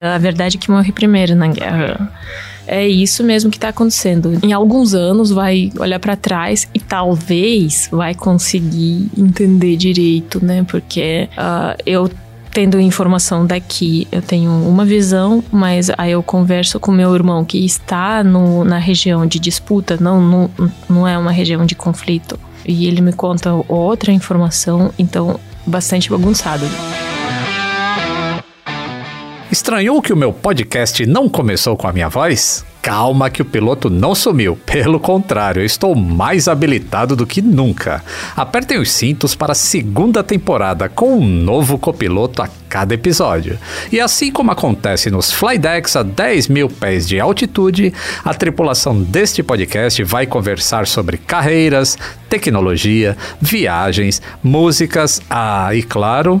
A 0.00 0.16
verdade 0.16 0.56
é 0.56 0.60
que 0.60 0.70
morri 0.70 0.92
primeiro 0.92 1.34
na 1.34 1.48
guerra. 1.48 2.12
É 2.68 2.86
isso 2.86 3.24
mesmo 3.24 3.50
que 3.50 3.56
está 3.56 3.70
acontecendo. 3.70 4.38
Em 4.44 4.52
alguns 4.52 4.94
anos 4.94 5.32
vai 5.32 5.72
olhar 5.76 5.98
para 5.98 6.14
trás 6.14 6.68
e 6.72 6.78
talvez 6.78 7.88
vai 7.90 8.14
conseguir 8.14 9.10
entender 9.18 9.76
direito, 9.76 10.44
né? 10.44 10.64
Porque 10.68 11.28
uh, 11.32 11.82
eu 11.84 12.08
tendo 12.52 12.78
informação 12.78 13.44
daqui, 13.44 14.06
eu 14.12 14.22
tenho 14.22 14.52
uma 14.52 14.84
visão, 14.84 15.42
mas 15.50 15.90
aí 15.98 16.12
eu 16.12 16.22
converso 16.22 16.78
com 16.78 16.92
meu 16.92 17.12
irmão 17.12 17.44
que 17.44 17.64
está 17.64 18.22
no, 18.22 18.62
na 18.62 18.78
região 18.78 19.26
de 19.26 19.40
disputa, 19.40 19.96
não, 20.00 20.20
não, 20.20 20.50
não 20.88 21.08
é 21.08 21.18
uma 21.18 21.32
região 21.32 21.66
de 21.66 21.74
conflito. 21.74 22.38
E 22.64 22.86
ele 22.86 23.00
me 23.00 23.12
conta 23.12 23.52
outra 23.66 24.12
informação, 24.12 24.92
então 24.96 25.40
bastante 25.66 26.08
bagunçado. 26.08 26.64
Estranhou 29.68 30.00
que 30.00 30.14
o 30.14 30.16
meu 30.16 30.32
podcast 30.32 31.04
não 31.04 31.28
começou 31.28 31.76
com 31.76 31.86
a 31.86 31.92
minha 31.92 32.08
voz? 32.08 32.64
Calma 32.80 33.28
que 33.28 33.42
o 33.42 33.44
piloto 33.44 33.90
não 33.90 34.14
sumiu, 34.14 34.56
pelo 34.64 34.98
contrário, 34.98 35.62
estou 35.62 35.94
mais 35.94 36.48
habilitado 36.48 37.14
do 37.14 37.26
que 37.26 37.42
nunca. 37.42 38.02
Apertem 38.34 38.78
os 38.78 38.90
cintos 38.90 39.34
para 39.34 39.52
a 39.52 39.54
segunda 39.54 40.24
temporada 40.24 40.88
com 40.88 41.18
um 41.18 41.22
novo 41.22 41.76
copiloto 41.76 42.40
a 42.40 42.48
cada 42.66 42.94
episódio. 42.94 43.58
E 43.92 44.00
assim 44.00 44.32
como 44.32 44.50
acontece 44.50 45.10
nos 45.10 45.30
flydecks 45.30 45.96
a 45.96 46.02
10 46.02 46.48
mil 46.48 46.70
pés 46.70 47.06
de 47.06 47.20
altitude, 47.20 47.92
a 48.24 48.32
tripulação 48.32 48.98
deste 48.98 49.42
podcast 49.42 50.02
vai 50.02 50.26
conversar 50.26 50.86
sobre 50.86 51.18
carreiras, 51.18 51.98
tecnologia, 52.26 53.18
viagens, 53.38 54.22
músicas, 54.42 55.20
ah, 55.28 55.74
e 55.74 55.82
claro, 55.82 56.40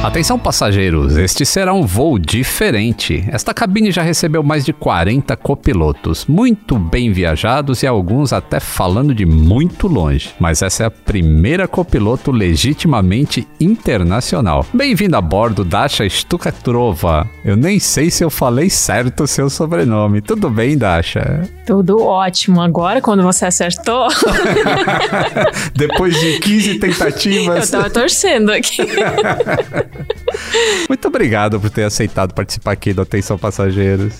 Atenção 0.00 0.38
passageiros, 0.38 1.16
este 1.16 1.44
será 1.44 1.74
um 1.74 1.84
voo 1.84 2.20
diferente. 2.20 3.24
Esta 3.32 3.52
cabine 3.52 3.90
já 3.90 4.00
recebeu 4.00 4.44
mais 4.44 4.64
de 4.64 4.72
40 4.72 5.36
copilotos, 5.36 6.24
muito 6.24 6.78
bem 6.78 7.12
viajados 7.12 7.82
e 7.82 7.86
alguns 7.86 8.32
até 8.32 8.60
falando 8.60 9.12
de 9.12 9.26
muito 9.26 9.88
longe. 9.88 10.32
Mas 10.38 10.62
essa 10.62 10.84
é 10.84 10.86
a 10.86 10.90
primeira 10.90 11.66
copiloto 11.66 12.30
legitimamente 12.30 13.46
internacional. 13.60 14.64
Bem-vindo 14.72 15.16
a 15.16 15.20
bordo, 15.20 15.64
Dasha 15.64 16.08
Stukatrova. 16.08 17.28
Eu 17.44 17.56
nem 17.56 17.80
sei 17.80 18.08
se 18.08 18.22
eu 18.22 18.30
falei 18.30 18.70
certo 18.70 19.24
o 19.24 19.26
seu 19.26 19.50
sobrenome. 19.50 20.20
Tudo 20.20 20.48
bem, 20.48 20.78
Dasha? 20.78 21.42
Tudo 21.66 22.00
ótimo. 22.00 22.62
Agora, 22.62 23.02
quando 23.02 23.24
você 23.24 23.46
acertou. 23.46 24.06
Depois 25.74 26.18
de 26.18 26.38
15 26.38 26.78
tentativas. 26.78 27.72
Eu 27.74 27.78
tava 27.78 27.90
torcendo 27.90 28.50
aqui. 28.52 28.86
Muito 30.88 31.08
obrigado 31.08 31.60
por 31.60 31.70
ter 31.70 31.84
aceitado 31.84 32.34
participar 32.34 32.72
aqui 32.72 32.92
do 32.92 33.02
Atenção 33.02 33.38
Passageiros. 33.38 34.14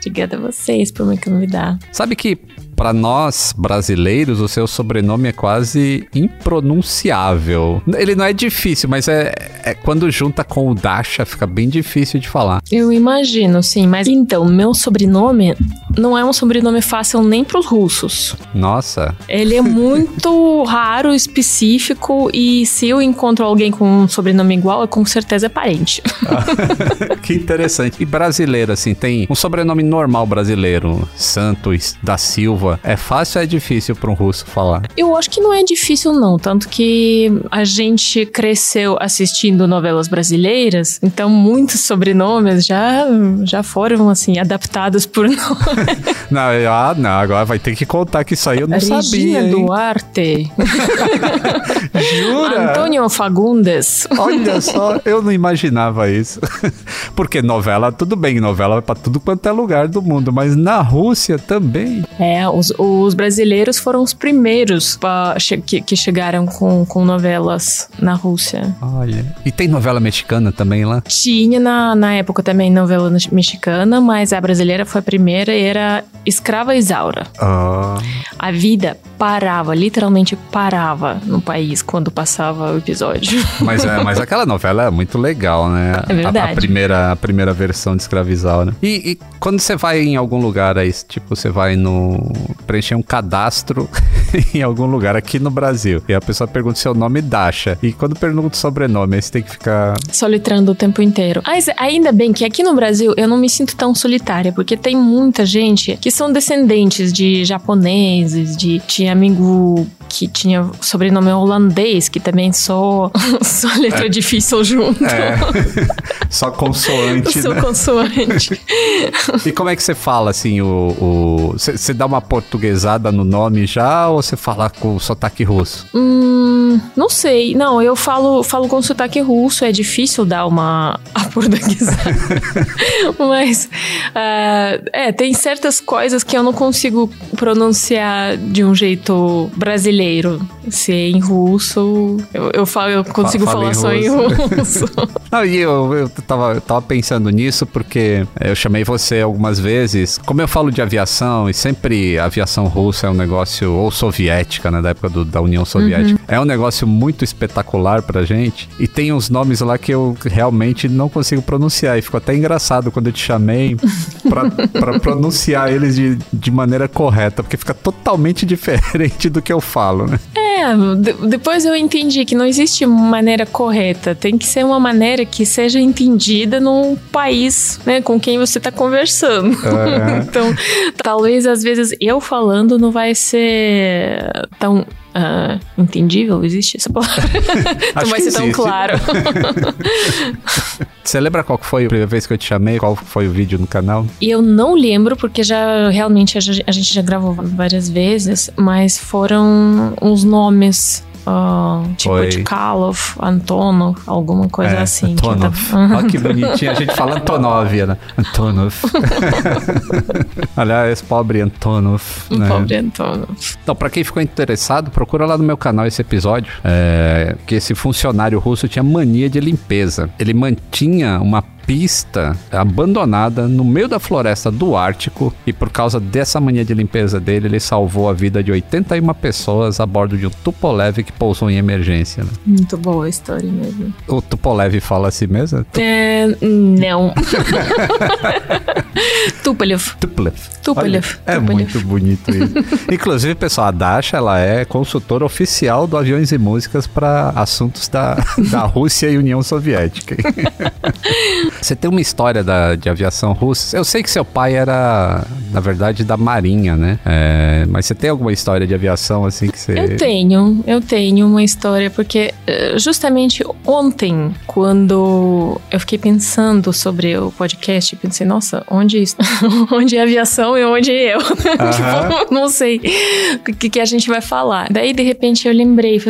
Obrigada 0.00 0.36
a 0.36 0.40
vocês 0.40 0.92
por 0.92 1.04
me 1.06 1.18
convidar. 1.18 1.78
Sabe 1.90 2.14
que 2.14 2.38
para 2.76 2.92
nós 2.92 3.54
brasileiros, 3.56 4.38
o 4.38 4.46
seu 4.46 4.66
sobrenome 4.66 5.28
é 5.30 5.32
quase 5.32 6.06
impronunciável. 6.14 7.82
Ele 7.96 8.14
não 8.14 8.24
é 8.24 8.34
difícil, 8.34 8.86
mas 8.86 9.08
é, 9.08 9.34
é, 9.64 9.72
quando 9.72 10.10
junta 10.10 10.44
com 10.44 10.70
o 10.70 10.74
Dasha 10.74 11.24
fica 11.24 11.46
bem 11.46 11.70
difícil 11.70 12.20
de 12.20 12.28
falar. 12.28 12.60
Eu 12.70 12.92
imagino, 12.92 13.62
sim. 13.62 13.86
Mas 13.86 14.06
então, 14.06 14.44
meu 14.44 14.74
sobrenome 14.74 15.56
não 15.98 16.16
é 16.16 16.24
um 16.24 16.32
sobrenome 16.32 16.82
fácil 16.82 17.22
nem 17.22 17.44
para 17.44 17.58
os 17.58 17.66
russos. 17.66 18.34
Nossa. 18.54 19.14
Ele 19.28 19.56
é 19.56 19.62
muito 19.62 20.62
raro, 20.64 21.14
específico 21.14 22.30
e 22.32 22.66
se 22.66 22.88
eu 22.88 23.00
encontro 23.00 23.44
alguém 23.44 23.70
com 23.70 24.02
um 24.02 24.08
sobrenome 24.08 24.56
igual, 24.56 24.82
é 24.82 24.86
com 24.86 25.04
certeza 25.04 25.46
é 25.46 25.48
parente. 25.48 26.02
que 27.22 27.34
interessante. 27.34 27.96
E 28.00 28.04
brasileiro, 28.04 28.72
assim, 28.72 28.94
tem 28.94 29.26
um 29.30 29.34
sobrenome 29.34 29.82
normal 29.82 30.26
brasileiro, 30.26 31.08
Santos 31.14 31.96
da 32.02 32.16
Silva 32.16 32.78
é 32.82 32.96
fácil 32.96 33.38
ou 33.38 33.44
é 33.44 33.46
difícil 33.46 33.94
para 33.96 34.10
um 34.10 34.14
russo 34.14 34.46
falar? 34.46 34.82
Eu 34.96 35.16
acho 35.16 35.30
que 35.30 35.40
não 35.40 35.52
é 35.52 35.62
difícil, 35.62 36.12
não. 36.12 36.38
Tanto 36.38 36.68
que 36.68 37.32
a 37.50 37.64
gente 37.64 38.26
cresceu 38.26 38.96
assistindo 39.00 39.66
novelas 39.66 40.08
brasileiras, 40.08 40.98
então 41.02 41.28
muitos 41.28 41.80
sobrenomes 41.80 42.64
já, 42.64 43.06
já 43.42 43.62
foram, 43.62 44.08
assim, 44.08 44.38
adaptados 44.38 45.06
por 45.06 45.28
nós. 45.28 45.85
não, 46.30 46.42
ah, 46.70 46.94
não, 46.96 47.10
agora 47.10 47.44
vai 47.44 47.58
ter 47.58 47.74
que 47.74 47.86
contar 47.86 48.24
que 48.24 48.34
isso 48.34 48.48
aí 48.50 48.60
eu 48.60 48.66
não 48.66 48.74
Regina 48.74 49.02
sabia. 49.02 49.40
Regina 49.40 49.56
Duarte. 49.56 50.52
Jura? 52.16 52.70
Antônio 52.70 53.08
Fagundes. 53.08 54.06
Olha 54.18 54.60
só, 54.60 55.00
eu 55.04 55.22
não 55.22 55.32
imaginava 55.32 56.10
isso. 56.10 56.40
Porque 57.14 57.40
novela, 57.42 57.90
tudo 57.92 58.16
bem, 58.16 58.40
novela 58.40 58.74
vai 58.74 58.82
pra 58.82 58.94
tudo 58.94 59.20
quanto 59.20 59.48
é 59.48 59.52
lugar 59.52 59.88
do 59.88 60.02
mundo, 60.02 60.32
mas 60.32 60.56
na 60.56 60.80
Rússia 60.80 61.38
também. 61.38 62.04
É, 62.18 62.48
os, 62.48 62.72
os 62.78 63.14
brasileiros 63.14 63.78
foram 63.78 64.02
os 64.02 64.12
primeiros 64.12 64.96
pra, 64.96 65.36
que, 65.64 65.80
que, 65.80 65.96
chegaram 65.96 66.46
com, 66.46 66.84
com 66.84 67.04
novelas 67.04 67.88
na 67.98 68.14
Rússia. 68.14 68.74
Olha. 68.80 69.24
E 69.44 69.52
tem 69.52 69.68
novela 69.68 70.00
mexicana 70.00 70.52
também 70.52 70.84
lá? 70.84 71.00
Tinha 71.02 71.58
na, 71.58 71.94
na 71.94 72.14
época 72.14 72.42
também 72.42 72.70
novela 72.70 73.10
mexicana, 73.32 74.00
mas 74.00 74.32
a 74.32 74.40
brasileira 74.40 74.84
foi 74.84 75.00
a 75.00 75.02
primeira 75.02 75.54
e 75.54 75.62
era 75.62 75.75
Escrava 76.26 76.74
Isaura. 76.74 77.26
Oh. 77.40 78.02
A 78.36 78.50
vida 78.50 78.96
parava, 79.16 79.74
literalmente 79.74 80.36
parava 80.50 81.20
no 81.24 81.40
país 81.40 81.82
quando 81.82 82.10
passava 82.10 82.72
o 82.72 82.78
episódio. 82.78 83.42
Mas, 83.60 83.84
é, 83.84 84.02
mas 84.02 84.20
aquela 84.20 84.44
novela 84.44 84.84
é 84.84 84.90
muito 84.90 85.18
legal, 85.18 85.68
né? 85.70 86.02
É 86.08 86.14
verdade. 86.14 86.38
A, 86.38 86.52
a 86.52 86.54
primeira, 86.54 87.12
a 87.12 87.16
primeira 87.16 87.52
versão 87.52 87.96
de 87.96 88.02
Escrava 88.02 88.30
Isaura. 88.30 88.74
E, 88.82 89.12
e 89.12 89.18
quando 89.40 89.60
você 89.60 89.76
vai 89.76 90.00
em 90.00 90.16
algum 90.16 90.38
lugar 90.38 90.76
aí, 90.76 90.92
tipo, 90.92 91.34
você 91.34 91.48
vai 91.48 91.76
no 91.76 92.32
preencher 92.66 92.94
um 92.94 93.02
cadastro 93.02 93.88
em 94.54 94.62
algum 94.62 94.86
lugar 94.86 95.16
aqui 95.16 95.38
no 95.38 95.50
Brasil. 95.50 96.02
E 96.08 96.14
a 96.14 96.20
pessoa 96.20 96.46
pergunta 96.46 96.78
seu 96.78 96.94
nome 96.94 97.22
Dasha. 97.22 97.78
E 97.82 97.92
quando 97.92 98.14
pergunta 98.14 98.54
o 98.54 98.58
sobrenome, 98.58 99.16
aí 99.16 99.22
você 99.22 99.32
tem 99.32 99.42
que 99.42 99.50
ficar. 99.50 99.94
Solitrando 100.12 100.72
o 100.72 100.74
tempo 100.74 101.00
inteiro. 101.00 101.42
Mas 101.46 101.68
ainda 101.76 102.12
bem 102.12 102.32
que 102.32 102.44
aqui 102.44 102.62
no 102.62 102.74
Brasil 102.74 103.14
eu 103.16 103.26
não 103.26 103.38
me 103.38 103.48
sinto 103.48 103.74
tão 103.74 103.94
solitária, 103.94 104.52
porque 104.52 104.76
tem 104.76 104.96
muita 104.96 105.46
gente 105.46 105.65
que 105.74 106.10
são 106.10 106.32
descendentes 106.32 107.12
de 107.12 107.44
japoneses, 107.44 108.56
de. 108.56 108.80
Tinha 108.86 109.12
amigo 109.12 109.86
que 110.08 110.26
tinha 110.28 110.70
sobrenome 110.80 111.30
holandês, 111.30 112.08
que 112.08 112.20
também 112.20 112.52
só, 112.52 113.10
só 113.42 113.68
letra 113.78 114.06
é. 114.06 114.08
difícil 114.08 114.64
junto. 114.64 115.04
É. 115.04 115.36
só 116.30 116.50
consoante. 116.50 117.42
Só 117.42 117.50
né? 117.50 117.60
consoante. 117.60 118.60
e 119.44 119.52
como 119.52 119.68
é 119.68 119.76
que 119.76 119.82
você 119.82 119.94
fala 119.94 120.30
assim? 120.30 120.60
O. 120.60 121.54
Você 121.56 121.92
dá 121.92 122.06
uma 122.06 122.20
portuguesada 122.20 123.10
no 123.12 123.24
nome 123.24 123.66
já 123.66 124.08
ou 124.08 124.22
você 124.22 124.36
fala 124.36 124.70
com 124.70 124.98
sotaque 124.98 125.44
russo? 125.44 125.86
Hum, 125.94 126.80
não 126.96 127.08
sei. 127.08 127.54
Não, 127.54 127.82
eu 127.82 127.96
falo, 127.96 128.42
falo 128.42 128.68
com 128.68 128.80
sotaque 128.80 129.20
russo, 129.20 129.64
é 129.64 129.72
difícil 129.72 130.24
dar 130.24 130.46
uma 130.46 130.98
portuguesada. 131.32 132.16
Mas. 133.18 133.66
Uh, 133.66 134.88
é, 134.92 135.12
tem 135.12 135.32
certas 135.56 135.80
coisas 135.80 136.22
que 136.22 136.36
eu 136.36 136.42
não 136.42 136.52
consigo 136.52 137.10
pronunciar 137.34 138.36
de 138.36 138.62
um 138.62 138.74
jeito 138.74 139.50
brasileiro. 139.56 140.40
Se 140.68 140.92
é 140.92 141.08
em 141.08 141.20
russo, 141.20 142.18
eu, 142.34 142.50
eu, 142.52 142.66
falo, 142.66 142.90
eu 142.90 143.04
consigo 143.04 143.44
Fala 143.44 143.58
falar 143.58 143.70
em 143.70 143.74
só 143.74 143.92
em 143.92 144.08
russo. 144.08 144.84
Não, 145.30 145.44
e 145.44 145.56
eu, 145.56 145.94
eu, 145.94 146.08
tava, 146.08 146.54
eu 146.54 146.60
tava 146.60 146.82
pensando 146.82 147.30
nisso 147.30 147.64
porque 147.64 148.26
eu 148.40 148.54
chamei 148.54 148.82
você 148.82 149.20
algumas 149.20 149.60
vezes. 149.60 150.18
Como 150.18 150.40
eu 150.40 150.48
falo 150.48 150.72
de 150.72 150.82
aviação, 150.82 151.48
e 151.48 151.54
sempre 151.54 152.18
a 152.18 152.24
aviação 152.24 152.66
russa 152.66 153.06
é 153.06 153.10
um 153.10 153.14
negócio, 153.14 153.72
ou 153.72 153.90
soviética, 153.90 154.70
né, 154.70 154.82
da 154.82 154.90
época 154.90 155.08
do, 155.08 155.24
da 155.24 155.40
União 155.40 155.64
Soviética, 155.64 156.18
uhum. 156.20 156.26
é 156.26 156.40
um 156.40 156.44
negócio 156.44 156.86
muito 156.86 157.22
espetacular 157.22 158.02
pra 158.02 158.24
gente. 158.24 158.68
E 158.78 158.88
tem 158.88 159.12
uns 159.12 159.30
nomes 159.30 159.60
lá 159.60 159.78
que 159.78 159.92
eu 159.92 160.16
realmente 160.24 160.88
não 160.88 161.08
consigo 161.08 161.42
pronunciar. 161.42 161.96
E 161.96 162.02
ficou 162.02 162.18
até 162.18 162.34
engraçado 162.34 162.90
quando 162.90 163.06
eu 163.06 163.12
te 163.12 163.22
chamei 163.22 163.76
pra, 164.28 164.50
pra 164.50 164.98
pronunciar 164.98 165.35
eles 165.70 165.96
de, 165.96 166.18
de 166.32 166.50
maneira 166.50 166.88
correta, 166.88 167.42
porque 167.42 167.56
fica 167.56 167.74
totalmente 167.74 168.44
diferente 168.46 169.28
do 169.28 169.42
que 169.42 169.52
eu 169.52 169.60
falo, 169.60 170.06
né? 170.06 170.18
É, 170.34 171.26
depois 171.28 171.64
eu 171.64 171.76
entendi 171.76 172.24
que 172.24 172.34
não 172.34 172.46
existe 172.46 172.86
maneira 172.86 173.44
correta. 173.44 174.14
Tem 174.14 174.38
que 174.38 174.46
ser 174.46 174.64
uma 174.64 174.80
maneira 174.80 175.24
que 175.24 175.44
seja 175.44 175.78
entendida 175.78 176.58
no 176.58 176.96
país, 177.12 177.78
né, 177.84 178.00
com 178.00 178.18
quem 178.18 178.38
você 178.38 178.58
está 178.58 178.72
conversando. 178.72 179.48
Uhum. 179.48 180.18
então, 180.22 180.54
talvez 181.02 181.46
às 181.46 181.62
vezes 181.62 181.94
eu 182.00 182.20
falando 182.20 182.78
não 182.78 182.90
vai 182.90 183.14
ser 183.14 184.30
tão 184.58 184.86
uh, 185.16 185.60
entendível? 185.76 186.44
Existe 186.44 186.76
essa 186.76 186.90
palavra? 186.90 187.22
não 187.96 188.06
vai 188.06 188.20
ser 188.20 188.32
tão 188.32 188.50
claro. 188.52 188.94
Você 191.06 191.20
lembra 191.20 191.44
qual 191.44 191.56
foi 191.62 191.84
a 191.84 191.88
primeira 191.88 192.06
vez 192.08 192.26
que 192.26 192.32
eu 192.32 192.38
te 192.38 192.46
chamei? 192.46 192.78
Qual 192.78 192.96
foi 192.96 193.28
o 193.28 193.30
vídeo 193.30 193.60
no 193.60 193.66
canal? 193.66 194.04
Eu 194.20 194.42
não 194.42 194.74
lembro, 194.74 195.16
porque 195.16 195.40
já 195.44 195.88
realmente 195.88 196.36
a 196.36 196.40
gente 196.40 196.92
já 196.92 197.00
gravou 197.00 197.32
várias 197.32 197.88
vezes, 197.88 198.50
mas 198.56 198.98
foram 198.98 199.94
uns 200.02 200.24
nomes 200.24 201.04
Uh, 201.26 201.92
tipo 201.96 202.14
Foi. 202.14 202.28
Tchalov, 202.28 202.98
Antonov, 203.20 203.98
alguma 204.06 204.48
coisa 204.48 204.76
é, 204.76 204.82
assim. 204.82 205.14
Antonov. 205.14 205.56
Que 205.56 205.70
tá... 205.70 205.96
Olha 205.96 206.06
que 206.06 206.18
bonitinho, 206.18 206.70
a 206.70 206.74
gente 206.74 206.94
fala 206.94 207.16
Antonov, 207.16 207.72
né? 207.72 207.96
Antonov. 208.16 208.74
Aliás, 210.56 211.02
pobre 211.02 211.40
Antonov. 211.40 212.02
Né? 212.30 212.48
Pobre 212.48 212.76
Antonov. 212.76 213.28
Então, 213.62 213.74
pra 213.74 213.90
quem 213.90 214.04
ficou 214.04 214.22
interessado, 214.22 214.90
procura 214.90 215.26
lá 215.26 215.36
no 215.36 215.42
meu 215.42 215.56
canal 215.56 215.84
esse 215.86 216.00
episódio, 216.00 216.52
é, 216.64 217.34
que 217.44 217.56
esse 217.56 217.74
funcionário 217.74 218.38
russo 218.38 218.68
tinha 218.68 218.82
mania 218.82 219.28
de 219.28 219.40
limpeza. 219.40 220.08
Ele 220.18 220.32
mantinha 220.32 221.18
uma 221.20 221.42
pista 221.66 222.36
abandonada 222.50 223.48
no 223.48 223.64
meio 223.64 223.88
da 223.88 223.98
floresta 223.98 224.50
do 224.50 224.76
Ártico 224.76 225.34
e 225.44 225.52
por 225.52 225.68
causa 225.68 225.98
dessa 225.98 226.40
mania 226.40 226.64
de 226.64 226.72
limpeza 226.72 227.18
dele, 227.18 227.48
ele 227.48 227.60
salvou 227.60 228.08
a 228.08 228.12
vida 228.12 228.42
de 228.42 228.52
81 228.52 229.12
pessoas 229.14 229.80
a 229.80 229.86
bordo 229.86 230.16
de 230.16 230.26
um 230.26 230.30
Tupolev 230.30 231.02
que 231.02 231.12
pousou 231.12 231.50
em 231.50 231.56
emergência. 231.56 232.22
Né? 232.22 232.30
Muito 232.46 232.76
boa 232.76 233.06
a 233.06 233.08
história 233.08 233.50
mesmo. 233.50 233.92
O 234.06 234.22
Tupolev 234.22 234.78
fala 234.80 235.08
assim 235.08 235.26
mesmo? 235.26 235.66
É, 235.76 236.28
não. 236.40 237.12
Tupolev. 239.42 239.96
Tupolev. 239.98 240.36
Tupolev. 240.62 241.16
É 241.26 241.38
muito 241.38 241.80
bonito 241.80 242.30
isso. 242.30 242.54
Inclusive, 242.90 243.34
pessoal, 243.34 243.68
a 243.68 243.70
Dasha, 243.70 244.16
ela 244.16 244.38
é 244.38 244.64
consultora 244.64 245.24
oficial 245.24 245.86
do 245.86 245.96
Aviões 245.96 246.32
e 246.32 246.38
Músicas 246.38 246.86
para 246.86 247.30
assuntos 247.30 247.88
da, 247.88 248.16
da 248.50 248.60
Rússia 248.60 249.10
e 249.10 249.18
União 249.18 249.42
Soviética. 249.42 250.16
Você 251.60 251.74
tem 251.74 251.90
uma 251.90 252.00
história 252.00 252.42
da, 252.42 252.74
de 252.74 252.88
aviação 252.88 253.32
russa. 253.32 253.76
Eu 253.76 253.84
sei 253.84 254.02
que 254.02 254.10
seu 254.10 254.24
pai 254.24 254.54
era, 254.54 255.24
na 255.50 255.60
verdade, 255.60 256.04
da 256.04 256.16
Marinha, 256.16 256.76
né? 256.76 256.98
É, 257.04 257.64
mas 257.68 257.86
você 257.86 257.94
tem 257.94 258.10
alguma 258.10 258.32
história 258.32 258.66
de 258.66 258.74
aviação 258.74 259.24
assim 259.24 259.48
que 259.48 259.58
você. 259.58 259.78
Eu 259.78 259.96
tenho, 259.96 260.62
eu 260.66 260.80
tenho 260.80 261.26
uma 261.26 261.42
história, 261.42 261.90
porque 261.90 262.32
eh, 262.46 262.78
justamente 262.78 263.44
ontem, 263.64 264.34
quando 264.46 265.60
eu 265.70 265.80
fiquei 265.80 265.98
pensando 265.98 266.72
sobre 266.72 267.16
o 267.16 267.32
podcast, 267.32 267.96
pensei, 267.96 268.26
nossa, 268.26 268.64
onde, 268.70 269.02
onde 269.72 269.96
é 269.96 270.02
aviação 270.02 270.56
e 270.56 270.64
onde 270.64 270.90
é 270.90 271.14
eu? 271.14 271.18
tipo, 271.22 272.34
não 272.34 272.48
sei 272.48 272.80
o 273.36 273.54
que, 273.54 273.70
que 273.70 273.80
a 273.80 273.84
gente 273.84 274.08
vai 274.08 274.20
falar. 274.20 274.68
Daí, 274.70 274.92
de 274.92 275.02
repente, 275.02 275.48
eu 275.48 275.54
lembrei, 275.54 276.00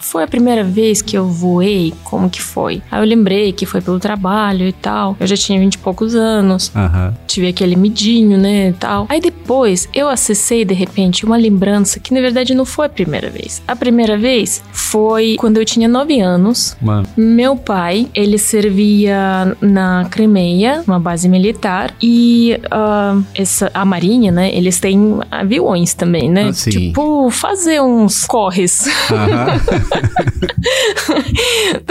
foi 0.00 0.22
a 0.22 0.26
primeira 0.26 0.64
vez 0.64 1.02
que 1.02 1.16
eu 1.16 1.26
voei? 1.26 1.92
Como 2.04 2.30
que 2.30 2.40
foi? 2.40 2.82
Aí 2.90 3.00
eu 3.00 3.04
lembrei 3.04 3.52
que 3.52 3.66
foi 3.66 3.80
pelo 3.80 3.98
trabalho 3.98 4.67
e 4.68 4.72
tal. 4.72 5.16
Eu 5.18 5.26
já 5.26 5.36
tinha 5.36 5.58
vinte 5.58 5.74
e 5.74 5.78
poucos 5.78 6.14
anos. 6.14 6.72
Uhum. 6.74 7.14
Tive 7.26 7.48
aquele 7.48 7.76
midinho, 7.76 8.38
né, 8.38 8.68
e 8.68 8.72
tal. 8.72 9.06
Aí 9.08 9.20
depois 9.20 9.88
eu 9.94 10.08
acessei, 10.08 10.64
de 10.64 10.74
repente, 10.74 11.24
uma 11.24 11.36
lembrança 11.36 12.00
que 12.00 12.12
na 12.12 12.20
verdade 12.20 12.54
não 12.54 12.64
foi 12.64 12.86
a 12.86 12.88
primeira 12.88 13.30
vez. 13.30 13.62
A 13.66 13.76
primeira 13.76 14.16
vez 14.16 14.62
foi 14.72 15.36
quando 15.38 15.58
eu 15.58 15.64
tinha 15.64 15.88
nove 15.88 16.20
anos. 16.20 16.76
Mano. 16.80 17.06
Meu 17.16 17.56
pai, 17.56 18.08
ele 18.14 18.38
servia 18.38 19.56
na 19.60 20.06
Crimeia, 20.10 20.82
uma 20.86 20.98
base 20.98 21.28
militar. 21.28 21.94
E 22.02 22.58
uh, 22.66 23.22
essa, 23.34 23.70
a 23.74 23.84
Marinha, 23.84 24.30
né, 24.30 24.54
eles 24.54 24.80
têm 24.80 25.20
aviões 25.30 25.94
também, 25.94 26.30
né? 26.30 26.48
Ah, 26.50 26.52
tipo, 26.52 27.30
fazer 27.30 27.80
uns 27.80 28.26
corres. 28.26 28.86
Uhum. 29.10 29.58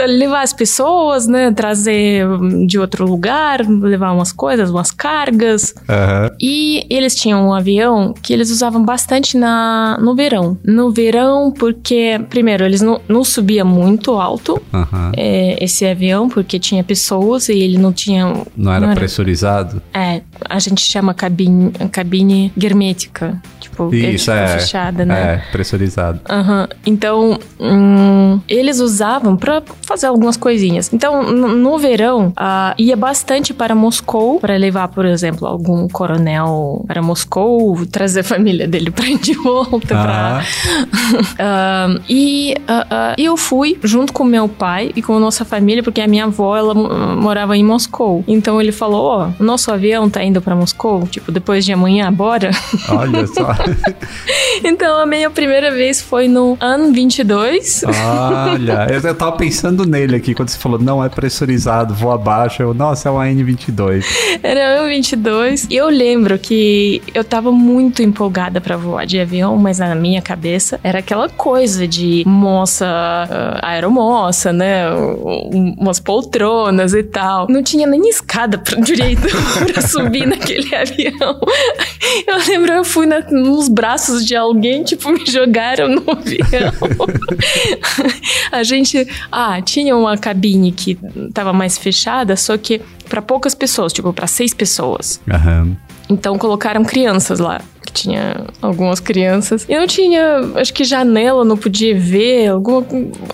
levar 0.17 0.41
as 0.41 0.53
pessoas, 0.53 1.27
né? 1.27 1.51
Trazer 1.51 2.25
de 2.67 2.77
outro 2.77 3.05
lugar, 3.05 3.61
levar 3.67 4.11
umas 4.11 4.31
coisas, 4.31 4.69
umas 4.69 4.91
cargas. 4.91 5.73
Uhum. 5.89 6.35
E 6.39 6.85
eles 6.89 7.15
tinham 7.15 7.47
um 7.47 7.53
avião 7.53 8.13
que 8.13 8.33
eles 8.33 8.51
usavam 8.51 8.83
bastante 8.83 9.37
na, 9.37 9.97
no 10.01 10.13
verão. 10.15 10.57
No 10.63 10.91
verão, 10.91 11.51
porque, 11.51 12.19
primeiro, 12.29 12.65
eles 12.65 12.81
não, 12.81 13.01
não 13.07 13.23
subia 13.23 13.63
muito 13.63 14.11
alto 14.11 14.61
uhum. 14.73 15.11
é, 15.15 15.63
esse 15.63 15.85
avião, 15.85 16.27
porque 16.27 16.59
tinha 16.59 16.83
pessoas 16.83 17.49
e 17.49 17.53
ele 17.53 17.77
não 17.77 17.93
tinha. 17.93 18.25
Não 18.55 18.71
era, 18.71 18.81
não 18.81 18.91
era 18.91 18.99
pressurizado? 18.99 19.81
É, 19.93 20.21
a 20.47 20.59
gente 20.59 20.81
chama 20.81 21.13
cabine, 21.13 21.71
cabine 21.91 22.51
hermética. 22.61 23.41
Tipo, 23.77 23.93
Isso, 23.93 24.31
é, 24.31 24.47
fechada, 24.59 25.05
né? 25.05 25.33
É, 25.35 25.51
pressurizado. 25.51 26.19
Uhum. 26.27 26.67
Então, 26.85 27.39
hum, 27.59 28.39
eles 28.49 28.79
usavam 28.79 29.37
para 29.37 29.61
fazer 29.83 30.07
algumas 30.07 30.35
coisinhas. 30.35 30.91
Então, 30.91 31.31
no 31.31 31.77
verão, 31.77 32.29
uh, 32.29 32.73
ia 32.77 32.97
bastante 32.97 33.53
para 33.53 33.75
Moscou 33.75 34.39
para 34.39 34.57
levar, 34.57 34.87
por 34.87 35.05
exemplo, 35.05 35.47
algum 35.47 35.87
coronel 35.87 36.83
para 36.87 37.01
Moscou, 37.01 37.85
trazer 37.85 38.21
a 38.21 38.23
família 38.23 38.67
dele 38.67 38.89
para 38.89 39.05
de 39.17 39.33
volta. 39.33 39.95
Ah. 39.95 40.41
Pra... 41.37 41.97
uh, 41.99 42.03
e 42.09 42.55
uh, 42.67 43.13
eu 43.17 43.37
fui 43.37 43.77
junto 43.83 44.11
com 44.11 44.23
meu 44.23 44.49
pai 44.49 44.91
e 44.95 45.01
com 45.03 45.15
a 45.15 45.19
nossa 45.19 45.45
família, 45.45 45.83
porque 45.83 46.01
a 46.01 46.07
minha 46.07 46.25
avó 46.25 46.57
ela 46.57 46.73
morava 46.73 47.55
em 47.55 47.63
Moscou. 47.63 48.23
Então 48.27 48.59
ele 48.59 48.71
falou: 48.71 49.05
Ó, 49.05 49.27
oh, 49.27 49.43
nosso 49.43 49.71
avião 49.71 50.09
tá 50.09 50.23
indo 50.23 50.41
para 50.41 50.55
Moscou, 50.55 51.05
tipo, 51.07 51.31
depois 51.31 51.63
de 51.63 51.71
amanhã, 51.71 52.11
bora? 52.11 52.49
Olha 52.89 53.27
só. 53.27 53.55
então 54.63 54.99
a 54.99 55.05
minha 55.05 55.29
primeira 55.29 55.71
vez 55.71 56.01
foi 56.01 56.27
no 56.27 56.57
ano 56.59 56.91
22. 56.91 57.83
Olha, 57.85 58.87
eu, 58.89 59.01
eu 59.07 59.15
tava 59.15 59.33
pensando 59.33 59.85
nele 59.85 60.15
aqui 60.15 60.33
quando 60.33 60.49
você 60.49 60.57
falou, 60.57 60.79
não 60.79 61.03
é 61.03 61.09
pressurizado, 61.09 61.93
vou 61.93 62.11
abaixo. 62.11 62.61
Eu, 62.61 62.73
nossa, 62.73 63.09
é 63.09 63.11
uma 63.11 63.25
N22. 63.25 64.05
Era 64.41 64.83
um 64.83 64.87
22. 64.87 65.67
E 65.69 65.75
eu 65.75 65.89
lembro 65.89 66.37
que 66.37 67.01
eu 67.13 67.23
tava 67.23 67.51
muito 67.51 68.01
empolgada 68.01 68.61
para 68.61 68.77
voar 68.77 69.05
de 69.05 69.19
avião, 69.19 69.55
mas 69.57 69.79
na 69.79 69.95
minha 69.95 70.21
cabeça 70.21 70.79
era 70.83 70.99
aquela 70.99 71.29
coisa 71.29 71.87
de 71.87 72.23
moça, 72.25 72.85
uh, 72.85 73.65
aeromoça, 73.65 74.51
né? 74.53 74.89
Umas 74.91 75.99
poltronas 75.99 76.93
e 76.93 77.03
tal. 77.03 77.47
Não 77.49 77.63
tinha 77.63 77.87
nem 77.87 78.07
escada 78.09 78.57
pra, 78.57 78.79
direito 78.79 79.27
pra 79.71 79.81
subir 79.81 80.25
naquele 80.25 80.73
avião. 80.75 81.39
Eu 82.25 82.37
lembro, 82.47 82.73
eu 82.73 82.83
fui 82.85 83.05
na, 83.05 83.21
nos 83.57 83.67
braços 83.67 84.23
de 84.23 84.35
alguém, 84.35 84.83
tipo, 84.83 85.11
me 85.11 85.25
jogaram 85.25 85.89
no 85.89 86.03
avião. 86.11 86.71
a 88.51 88.63
gente. 88.63 89.07
Ah, 89.31 89.59
tinha 89.61 89.97
uma 89.97 90.15
cabine 90.15 90.71
que 90.71 90.97
tava 91.33 91.51
mais 91.51 91.77
fechada, 91.77 92.35
só 92.37 92.55
que 92.55 92.79
para 93.09 93.21
poucas 93.21 93.55
pessoas, 93.55 93.91
tipo, 93.91 94.13
para 94.13 94.27
seis 94.27 94.53
pessoas. 94.53 95.19
Aham. 95.29 95.75
Então 96.07 96.37
colocaram 96.37 96.85
crianças 96.85 97.39
lá 97.39 97.59
tinha 97.97 98.45
algumas 98.61 98.99
crianças. 98.99 99.65
E 99.67 99.77
não 99.77 99.87
tinha, 99.87 100.39
acho 100.55 100.73
que 100.73 100.83
janela, 100.83 101.43
não 101.43 101.57
podia 101.57 101.97
ver, 101.97 102.47
alguma, 102.47 102.85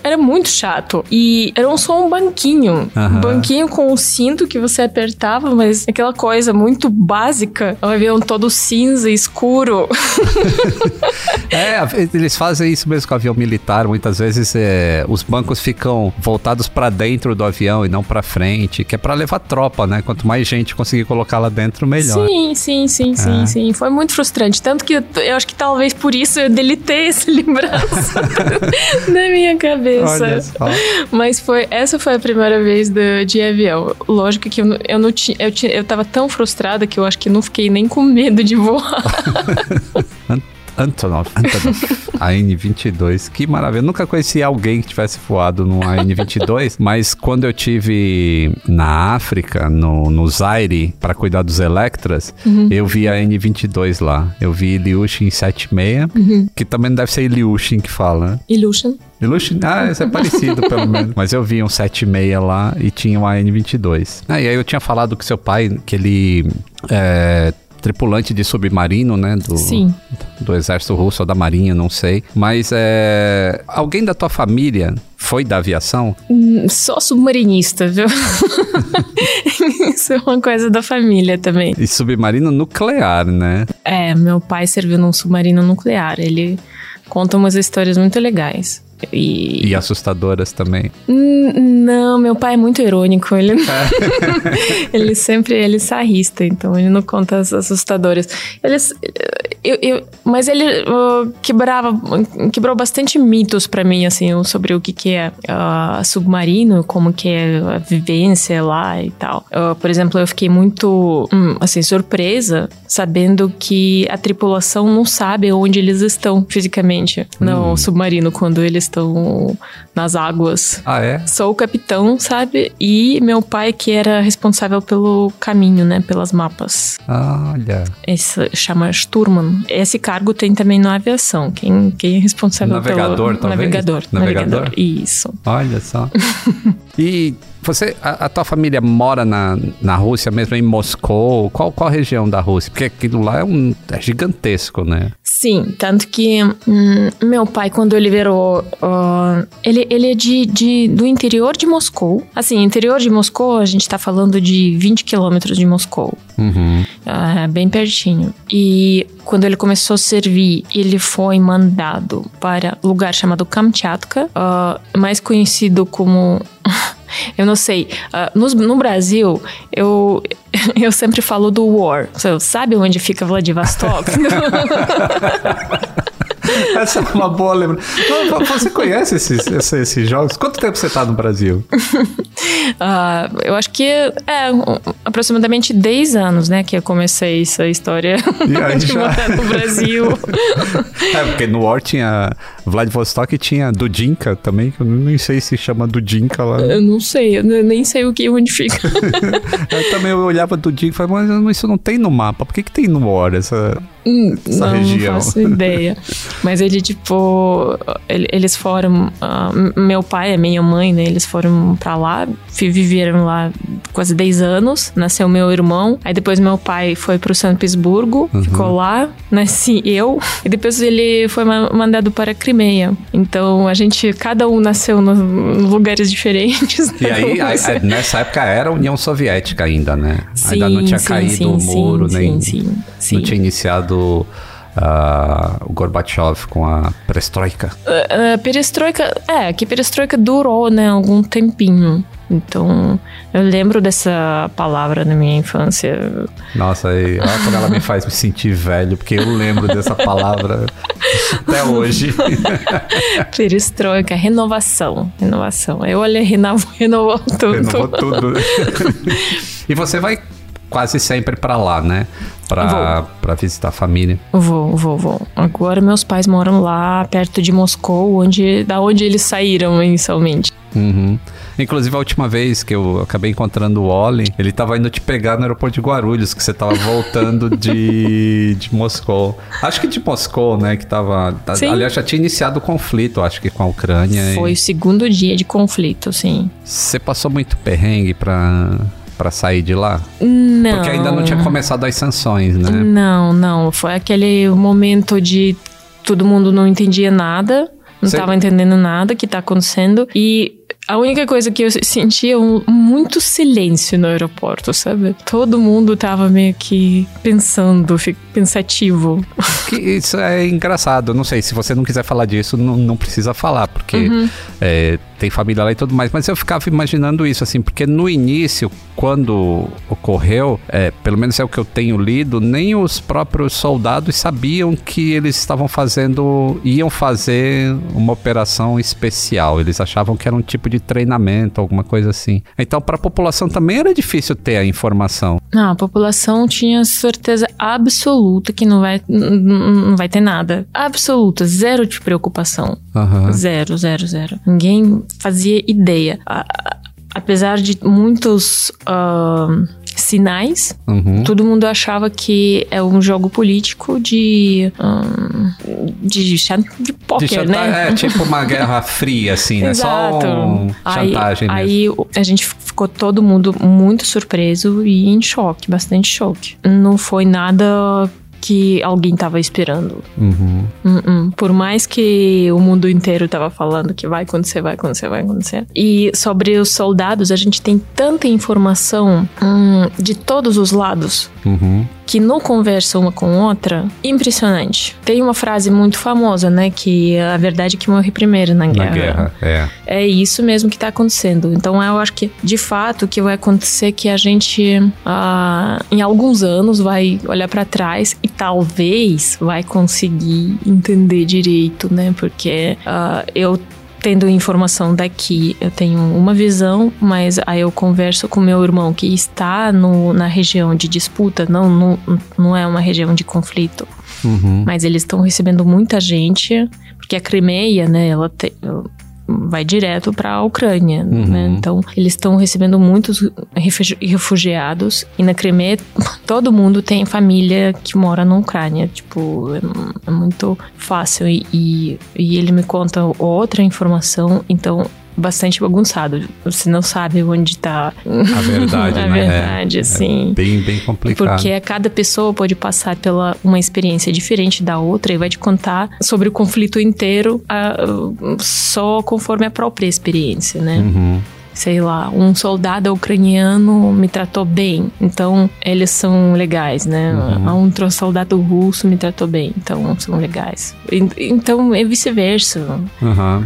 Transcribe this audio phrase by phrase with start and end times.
[0.02, 1.04] era muito chato.
[1.10, 2.90] E era só um banquinho.
[2.96, 7.76] Um banquinho com o cinto que você apertava, mas aquela coisa muito básica.
[7.82, 9.88] O avião todo cinza, escuro.
[11.50, 11.80] é,
[12.14, 13.86] eles fazem isso mesmo com o avião militar.
[13.86, 18.84] Muitas vezes é, os bancos ficam voltados para dentro do avião e não para frente,
[18.84, 20.02] que é para levar tropa, né?
[20.02, 22.26] Quanto mais gente conseguir colocar lá dentro, melhor.
[22.26, 23.46] Sim, sim, sim, sim, é.
[23.46, 23.72] sim.
[23.72, 24.62] Foi muito frustrante frustrante.
[24.62, 28.20] Tanto que eu, acho que talvez por isso eu delitei essa lembrança
[29.08, 30.38] na minha cabeça.
[31.10, 33.94] Mas foi, essa foi a primeira vez do, de avião.
[34.08, 37.30] Lógico que eu, eu não tinha, eu eu tava tão frustrada que eu acho que
[37.30, 39.02] não fiquei nem com medo de voar.
[40.76, 41.76] An- Antonov, Antonov,
[42.20, 43.78] AN-22, que maravilha.
[43.80, 49.68] Eu nunca conheci alguém que tivesse voado no AN-22, mas quando eu tive na África,
[49.68, 52.34] no, no Zaire, para cuidar dos Electras,
[52.70, 54.34] eu vi a AN-22 lá.
[54.40, 56.08] Eu vi Ilyushin 76,
[56.54, 58.40] que também não deve ser Ilyushin que fala, né?
[59.20, 61.12] Ilyushin, ah, esse é parecido pelo menos.
[61.16, 64.22] Mas eu vi um 76 lá e tinha um AN-22.
[64.28, 66.46] Ah, e aí eu tinha falado com seu pai que ele
[66.90, 67.52] é
[67.84, 69.36] tripulante de submarino, né?
[69.36, 69.94] Do, Sim.
[70.40, 72.24] do exército russo ou da marinha, não sei.
[72.34, 76.16] Mas é, alguém da tua família foi da aviação?
[76.30, 78.06] Hum, Só submarinista, viu?
[79.94, 81.74] Isso é uma coisa da família também.
[81.76, 83.66] E submarino nuclear, né?
[83.84, 86.18] É, meu pai serviu num submarino nuclear.
[86.18, 86.58] Ele
[87.10, 88.82] conta umas histórias muito legais.
[89.12, 90.90] E, E assustadoras também.
[91.08, 91.52] Hum,
[91.84, 93.34] Não, meu pai é muito irônico.
[93.34, 93.54] Ele,
[94.92, 98.28] ele sempre ele é sarrista, então ele não conta as assustadoras.
[98.62, 98.76] Ele,
[99.62, 101.92] eu, eu- mas ele uh, quebrava,
[102.52, 107.28] quebrou bastante mitos pra mim, assim, sobre o que, que é uh, submarino, como que
[107.28, 109.44] é a vivência lá e tal.
[109.52, 115.52] Uh, por exemplo, eu fiquei muito, hum, assim, surpresa sabendo que a tripulação não sabe
[115.52, 119.56] onde eles estão fisicamente no submarino quando eles estão
[119.94, 120.82] nas águas.
[120.84, 121.18] Ah, é?
[121.26, 122.72] Sou o capitão, sabe?
[122.80, 126.00] E meu pai que era responsável pelo caminho, né?
[126.00, 126.98] Pelas mapas.
[127.08, 127.84] Olha.
[128.06, 129.64] Esse chama Sturman.
[129.68, 131.50] Esse cargo tem também na aviação.
[131.50, 133.38] Quem, quem é responsável Navegador, pelo...
[133.38, 133.58] talvez?
[133.58, 134.02] Navegador.
[134.12, 134.70] Navegador?
[134.76, 135.32] Isso.
[135.44, 136.10] Olha só.
[136.98, 137.34] e
[137.66, 141.50] você, a, a tua família mora na, na Rússia mesmo, em Moscou?
[141.50, 142.70] Qual, qual região da Rússia?
[142.70, 145.12] Porque aquilo lá é, um, é gigantesco, né?
[145.22, 148.64] Sim, tanto que hum, meu pai, quando ele virou.
[148.80, 152.26] ó, ele, ele é de, de- do interior de Moscou.
[152.34, 156.16] Assim, interior de Moscou, a gente tá falando de 20 quilômetros de Moscou.
[156.38, 156.84] Uhum.
[157.04, 158.32] Ah, bem pertinho.
[158.50, 165.20] E quando ele começou a servir, ele foi mandado para lugar chamado Kamchatka, ah, mais
[165.20, 166.40] conhecido como.
[167.36, 167.88] Eu não sei.
[168.12, 169.42] ah, nos- no, Brasil,
[169.72, 170.22] eu,
[170.80, 172.08] eu sempre falo do War.
[172.12, 174.10] Você sabe onde fica Vladivostok?
[176.76, 177.82] Essa é uma boa lembrança.
[178.46, 180.36] Você conhece esses, esses, jogos?
[180.36, 181.64] Quanto tempo você tá no Brasil?
[182.80, 184.12] Ah, eu acho que é
[185.04, 188.16] aproximadamente 10 anos, né, que eu comecei essa história
[188.78, 190.18] de já- morar no Brasil.
[191.14, 192.30] É, porque no War tinha
[192.66, 196.58] Vladivostok e tinha Dudinka também, que eu nem sei se chama Dudinka lá.
[196.60, 198.88] Eu não sei, eu nem sei o que onde fica.
[199.70, 202.44] Eu também olhava Dudinka e falava, mas isso não tem no mapa.
[202.44, 205.14] Por que, que tem no War essa, Hum, não, região?
[205.14, 205.96] faço ideia.
[206.42, 209.10] Mas ele, tipo, ele- eles foram.
[209.54, 211.04] m- meu pai e minha mãe, né?
[211.04, 212.26] Eles foram pra lá,
[212.70, 213.50] viveram lá
[213.94, 214.92] quase 10 anos.
[214.94, 215.98] Nasceu meu irmão.
[216.04, 218.42] Aí depois meu pai foi pro São Petersburgo, Uhum.
[218.44, 219.08] ficou lá.
[219.30, 220.18] Nasci eu.
[220.44, 222.92] E depois ele foi ma- mandado para a Crimeia.
[223.12, 226.92] Então a gente, cada um nasceu no- em lugares diferentes.
[227.00, 227.78] E aí, sei.
[227.80, 230.18] nessa época era a União Soviética ainda, né?
[230.50, 233.14] ainda não Sim, tinha sim, caído sim, o muro, sim, nem sim, sim, sim.
[233.16, 234.26] não tinha iniciado
[234.76, 237.70] ah, o Gorbachev com a perestroika.
[237.86, 242.04] A perestroika, é, que perestroika durou, né, algum tempinho.
[242.30, 242.98] Então,
[243.32, 246.26] eu lembro dessa palavra na minha infância.
[246.54, 250.66] Nossa, e olha como ela me faz me sentir velho, porque eu lembro dessa palavra
[251.46, 252.14] até hoje.
[253.36, 255.84] Perestroika, renovação, renovação.
[255.84, 257.52] Eu olhei, renovou, renovou tudo.
[257.52, 258.32] Renovou tudo.
[259.68, 260.18] e você vai
[260.74, 262.04] quase sempre pra lá, né?
[262.48, 264.18] Pra, pra visitar a família.
[264.32, 265.22] Vou, vou, vou.
[265.36, 270.52] Agora meus pais moram lá, perto de Moscou, onde, da onde eles saíram inicialmente.
[270.74, 271.16] Uhum.
[271.56, 275.36] Inclusive, a última vez que eu acabei encontrando o Oli, ele tava indo te pegar
[275.36, 279.38] no aeroporto de Guarulhos, que você tava voltando de, de Moscou.
[279.62, 280.76] Acho que de Moscou, né?
[280.76, 281.36] Que tava.
[281.54, 281.68] Sim.
[281.68, 284.32] Aliás, já tinha iniciado o conflito, acho que com a Ucrânia.
[284.32, 286.50] e Foi o segundo dia de conflito, sim.
[286.64, 288.76] Você passou muito perrengue pra,
[289.16, 290.00] pra sair de lá?
[290.20, 290.76] Não.
[290.76, 292.70] Porque ainda não tinha começado as sanções, né?
[292.70, 293.72] Não, não.
[293.72, 295.56] Foi aquele momento de
[296.04, 300.06] todo mundo não entendia nada, não estava entendendo nada que tá acontecendo.
[300.14, 305.16] E A única coisa que eu sentia um, muito silêncio no aeroporto, sabe?
[305.24, 307.96] Todo mundo tava meio que pensando,
[308.32, 309.24] pensativo.
[309.72, 311.14] Isso é engraçado.
[311.14, 314.28] Não sei, se você não quiser falar disso, não, não precisa falar, porque uhum.
[314.60, 316.10] é, tem família lá e tudo mais.
[316.12, 321.44] Mas eu ficava imaginando isso, assim, porque no início, quando ocorreu, é, pelo menos é
[321.44, 326.90] o que eu tenho lido, nem os próprios soldados sabiam que eles estavam fazendo, iam
[326.90, 329.60] fazer uma operação especial.
[329.60, 332.42] Eles achavam que era um tipo de treinamento, alguma coisa assim.
[332.58, 335.40] Então, para a população também era difícil ter a informação.
[335.52, 340.66] Não, a população tinha certeza absoluta que não vai, não vai ter nada.
[340.72, 342.76] Absoluta, zero de preocupação.
[342.94, 343.32] Uhum.
[343.32, 344.38] Zero, zero, zero.
[344.46, 346.18] Ninguém fazia ideia.
[347.14, 348.70] apesar de muitos.
[348.82, 350.78] Uh, sinais.
[350.86, 351.24] Uhum.
[351.24, 354.72] Todo mundo achava que é um jogo político de.
[354.78, 357.88] Um, de, de poker, né?
[357.88, 359.74] É tipo uma guerra fria, assim, né?
[359.74, 362.06] Só um chantagem aí, mesmo.
[362.14, 366.56] Aí a gente ficou todo mundo muito surpreso e em choque, bastante choque.
[366.64, 368.10] Não foi nada
[368.44, 370.04] que alguém estava esperando.
[370.18, 370.66] Uhum.
[370.84, 371.32] Uh -uh.
[371.34, 375.66] Por mais que o mundo inteiro estava falando que vai acontecer, vai acontecer, vai acontecer.
[375.74, 381.30] E sobre os soldados, a gente tem tanta informação hum, de todos os lados.
[381.46, 384.96] Uhum que não conversam uma com outra, impressionante.
[385.04, 386.70] Tem uma frase muito famosa, né?
[386.70, 388.90] Que a verdade é que morre primeiro na guerra.
[388.90, 389.68] Na guerra, é.
[389.86, 391.52] É isso mesmo que está acontecendo.
[391.52, 395.80] Então eu acho que, de fato, o que vai acontecer é que a gente, ah,
[395.90, 402.14] em alguns anos, vai olhar para trás e talvez vai conseguir entender direito, né?
[402.16, 403.58] Porque ah, eu
[404.04, 409.06] tendo informação daqui, eu tenho uma visão, mas aí eu converso com meu irmão que
[409.06, 411.98] está no, na região de disputa, não, não,
[412.36, 413.88] não é uma região de conflito.
[414.22, 414.62] Uhum.
[414.66, 416.68] Mas eles estão recebendo muita gente,
[416.98, 418.52] porque a Crimeia, né, ela, te,
[419.26, 421.26] vai direto para a Ucrânia, uhum.
[421.26, 421.54] né?
[421.56, 423.28] Então, eles estão recebendo muitos
[424.00, 425.78] refugiados e na Crimeia
[426.26, 429.60] todo mundo tem família que mora na Ucrânia, tipo, é,
[430.06, 434.86] é muito fácil e, e, e ele me conta outra informação, então
[435.16, 436.28] bastante bagunçado.
[436.44, 439.20] Você não sabe onde está a verdade, a né?
[439.20, 440.30] verdade, é, sim.
[440.30, 441.28] É bem, bem complicado.
[441.28, 445.90] Porque cada pessoa pode passar pela uma experiência diferente da outra e vai te contar
[446.02, 447.42] sobre o conflito inteiro
[448.38, 450.78] só conforme a própria experiência, né?
[450.78, 451.20] Uhum
[451.54, 457.14] sei lá, um soldado ucraniano me tratou bem, então eles são legais, né?
[457.14, 457.70] Uhum.
[457.72, 460.74] Um soldado russo me tratou bem, então são legais.
[461.16, 462.80] Então é vice-versa.
[463.00, 463.44] Uhum.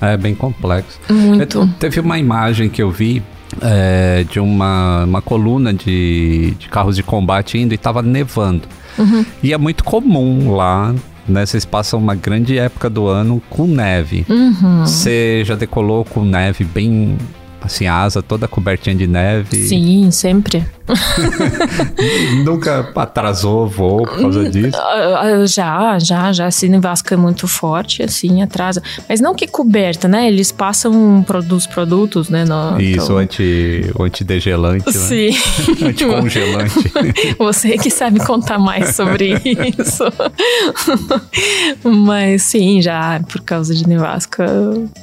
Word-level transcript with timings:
É 0.00 0.16
bem 0.16 0.34
complexo. 0.34 1.00
Muito. 1.08 1.58
Eu, 1.58 1.68
teve 1.78 2.00
uma 2.00 2.18
imagem 2.18 2.68
que 2.68 2.82
eu 2.82 2.90
vi 2.90 3.22
é, 3.60 4.24
de 4.30 4.38
uma, 4.38 5.04
uma 5.04 5.22
coluna 5.22 5.72
de, 5.72 6.52
de 6.58 6.68
carros 6.68 6.96
de 6.96 7.02
combate 7.02 7.58
indo 7.58 7.72
e 7.72 7.76
estava 7.76 8.02
nevando. 8.02 8.62
Uhum. 8.98 9.24
E 9.42 9.52
é 9.52 9.58
muito 9.58 9.84
comum 9.84 10.52
lá 10.54 10.94
né? 11.28 11.44
Vocês 11.44 11.64
passam 11.64 12.00
uma 12.00 12.14
grande 12.14 12.58
época 12.58 12.88
do 12.88 13.06
ano 13.06 13.42
com 13.50 13.66
neve. 13.66 14.24
Uhum. 14.28 14.80
Você 14.80 15.42
já 15.44 15.54
decolou 15.54 16.04
com 16.04 16.24
neve 16.24 16.64
bem 16.64 17.18
assim, 17.60 17.86
a 17.86 18.02
asa 18.02 18.22
toda 18.22 18.46
cobertinha 18.48 18.94
de 18.94 19.06
neve. 19.06 19.56
Sim, 19.56 20.10
sempre. 20.10 20.64
Nunca 22.44 22.90
atrasou 22.94 23.68
voo 23.68 24.04
por 24.04 24.20
causa 24.20 24.48
disso? 24.48 24.76
Ah, 24.76 25.20
ah, 25.20 25.46
já, 25.46 25.98
já, 25.98 26.32
já. 26.32 26.50
Se 26.50 26.68
nevasca 26.68 27.14
é 27.14 27.18
muito 27.18 27.46
forte, 27.46 28.02
assim, 28.02 28.42
atrasa. 28.42 28.82
Mas 29.08 29.20
não 29.20 29.34
que 29.34 29.46
coberta, 29.46 30.08
né? 30.08 30.26
Eles 30.28 30.50
passam 30.50 31.24
dos 31.46 31.66
produtos, 31.66 32.28
né? 32.28 32.44
No, 32.44 32.80
Isso, 32.80 33.04
então... 33.04 33.18
anti, 33.18 33.92
antidegelante, 34.00 34.86
né? 34.86 34.92
Sim. 34.92 35.30
Anticongelante. 35.84 36.92
Você 37.38 37.76
que 37.76 37.90
sabe 37.90 38.20
contar 38.20 38.58
mais 38.58 38.96
sobre 38.96 39.34
isso. 39.78 40.04
Mas 41.84 42.42
sim, 42.42 42.80
já 42.80 43.20
por 43.28 43.42
causa 43.42 43.74
de 43.74 43.86
nevasca 43.86 44.46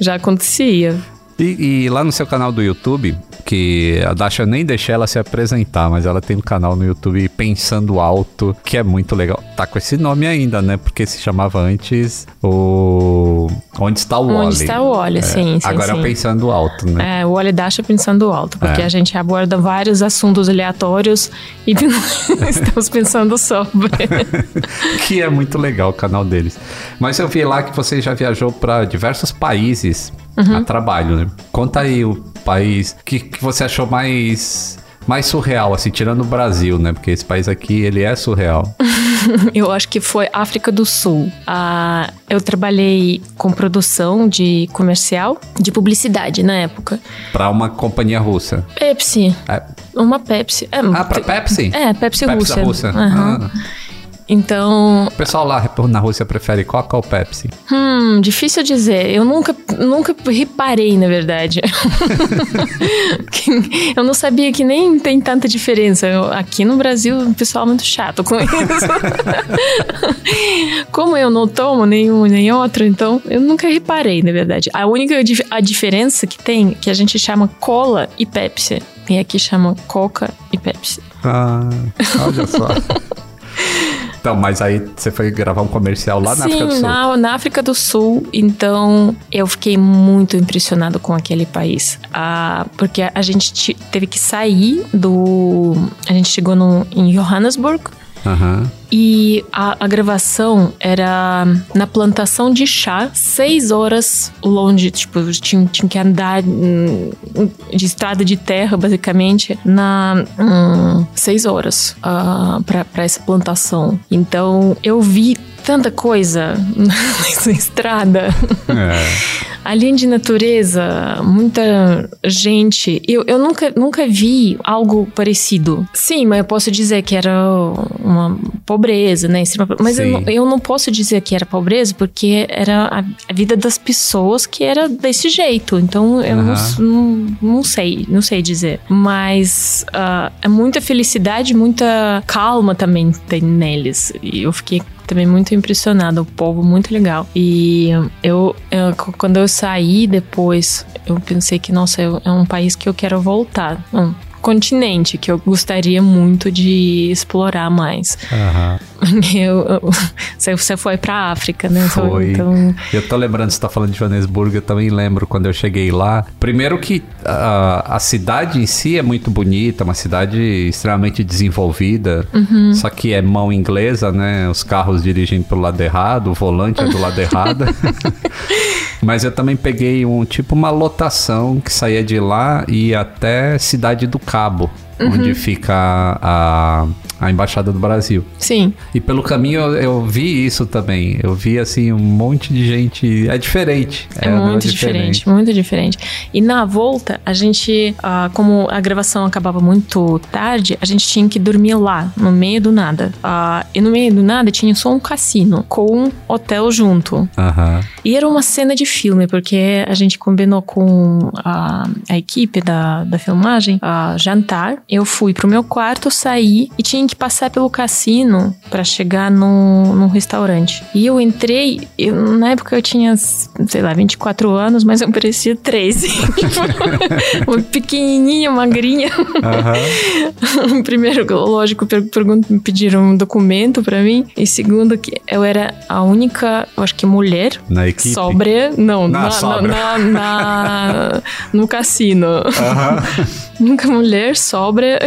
já 0.00 0.16
acontecia. 0.16 0.96
E, 1.38 1.84
e, 1.84 1.90
lá 1.90 2.02
no 2.02 2.10
seu 2.10 2.26
canal 2.26 2.50
do 2.50 2.62
YouTube, 2.62 3.16
que 3.44 4.02
a 4.08 4.14
Dasha 4.14 4.46
nem 4.46 4.64
deixa 4.64 4.92
ela 4.92 5.06
se 5.06 5.18
apresentar, 5.18 5.90
mas 5.90 6.06
ela 6.06 6.20
tem 6.20 6.34
um 6.34 6.40
canal 6.40 6.74
no 6.74 6.84
YouTube 6.84 7.28
Pensando 7.28 8.00
Alto, 8.00 8.56
que 8.64 8.78
é 8.78 8.82
muito 8.82 9.14
legal. 9.14 9.42
Tá 9.54 9.66
com 9.66 9.76
esse 9.76 9.98
nome 9.98 10.26
ainda, 10.26 10.62
né? 10.62 10.78
Porque 10.78 11.04
se 11.04 11.20
chamava 11.20 11.60
antes 11.60 12.26
o. 12.42 13.48
Onde 13.78 13.98
está 13.98 14.18
o 14.18 14.28
Wally? 14.28 14.46
Onde 14.46 14.54
está 14.54 14.80
o 14.80 14.96
Wally, 14.96 15.18
é. 15.18 15.22
sim, 15.22 15.60
sim. 15.60 15.68
Agora 15.68 15.92
sim. 15.92 16.00
é 16.00 16.02
Pensando 16.02 16.50
Alto, 16.50 16.90
né? 16.90 17.20
É, 17.20 17.26
o 17.26 17.32
Wally 17.34 17.52
Dasha 17.52 17.82
Pensando 17.82 18.32
Alto, 18.32 18.58
porque 18.58 18.80
é. 18.80 18.84
a 18.86 18.88
gente 18.88 19.16
aborda 19.18 19.58
vários 19.58 20.02
assuntos 20.02 20.48
aleatórios 20.48 21.30
e 21.66 21.72
estamos 22.48 22.88
pensando 22.88 23.36
sobre. 23.36 23.90
que 25.06 25.20
é 25.20 25.28
muito 25.28 25.58
legal 25.58 25.90
o 25.90 25.94
canal 25.94 26.24
deles. 26.24 26.58
Mas 26.98 27.18
eu 27.18 27.28
vi 27.28 27.44
lá 27.44 27.62
que 27.62 27.76
você 27.76 28.00
já 28.00 28.14
viajou 28.14 28.50
para 28.50 28.86
diversos 28.86 29.30
países 29.30 30.10
uhum. 30.36 30.56
a 30.56 30.62
trabalho, 30.62 31.16
né? 31.16 31.26
Conta 31.52 31.80
aí 31.80 32.04
o 32.04 32.16
país 32.44 32.96
que, 33.04 33.20
que 33.20 33.42
você 33.42 33.64
achou 33.64 33.86
mais 33.86 34.78
mais 35.06 35.26
surreal, 35.26 35.72
assim, 35.72 35.88
tirando 35.88 36.22
o 36.22 36.24
Brasil, 36.24 36.78
né? 36.78 36.92
Porque 36.92 37.12
esse 37.12 37.24
país 37.24 37.48
aqui, 37.48 37.82
ele 37.82 38.02
é 38.02 38.16
surreal. 38.16 38.74
eu 39.54 39.70
acho 39.70 39.88
que 39.88 40.00
foi 40.00 40.28
África 40.32 40.72
do 40.72 40.84
Sul. 40.84 41.30
Ah, 41.46 42.10
eu 42.28 42.40
trabalhei 42.40 43.22
com 43.38 43.52
produção 43.52 44.28
de 44.28 44.68
comercial, 44.72 45.40
de 45.60 45.70
publicidade 45.70 46.42
na 46.42 46.54
época. 46.54 46.98
Para 47.32 47.48
uma 47.48 47.68
companhia 47.68 48.18
russa. 48.18 48.66
Pepsi. 48.76 49.34
É. 49.48 49.62
Uma 49.94 50.18
Pepsi. 50.18 50.68
É, 50.72 50.80
ah, 50.80 51.04
para 51.04 51.20
Pepsi? 51.20 51.70
É, 51.72 51.94
Pepsi, 51.94 52.26
Pepsi 52.26 52.34
Rússia. 52.34 52.62
Rússia. 52.64 52.90
Uhum. 52.90 52.98
Ah. 52.98 53.50
Então. 54.28 55.06
O 55.06 55.10
pessoal 55.12 55.46
lá 55.46 55.70
na 55.88 56.00
Rússia 56.00 56.26
prefere 56.26 56.64
Coca 56.64 56.96
ou 56.96 57.02
Pepsi? 57.02 57.48
Hum, 57.70 58.20
difícil 58.20 58.62
dizer. 58.62 59.10
Eu 59.10 59.24
nunca, 59.24 59.54
nunca 59.78 60.14
reparei, 60.28 60.98
na 60.98 61.06
verdade. 61.06 61.60
eu 63.96 64.02
não 64.02 64.14
sabia 64.14 64.52
que 64.52 64.64
nem 64.64 64.98
tem 64.98 65.20
tanta 65.20 65.46
diferença. 65.46 66.06
Eu, 66.06 66.32
aqui 66.32 66.64
no 66.64 66.76
Brasil, 66.76 67.18
o 67.18 67.34
pessoal 67.34 67.64
é 67.64 67.68
muito 67.68 67.84
chato 67.84 68.24
com 68.24 68.36
isso. 68.42 68.86
Como 70.90 71.16
eu 71.16 71.30
não 71.30 71.46
tomo 71.46 71.86
nenhum 71.86 72.24
nem 72.24 72.50
outro, 72.52 72.84
então 72.84 73.22
eu 73.26 73.40
nunca 73.40 73.68
reparei, 73.68 74.22
na 74.22 74.32
verdade. 74.32 74.70
A 74.72 74.86
única 74.86 75.14
a 75.50 75.60
diferença 75.60 76.26
que 76.26 76.38
tem, 76.38 76.70
que 76.70 76.90
a 76.90 76.94
gente 76.94 77.18
chama 77.18 77.48
cola 77.60 78.08
e 78.18 78.26
Pepsi. 78.26 78.82
E 79.08 79.18
aqui 79.18 79.38
chama 79.38 79.76
Coca 79.86 80.30
e 80.52 80.58
Pepsi. 80.58 81.00
Ah, 81.22 81.68
olha 82.26 82.46
só. 82.46 82.68
Então, 84.26 84.34
mas 84.34 84.60
aí 84.60 84.84
você 84.96 85.12
foi 85.12 85.30
gravar 85.30 85.62
um 85.62 85.68
comercial 85.68 86.20
lá 86.20 86.34
Sim, 86.34 86.40
na 86.40 86.46
África 86.46 86.66
do 86.66 86.72
Sul. 86.72 86.82
Na, 86.82 87.16
na 87.16 87.34
África 87.34 87.62
do 87.62 87.74
Sul. 87.76 88.26
Então, 88.32 89.16
eu 89.30 89.46
fiquei 89.46 89.76
muito 89.76 90.36
impressionado 90.36 90.98
com 90.98 91.14
aquele 91.14 91.46
país. 91.46 91.96
Ah, 92.12 92.66
porque 92.76 93.08
a 93.14 93.22
gente 93.22 93.72
teve 93.92 94.08
que 94.08 94.18
sair 94.18 94.84
do. 94.92 95.74
A 96.08 96.12
gente 96.12 96.28
chegou 96.28 96.56
no, 96.56 96.84
em 96.90 97.12
Johannesburg. 97.12 97.84
Uhum. 98.24 98.68
E 98.90 99.44
a, 99.52 99.76
a, 99.84 99.88
gravação 99.88 100.72
era 100.78 101.46
na 101.74 101.86
plantação 101.86 102.52
de 102.52 102.66
chá, 102.66 103.10
seis 103.12 103.70
horas 103.70 104.32
longe, 104.42 104.90
tipo, 104.90 105.20
tinha, 105.32 105.66
tinha 105.66 105.88
que 105.88 105.98
andar 105.98 106.42
hum, 106.44 107.10
de 107.74 107.84
estrada 107.84 108.24
de 108.24 108.36
terra, 108.36 108.76
basicamente, 108.76 109.58
na 109.64 110.24
hum, 110.38 111.06
seis 111.14 111.44
horas 111.44 111.96
uh, 111.98 112.62
para 112.62 113.04
essa 113.04 113.20
plantação. 113.20 113.98
Então 114.10 114.76
eu 114.82 115.00
vi 115.00 115.36
tanta 115.64 115.90
coisa 115.90 116.54
nessa 116.76 117.50
estrada. 117.50 118.28
É. 118.68 119.46
Além 119.66 119.94
de 119.96 120.06
natureza, 120.06 121.20
muita 121.24 122.08
gente. 122.24 123.02
Eu, 123.06 123.24
eu 123.26 123.38
nunca, 123.38 123.72
nunca 123.76 124.06
vi 124.06 124.56
algo 124.62 125.08
parecido. 125.14 125.86
Sim, 125.92 126.26
mas 126.26 126.38
eu 126.38 126.44
posso 126.44 126.70
dizer 126.70 127.02
que 127.02 127.16
era 127.16 127.32
uma 127.98 128.38
pobreza, 128.64 129.26
né? 129.26 129.42
Mas 129.80 129.98
eu, 129.98 130.22
eu, 130.28 130.46
não 130.46 130.60
posso 130.60 130.90
dizer 130.90 131.20
que 131.20 131.34
era 131.34 131.44
pobreza 131.44 131.92
porque 131.94 132.46
era 132.48 132.84
a, 132.84 132.98
a, 133.00 133.32
vida 133.32 133.56
das 133.56 133.76
pessoas 133.76 134.46
que 134.46 134.62
era 134.62 134.88
desse 134.88 135.28
jeito. 135.28 135.78
Então 135.78 136.22
eu 136.22 136.36
uhum. 136.36 136.44
não, 136.44 136.54
não, 136.78 137.36
não, 137.42 137.62
sei, 137.64 138.06
não 138.08 138.22
sei 138.22 138.40
dizer. 138.42 138.78
Mas 138.88 139.84
uh, 139.88 140.32
é 140.42 140.48
muita 140.48 140.80
felicidade, 140.80 141.54
muita 141.54 142.22
calma 142.26 142.74
também 142.74 143.10
tem 143.28 143.40
neles. 143.40 144.12
E 144.22 144.42
eu 144.42 144.52
fiquei 144.52 144.80
também 145.06 145.26
muito 145.26 145.54
impressionada, 145.54 146.20
o 146.20 146.24
povo 146.24 146.62
muito 146.62 146.92
legal. 146.92 147.26
E 147.34 147.90
eu, 148.22 148.54
eu, 148.70 148.94
quando 149.16 149.38
eu 149.38 149.48
saí 149.48 150.06
depois, 150.06 150.86
eu 151.06 151.18
pensei 151.20 151.58
que, 151.58 151.72
nossa, 151.72 152.02
é 152.02 152.30
um 152.30 152.44
país 152.44 152.74
que 152.74 152.88
eu 152.88 152.94
quero 152.94 153.20
voltar. 153.20 153.84
Continente 154.46 155.18
que 155.18 155.28
eu 155.28 155.38
gostaria 155.38 156.00
muito 156.00 156.52
de 156.52 157.10
explorar 157.10 157.68
mais. 157.68 158.16
Uhum. 158.30 158.78
Eu, 159.36 159.60
eu, 159.66 159.90
você 160.56 160.74
foi 160.76 160.96
pra 160.96 161.30
África, 161.30 161.68
né? 161.68 161.86
Foi. 161.88 162.32
Então... 162.32 162.74
Eu 162.92 163.06
tô 163.06 163.14
lembrando, 163.16 163.50
você 163.50 163.60
tá 163.60 163.68
falando 163.68 163.90
de 163.90 163.98
Joanesburgo, 163.98 164.56
eu 164.56 164.62
também 164.62 164.88
lembro 164.88 165.26
quando 165.26 165.46
eu 165.46 165.52
cheguei 165.52 165.90
lá. 165.90 166.24
Primeiro 166.40 166.78
que 166.78 167.02
a, 167.22 167.96
a 167.96 167.98
cidade 167.98 168.58
em 168.58 168.64
si 168.64 168.96
é 168.96 169.02
muito 169.02 169.30
bonita, 169.30 169.84
uma 169.84 169.92
cidade 169.92 170.40
extremamente 170.40 171.22
desenvolvida, 171.22 172.26
uhum. 172.32 172.72
só 172.72 172.88
que 172.88 173.12
é 173.12 173.20
mão 173.20 173.52
inglesa, 173.52 174.10
né? 174.10 174.48
Os 174.48 174.62
carros 174.62 175.02
dirigem 175.02 175.42
pelo 175.42 175.60
lado 175.60 175.80
errado, 175.80 176.30
o 176.30 176.34
volante 176.34 176.80
é 176.80 176.88
do 176.88 176.98
lado 176.98 177.20
errado. 177.20 177.66
Mas 179.02 179.24
eu 179.24 179.30
também 179.30 179.56
peguei 179.56 180.06
um 180.06 180.24
tipo 180.24 180.54
uma 180.54 180.70
lotação 180.70 181.60
que 181.60 181.72
saía 181.72 182.02
de 182.02 182.18
lá 182.18 182.64
e 182.66 182.88
ia 182.88 183.02
até 183.02 183.58
Cidade 183.58 184.06
do 184.06 184.18
Cabo 184.18 184.35
cabo 184.36 184.68
uhum. 185.00 185.12
onde 185.12 185.34
fica 185.34 185.74
a, 186.20 186.86
a 187.20 187.30
Embaixada 187.30 187.72
do 187.72 187.78
Brasil. 187.78 188.24
Sim. 188.38 188.72
E 188.94 189.00
pelo 189.00 189.22
caminho 189.22 189.60
eu, 189.60 189.74
eu, 189.74 190.02
vi 190.04 190.46
isso 190.46 190.66
também. 190.66 191.18
Eu 191.22 191.34
vi, 191.34 191.58
assim, 191.58 191.92
um 191.92 191.98
monte 191.98 192.52
de 192.52 192.66
gente. 192.66 193.28
É 193.28 193.38
diferente. 193.38 194.08
É, 194.20 194.28
é 194.28 194.30
muito 194.30 194.68
diferente, 194.68 195.12
diferente, 195.12 195.28
muito 195.28 195.52
diferente. 195.52 195.98
E 196.32 196.40
na 196.40 196.64
volta, 196.64 197.20
a 197.24 197.32
gente, 197.32 197.94
uh, 197.98 198.30
como 198.32 198.68
a 198.70 198.80
gravação 198.80 199.24
acabava 199.24 199.60
muito 199.60 200.20
tarde, 200.30 200.76
a 200.80 200.86
gente 200.86 201.06
tinha 201.06 201.28
que 201.28 201.38
dormir 201.38 201.74
lá, 201.74 202.12
no 202.16 202.30
meio 202.30 202.60
do 202.60 202.72
nada. 202.72 203.12
Uh, 203.18 203.66
e 203.74 203.80
no 203.80 203.90
meio 203.90 204.14
do 204.14 204.22
nada 204.22 204.50
tinha 204.50 204.74
só 204.74 204.92
um 204.92 205.00
cassino 205.00 205.64
com 205.68 206.04
um 206.04 206.12
hotel 206.28 206.70
junto. 206.70 207.16
Uhum. 207.16 207.80
E 208.04 208.16
era 208.16 208.28
uma 208.28 208.42
cena 208.42 208.74
de 208.74 208.86
filme, 208.86 209.26
porque 209.26 209.84
a 209.86 209.94
gente 209.94 210.18
combinou 210.18 210.62
com 210.62 211.30
a, 211.36 211.88
a 212.08 212.16
equipe 212.16 212.60
da, 212.60 213.04
da 213.04 213.18
filmagem 213.18 213.78
a 213.82 214.16
jantar 214.18 214.82
eu 214.88 215.04
fui 215.04 215.34
pro 215.34 215.48
meu 215.48 215.64
quarto, 215.64 216.10
saí 216.10 216.70
e 216.78 216.82
tinha 216.82 217.06
que 217.06 217.16
passar 217.16 217.50
pelo 217.50 217.68
cassino 217.68 218.54
para 218.70 218.84
chegar 218.84 219.30
no, 219.30 219.94
no 219.94 220.06
restaurante. 220.06 220.82
E 220.94 221.06
eu 221.06 221.20
entrei, 221.20 221.88
eu, 221.98 222.14
na 222.14 222.50
época 222.50 222.76
eu 222.76 222.82
tinha, 222.82 223.16
sei 223.16 223.82
lá, 223.82 223.92
24 223.92 224.50
anos, 224.50 224.84
mas 224.84 225.00
eu 225.00 225.10
parecia 225.10 225.56
13. 225.56 226.08
Tipo, 226.08 227.62
pequenininha, 227.70 228.50
magrinha. 228.50 229.10
Uhum. 229.18 230.82
Primeiro, 230.84 231.26
lógico, 231.34 231.84
pergunto, 231.86 232.60
pediram 232.60 233.02
um 233.02 233.16
documento 233.16 233.82
para 233.82 234.02
mim. 234.02 234.24
E 234.36 234.46
segundo, 234.46 234.96
que 234.96 235.20
eu 235.26 235.42
era 235.42 235.74
a 235.88 236.02
única, 236.02 236.68
eu 236.76 236.82
acho 236.84 236.94
que 236.94 237.06
mulher. 237.06 237.60
Na 237.68 237.88
equipe? 237.88 238.14
Sóbria. 238.14 238.70
Não, 238.76 239.08
na, 239.08 239.30
na, 239.40 239.62
na, 239.62 239.98
na 239.98 241.22
no 241.52 241.66
cassino. 241.66 242.26
Uhum. 242.26 243.46
única 243.60 243.88
mulher 243.88 244.36
sóbria 244.36 244.66
obra, 244.66 244.98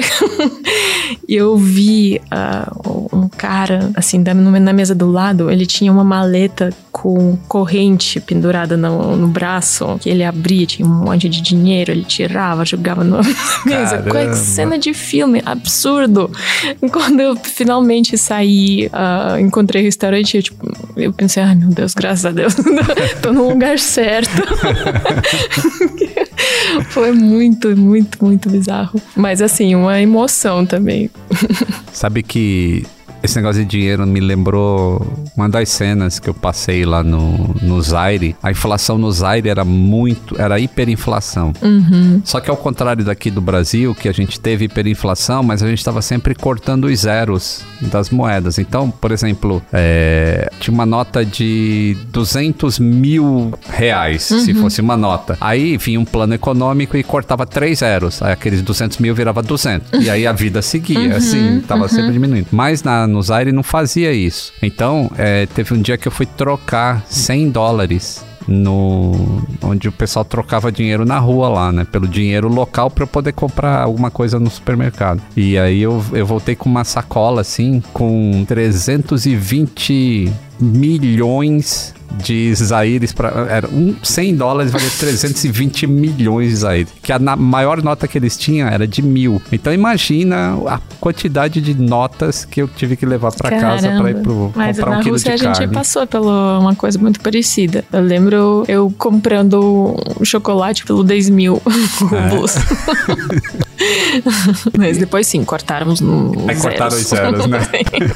eu 1.27 1.57
vi 1.57 2.19
uh, 2.33 3.15
um 3.15 3.27
cara, 3.27 3.91
assim, 3.95 4.19
na 4.19 4.73
mesa 4.73 4.95
do 4.95 5.11
lado, 5.11 5.51
ele 5.51 5.65
tinha 5.65 5.91
uma 5.91 6.03
maleta 6.03 6.73
com 6.91 7.37
corrente 7.47 8.19
pendurada 8.19 8.75
no, 8.75 9.15
no 9.15 9.27
braço, 9.27 9.97
que 10.01 10.09
ele 10.09 10.23
abria, 10.23 10.65
tinha 10.65 10.87
um 10.87 11.05
monte 11.05 11.29
de 11.29 11.41
dinheiro, 11.41 11.91
ele 11.91 12.03
tirava, 12.03 12.65
jogava 12.65 13.03
na 13.03 13.17
mesa. 13.65 14.01
Caramba. 14.01 14.33
Cena 14.33 14.77
de 14.77 14.93
filme, 14.93 15.41
absurdo. 15.45 16.31
Quando 16.91 17.19
eu 17.19 17.35
finalmente 17.35 18.17
saí, 18.17 18.87
uh, 18.87 19.39
encontrei 19.39 19.81
o 19.81 19.85
restaurante, 19.85 20.37
eu, 20.37 20.43
tipo, 20.43 20.71
eu 20.97 21.13
pensei, 21.13 21.43
ai 21.43 21.55
meu 21.55 21.69
Deus, 21.69 21.93
graças 21.93 22.25
a 22.25 22.31
Deus, 22.31 22.55
tô 23.21 23.31
no 23.31 23.49
lugar 23.49 23.77
certo. 23.77 24.41
Foi 26.89 27.11
muito, 27.11 27.75
muito, 27.75 28.23
muito 28.23 28.49
bizarro. 28.49 29.01
Mas 29.15 29.41
assim, 29.41 29.75
uma 29.75 30.01
emoção 30.01 30.65
também. 30.65 31.09
Sabe 31.91 32.23
que 32.23 32.85
esse 33.21 33.35
negócio 33.35 33.63
de 33.63 33.69
dinheiro 33.69 34.05
me 34.05 34.19
lembrou 34.19 35.05
uma 35.35 35.49
das 35.49 35.69
cenas 35.69 36.19
que 36.19 36.29
eu 36.29 36.33
passei 36.33 36.85
lá 36.85 37.03
no, 37.03 37.55
no 37.61 37.81
Zaire. 37.81 38.35
A 38.41 38.51
inflação 38.51 38.97
no 38.97 39.11
Zaire 39.11 39.49
era 39.49 39.65
muito, 39.65 40.39
era 40.39 40.59
hiperinflação. 40.59 41.53
Uhum. 41.61 42.21
Só 42.23 42.39
que 42.39 42.49
ao 42.49 42.57
contrário 42.57 43.03
daqui 43.03 43.29
do 43.29 43.41
Brasil, 43.41 43.93
que 43.93 44.07
a 44.07 44.11
gente 44.11 44.39
teve 44.39 44.65
hiperinflação, 44.65 45.43
mas 45.43 45.61
a 45.61 45.67
gente 45.67 45.79
estava 45.79 46.01
sempre 46.01 46.33
cortando 46.33 46.85
os 46.85 46.99
zeros 46.99 47.63
das 47.81 48.09
moedas. 48.09 48.57
Então, 48.57 48.89
por 48.89 49.11
exemplo, 49.11 49.61
é, 49.73 50.49
tinha 50.59 50.73
uma 50.73 50.85
nota 50.85 51.25
de 51.25 51.97
200 52.11 52.79
mil 52.79 53.53
reais, 53.69 54.31
uhum. 54.31 54.39
se 54.39 54.53
fosse 54.53 54.81
uma 54.81 54.95
nota. 54.95 55.37
Aí 55.41 55.77
vinha 55.77 55.99
um 55.99 56.05
plano 56.05 56.33
econômico 56.33 56.95
e 56.95 57.03
cortava 57.03 57.45
três 57.45 57.79
zeros. 57.79 58.21
Aí 58.21 58.31
aqueles 58.31 58.61
200 58.61 58.97
mil 58.99 59.13
virava 59.13 59.41
200. 59.41 60.05
E 60.05 60.09
aí 60.09 60.25
a 60.25 60.31
vida 60.31 60.61
seguia, 60.61 60.99
uhum. 60.99 61.15
assim, 61.15 61.61
tava 61.67 61.87
sempre 61.87 62.07
uhum. 62.07 62.13
diminuindo. 62.13 62.47
Mas 62.51 62.83
na 62.83 63.08
no 63.09 63.21
Zaire 63.21 63.51
não 63.51 63.63
fazia 63.63 64.13
isso. 64.13 64.53
Então, 64.61 65.11
é, 65.17 65.45
teve 65.47 65.73
um 65.73 65.81
dia 65.81 65.97
que 65.97 66.07
eu 66.07 66.11
fui 66.11 66.25
trocar 66.25 67.03
100 67.07 67.49
dólares 67.49 68.23
no 68.47 69.43
onde 69.61 69.87
o 69.87 69.91
pessoal 69.91 70.25
trocava 70.25 70.71
dinheiro 70.71 71.05
na 71.05 71.19
rua 71.19 71.47
lá, 71.49 71.71
né? 71.71 71.85
Pelo 71.85 72.07
dinheiro 72.07 72.47
local 72.47 72.89
para 72.89 73.03
eu 73.03 73.07
poder 73.07 73.31
comprar 73.33 73.81
alguma 73.81 74.09
coisa 74.09 74.39
no 74.39 74.49
supermercado. 74.49 75.21
E 75.37 75.57
aí 75.57 75.81
eu, 75.81 76.03
eu 76.13 76.25
voltei 76.25 76.55
com 76.55 76.67
uma 76.67 76.83
sacola 76.83 77.41
assim 77.41 77.81
com 77.93 78.43
320 78.47 80.33
milhões 80.59 81.93
de 82.17 82.53
Zaires 82.55 83.11
para 83.11 83.29
era 83.49 83.67
um 83.67 83.95
100 84.01 84.35
dólares 84.35 84.71
valia 84.71 84.89
320 84.99 85.87
milhões 85.87 86.49
de 86.49 86.55
Zaires 86.57 86.89
que 87.01 87.11
a 87.11 87.19
na, 87.19 87.35
maior 87.35 87.81
nota 87.83 88.07
que 88.07 88.17
eles 88.17 88.37
tinham 88.37 88.67
era 88.67 88.87
de 88.87 89.01
mil 89.01 89.41
então 89.51 89.73
imagina 89.73 90.57
a 90.67 90.79
quantidade 90.99 91.61
de 91.61 91.73
notas 91.75 92.45
que 92.45 92.61
eu 92.61 92.67
tive 92.67 92.95
que 92.95 93.05
levar 93.05 93.31
para 93.31 93.49
casa 93.59 93.89
para 93.89 94.11
ir 94.11 94.21
pro 94.21 94.51
Mas 94.55 94.77
comprar 94.77 94.99
um 94.99 95.01
quilo 95.01 95.15
Rússia 95.15 95.35
de 95.35 95.41
a 95.41 95.51
carne. 95.51 95.65
gente 95.65 95.73
passou 95.73 96.05
por 96.07 96.19
uma 96.21 96.75
coisa 96.75 96.97
muito 96.99 97.19
parecida 97.19 97.83
eu 97.91 98.01
lembro 98.01 98.63
eu 98.67 98.93
comprando 98.97 99.95
um 100.19 100.25
chocolate 100.25 100.85
pelo 100.85 101.03
10 101.03 101.29
mil 101.29 101.61
rublos 102.01 102.55
é. 102.57 103.59
Mas 104.77 104.97
depois 104.97 105.27
sim, 105.27 105.43
cortáramos 105.43 106.01
no 106.01 106.31
Aí 106.47 106.55
zeros. 106.55 106.61
cortaram 106.61 106.97
os 106.97 107.07
zeros, 107.07 107.45
né? 107.47 107.59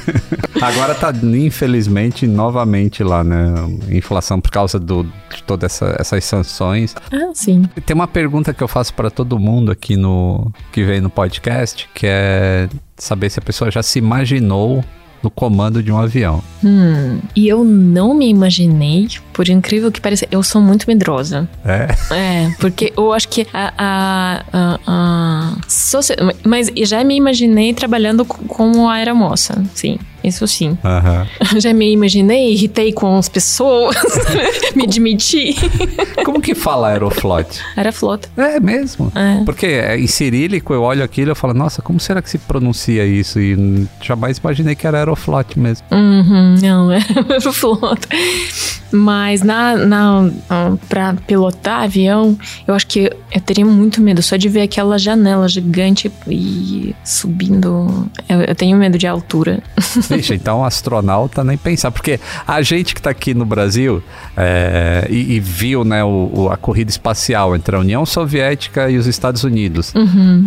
Agora 0.60 0.94
tá, 0.94 1.12
infelizmente, 1.22 2.26
novamente 2.26 3.02
lá, 3.02 3.24
né? 3.24 3.52
Inflação 3.90 4.40
por 4.40 4.50
causa 4.50 4.78
do, 4.78 5.04
de 5.04 5.42
todas 5.46 5.72
essa, 5.72 5.96
essas 5.98 6.24
sanções. 6.24 6.94
Ah, 7.12 7.30
sim. 7.34 7.64
Tem 7.84 7.94
uma 7.94 8.08
pergunta 8.08 8.52
que 8.52 8.62
eu 8.62 8.68
faço 8.68 8.94
para 8.94 9.10
todo 9.10 9.38
mundo 9.38 9.70
aqui 9.70 9.96
no 9.96 10.52
que 10.72 10.84
vem 10.84 11.00
no 11.00 11.10
podcast, 11.10 11.88
que 11.94 12.06
é 12.06 12.68
saber 12.96 13.30
se 13.30 13.38
a 13.38 13.42
pessoa 13.42 13.70
já 13.70 13.82
se 13.82 13.98
imaginou 13.98 14.84
no 15.24 15.30
comando 15.30 15.82
de 15.82 15.90
um 15.90 15.98
avião. 15.98 16.42
Hum, 16.62 17.18
e 17.34 17.48
eu 17.48 17.64
não 17.64 18.14
me 18.14 18.28
imaginei, 18.28 19.08
por 19.32 19.48
incrível 19.48 19.90
que 19.90 20.00
pareça, 20.00 20.28
eu 20.30 20.42
sou 20.42 20.60
muito 20.60 20.84
medrosa. 20.86 21.48
É? 21.64 21.88
É, 22.14 22.54
porque 22.60 22.92
eu 22.94 23.10
acho 23.12 23.28
que 23.28 23.46
a. 23.52 23.72
a, 23.78 24.44
a, 24.52 24.78
a 24.86 25.56
mas 26.44 26.70
já 26.76 27.02
me 27.02 27.16
imaginei 27.16 27.72
trabalhando 27.72 28.24
como 28.24 28.88
aeromoça, 28.88 29.64
sim. 29.74 29.98
Isso 30.24 30.48
sim. 30.48 30.78
Aham. 30.82 31.26
Já 31.60 31.72
me 31.74 31.92
imaginei, 31.92 32.52
irritei 32.52 32.92
com 32.92 33.16
as 33.16 33.28
pessoas, 33.28 33.94
me 34.74 34.84
admiti. 34.84 35.54
Como 36.24 36.40
que 36.40 36.54
fala 36.54 36.88
Aeroflot? 36.88 37.60
Era 37.76 37.92
flota. 37.92 38.28
É 38.36 38.58
mesmo. 38.58 39.12
É. 39.14 39.44
Porque 39.44 39.66
é, 39.66 39.98
em 39.98 40.06
cirílico 40.06 40.72
eu 40.72 40.82
olho 40.82 41.04
aquilo 41.04 41.30
e 41.30 41.32
eu 41.32 41.36
falo, 41.36 41.52
nossa, 41.52 41.82
como 41.82 42.00
será 42.00 42.22
que 42.22 42.30
se 42.30 42.38
pronuncia 42.38 43.04
isso? 43.04 43.38
E 43.38 43.86
jamais 44.00 44.38
imaginei 44.38 44.74
que 44.74 44.86
era 44.86 44.98
Aeroflot 44.98 45.58
mesmo. 45.58 45.86
Uhum, 45.92 46.56
não, 46.62 46.90
era 46.90 47.52
flota. 47.52 48.08
Mas 48.90 49.42
na, 49.42 49.76
na, 49.76 50.30
pra 50.88 51.14
pilotar 51.26 51.82
avião, 51.82 52.38
eu 52.66 52.74
acho 52.74 52.86
que 52.86 53.10
eu 53.32 53.40
teria 53.40 53.66
muito 53.66 54.00
medo 54.00 54.22
só 54.22 54.36
de 54.36 54.48
ver 54.48 54.62
aquela 54.62 54.96
janela 54.98 55.48
gigante 55.48 56.10
e 56.28 56.94
subindo. 57.04 58.08
Eu, 58.28 58.42
eu 58.42 58.54
tenho 58.54 58.76
medo 58.76 58.96
de 58.96 59.06
altura. 59.06 59.62
Vixe, 60.16 60.34
então 60.34 60.64
astronauta 60.64 61.42
nem 61.44 61.56
pensar. 61.56 61.90
Porque 61.90 62.18
a 62.46 62.62
gente 62.62 62.94
que 62.94 63.02
tá 63.02 63.10
aqui 63.10 63.34
no 63.34 63.44
Brasil 63.44 64.02
é, 64.36 65.06
e, 65.10 65.34
e 65.34 65.40
viu 65.40 65.84
né, 65.84 66.02
o- 66.04 66.30
o- 66.34 66.48
a 66.50 66.56
corrida 66.56 66.90
espacial 66.90 67.54
entre 67.54 67.76
a 67.76 67.78
União 67.78 68.04
Soviética 68.06 68.90
e 68.90 68.96
os 68.96 69.06
Estados 69.06 69.44
Unidos, 69.44 69.92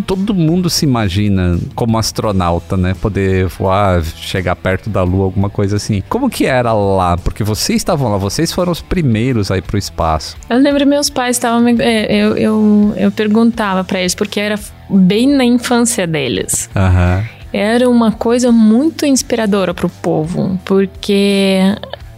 todo 0.05 0.33
mundo 0.33 0.69
se 0.69 0.85
imagina 0.85 1.57
como 1.75 1.97
astronauta, 1.97 2.75
né? 2.77 2.93
Poder 3.01 3.47
voar, 3.47 4.03
chegar 4.03 4.55
perto 4.55 4.89
da 4.89 5.03
Lua, 5.03 5.25
alguma 5.25 5.49
coisa 5.49 5.75
assim. 5.77 6.01
Como 6.09 6.29
que 6.29 6.45
era 6.45 6.73
lá? 6.73 7.17
Porque 7.17 7.43
vocês 7.43 7.77
estavam 7.77 8.11
lá, 8.11 8.17
vocês 8.17 8.51
foram 8.51 8.71
os 8.71 8.81
primeiros 8.81 9.51
a 9.51 9.57
ir 9.57 9.61
pro 9.61 9.77
espaço. 9.77 10.35
Eu 10.49 10.57
lembro 10.59 10.85
meus 10.85 11.09
pais 11.09 11.35
estavam. 11.37 11.61
me- 11.61 11.81
é, 11.81 12.07
Eu, 12.17 12.35
eu, 12.37 12.93
eu 12.97 13.11
perguntava 13.11 13.83
pra 13.83 13.99
eles, 13.99 14.15
porque 14.15 14.39
era 14.39 14.59
bem 14.89 15.27
na 15.27 15.43
infância 15.45 16.07
deles. 16.07 16.69
Aham. 16.75 17.23
Era 17.57 17.89
uma 17.89 18.11
coisa 18.11 18.51
muito 18.51 19.05
inspiradora 19.05 19.73
pro 19.73 19.89
povo, 19.89 20.59
porque 20.65 21.59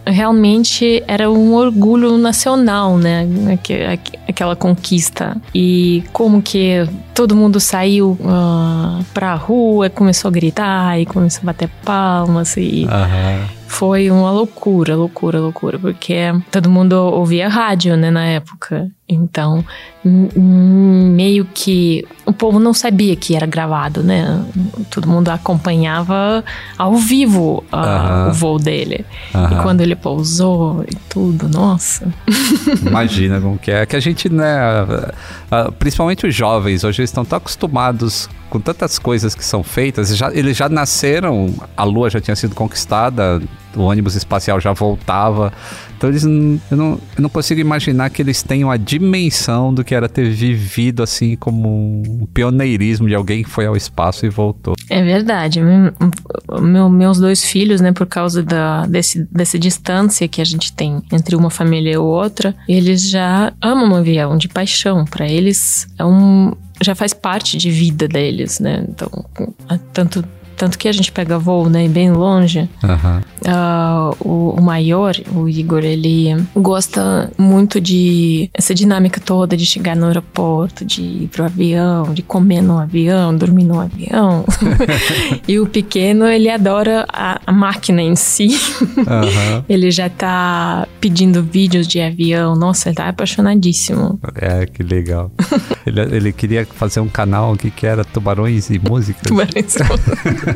realmente 0.06 1.02
era 1.06 1.30
um 1.30 1.54
orgulho 1.54 2.18
nacional, 2.18 2.98
né? 2.98 3.26
Aque- 3.52 3.84
aque- 3.84 4.18
Aquela 4.28 4.54
conquista. 4.54 5.36
E 5.54 6.04
como 6.12 6.40
que 6.40 6.86
todo 7.14 7.34
mundo 7.34 7.58
saiu 7.58 8.16
ah, 8.24 9.00
pra 9.12 9.34
rua, 9.34 9.90
começou 9.90 10.28
a 10.28 10.32
gritar 10.32 11.00
e 11.00 11.04
começou 11.04 11.40
a 11.42 11.46
bater 11.46 11.68
palmas 11.84 12.56
e 12.56 12.86
Aham. 12.88 13.59
Foi 13.72 14.10
uma 14.10 14.32
loucura, 14.32 14.96
loucura, 14.96 15.38
loucura, 15.40 15.78
porque 15.78 16.16
todo 16.50 16.68
mundo 16.68 16.92
ouvia 16.94 17.48
rádio, 17.48 17.96
né, 17.96 18.10
na 18.10 18.24
época. 18.26 18.90
Então, 19.08 19.64
meio 20.36 21.44
que 21.52 22.04
o 22.26 22.32
povo 22.32 22.58
não 22.58 22.72
sabia 22.72 23.14
que 23.16 23.34
era 23.34 23.46
gravado, 23.46 24.02
né? 24.02 24.44
Todo 24.90 25.08
mundo 25.08 25.28
acompanhava 25.30 26.44
ao 26.78 26.94
vivo 26.96 27.62
ah, 27.72 27.78
Aham. 28.24 28.28
o 28.30 28.32
voo 28.34 28.58
dele. 28.58 29.04
Aham. 29.34 29.58
E 29.58 29.62
quando 29.62 29.80
ele 29.80 29.96
pousou 29.96 30.84
e 30.88 30.94
tudo, 31.08 31.48
nossa. 31.48 32.06
Imagina 32.86 33.40
como 33.40 33.58
que 33.58 33.70
é. 33.70 33.84
Que 33.86 33.96
a 33.96 34.00
gente, 34.00 34.28
né, 34.28 34.48
principalmente 35.78 36.26
os 36.26 36.34
jovens, 36.34 36.84
hoje 36.84 37.00
eles 37.00 37.10
estão 37.10 37.24
tão 37.24 37.36
acostumados 37.38 38.28
com 38.48 38.58
tantas 38.60 38.98
coisas 38.98 39.34
que 39.34 39.44
são 39.44 39.62
feitas, 39.62 40.16
já- 40.16 40.32
eles 40.32 40.56
já 40.56 40.68
nasceram, 40.68 41.54
a 41.76 41.84
lua 41.84 42.10
já 42.10 42.20
tinha 42.20 42.34
sido 42.34 42.54
conquistada, 42.54 43.40
o 43.76 43.82
ônibus 43.82 44.14
espacial 44.16 44.60
já 44.60 44.72
voltava. 44.72 45.52
Então 45.96 46.08
eles 46.08 46.24
eu, 46.24 46.76
não, 46.76 46.98
eu 47.16 47.22
não 47.22 47.28
consigo 47.28 47.60
imaginar 47.60 48.08
que 48.10 48.22
eles 48.22 48.42
tenham 48.42 48.70
a 48.70 48.76
dimensão 48.76 49.72
do 49.72 49.84
que 49.84 49.94
era 49.94 50.08
ter 50.08 50.30
vivido 50.30 51.02
assim 51.02 51.36
como 51.36 51.68
um 52.06 52.26
pioneirismo 52.32 53.06
de 53.06 53.14
alguém 53.14 53.42
que 53.42 53.50
foi 53.50 53.66
ao 53.66 53.76
espaço 53.76 54.24
e 54.24 54.30
voltou. 54.30 54.74
É 54.88 55.02
verdade. 55.02 55.60
Meu- 55.60 55.92
meu- 56.60 56.88
meus 56.88 57.18
dois 57.18 57.44
filhos, 57.44 57.80
né, 57.80 57.92
por 57.92 58.06
causa 58.06 58.42
da, 58.42 58.86
desse, 58.86 59.26
dessa 59.30 59.58
distância 59.58 60.26
que 60.26 60.40
a 60.40 60.44
gente 60.44 60.72
tem 60.72 61.02
entre 61.12 61.36
uma 61.36 61.50
família 61.50 61.92
e 61.92 61.96
outra, 61.98 62.54
eles 62.66 63.08
já 63.08 63.52
amam 63.60 63.90
o 63.92 63.96
avião 63.96 64.36
de 64.38 64.48
paixão. 64.48 65.04
Pra 65.04 65.28
eles 65.28 65.86
é 65.98 66.04
um 66.04 66.52
já 66.82 66.94
faz 66.94 67.12
parte 67.12 67.58
de 67.58 67.70
vida 67.70 68.08
deles, 68.08 68.58
né? 68.58 68.86
Então, 68.88 69.10
tanto 69.92 70.24
tanto 70.60 70.76
que 70.76 70.88
a 70.88 70.92
gente 70.92 71.10
pega 71.10 71.38
voo, 71.38 71.70
né, 71.70 71.88
bem 71.88 72.12
longe. 72.12 72.68
Aham. 72.84 73.22
Ah, 73.46 74.10
o, 74.20 74.50
o 74.50 74.60
maior, 74.60 75.16
o 75.34 75.48
Igor, 75.48 75.82
ele 75.82 76.36
gosta 76.54 77.32
muito 77.38 77.80
de 77.80 78.50
essa 78.52 78.74
dinâmica 78.74 79.18
toda 79.18 79.56
de 79.56 79.64
chegar 79.64 79.96
no 79.96 80.04
aeroporto, 80.04 80.84
de 80.84 81.00
ir 81.00 81.28
pro 81.28 81.44
avião, 81.44 82.12
de 82.12 82.20
comer 82.20 82.60
no 82.60 82.78
avião, 82.78 83.34
dormir 83.34 83.64
no 83.64 83.80
avião. 83.80 84.44
e 85.48 85.58
o 85.58 85.66
pequeno, 85.66 86.26
ele 86.26 86.50
adora 86.50 87.06
a, 87.10 87.40
a 87.46 87.52
máquina 87.52 88.02
em 88.02 88.14
si. 88.14 88.48
Aham. 89.08 89.64
ele 89.66 89.90
já 89.90 90.10
tá 90.10 90.86
pedindo 91.00 91.42
vídeos 91.42 91.88
de 91.88 92.02
avião. 92.02 92.54
Nossa, 92.54 92.90
ele 92.90 92.96
tá 92.96 93.08
apaixonadíssimo. 93.08 94.20
É, 94.34 94.66
que 94.66 94.82
legal. 94.82 95.32
ele, 95.86 96.00
ele 96.14 96.32
queria 96.34 96.66
fazer 96.66 97.00
um 97.00 97.08
canal 97.08 97.54
aqui 97.54 97.70
que 97.70 97.86
era 97.86 98.04
Tubarões 98.04 98.68
e 98.68 98.78
Músicas. 98.78 99.22
Tubarões. 99.22 99.74
E 99.74 100.49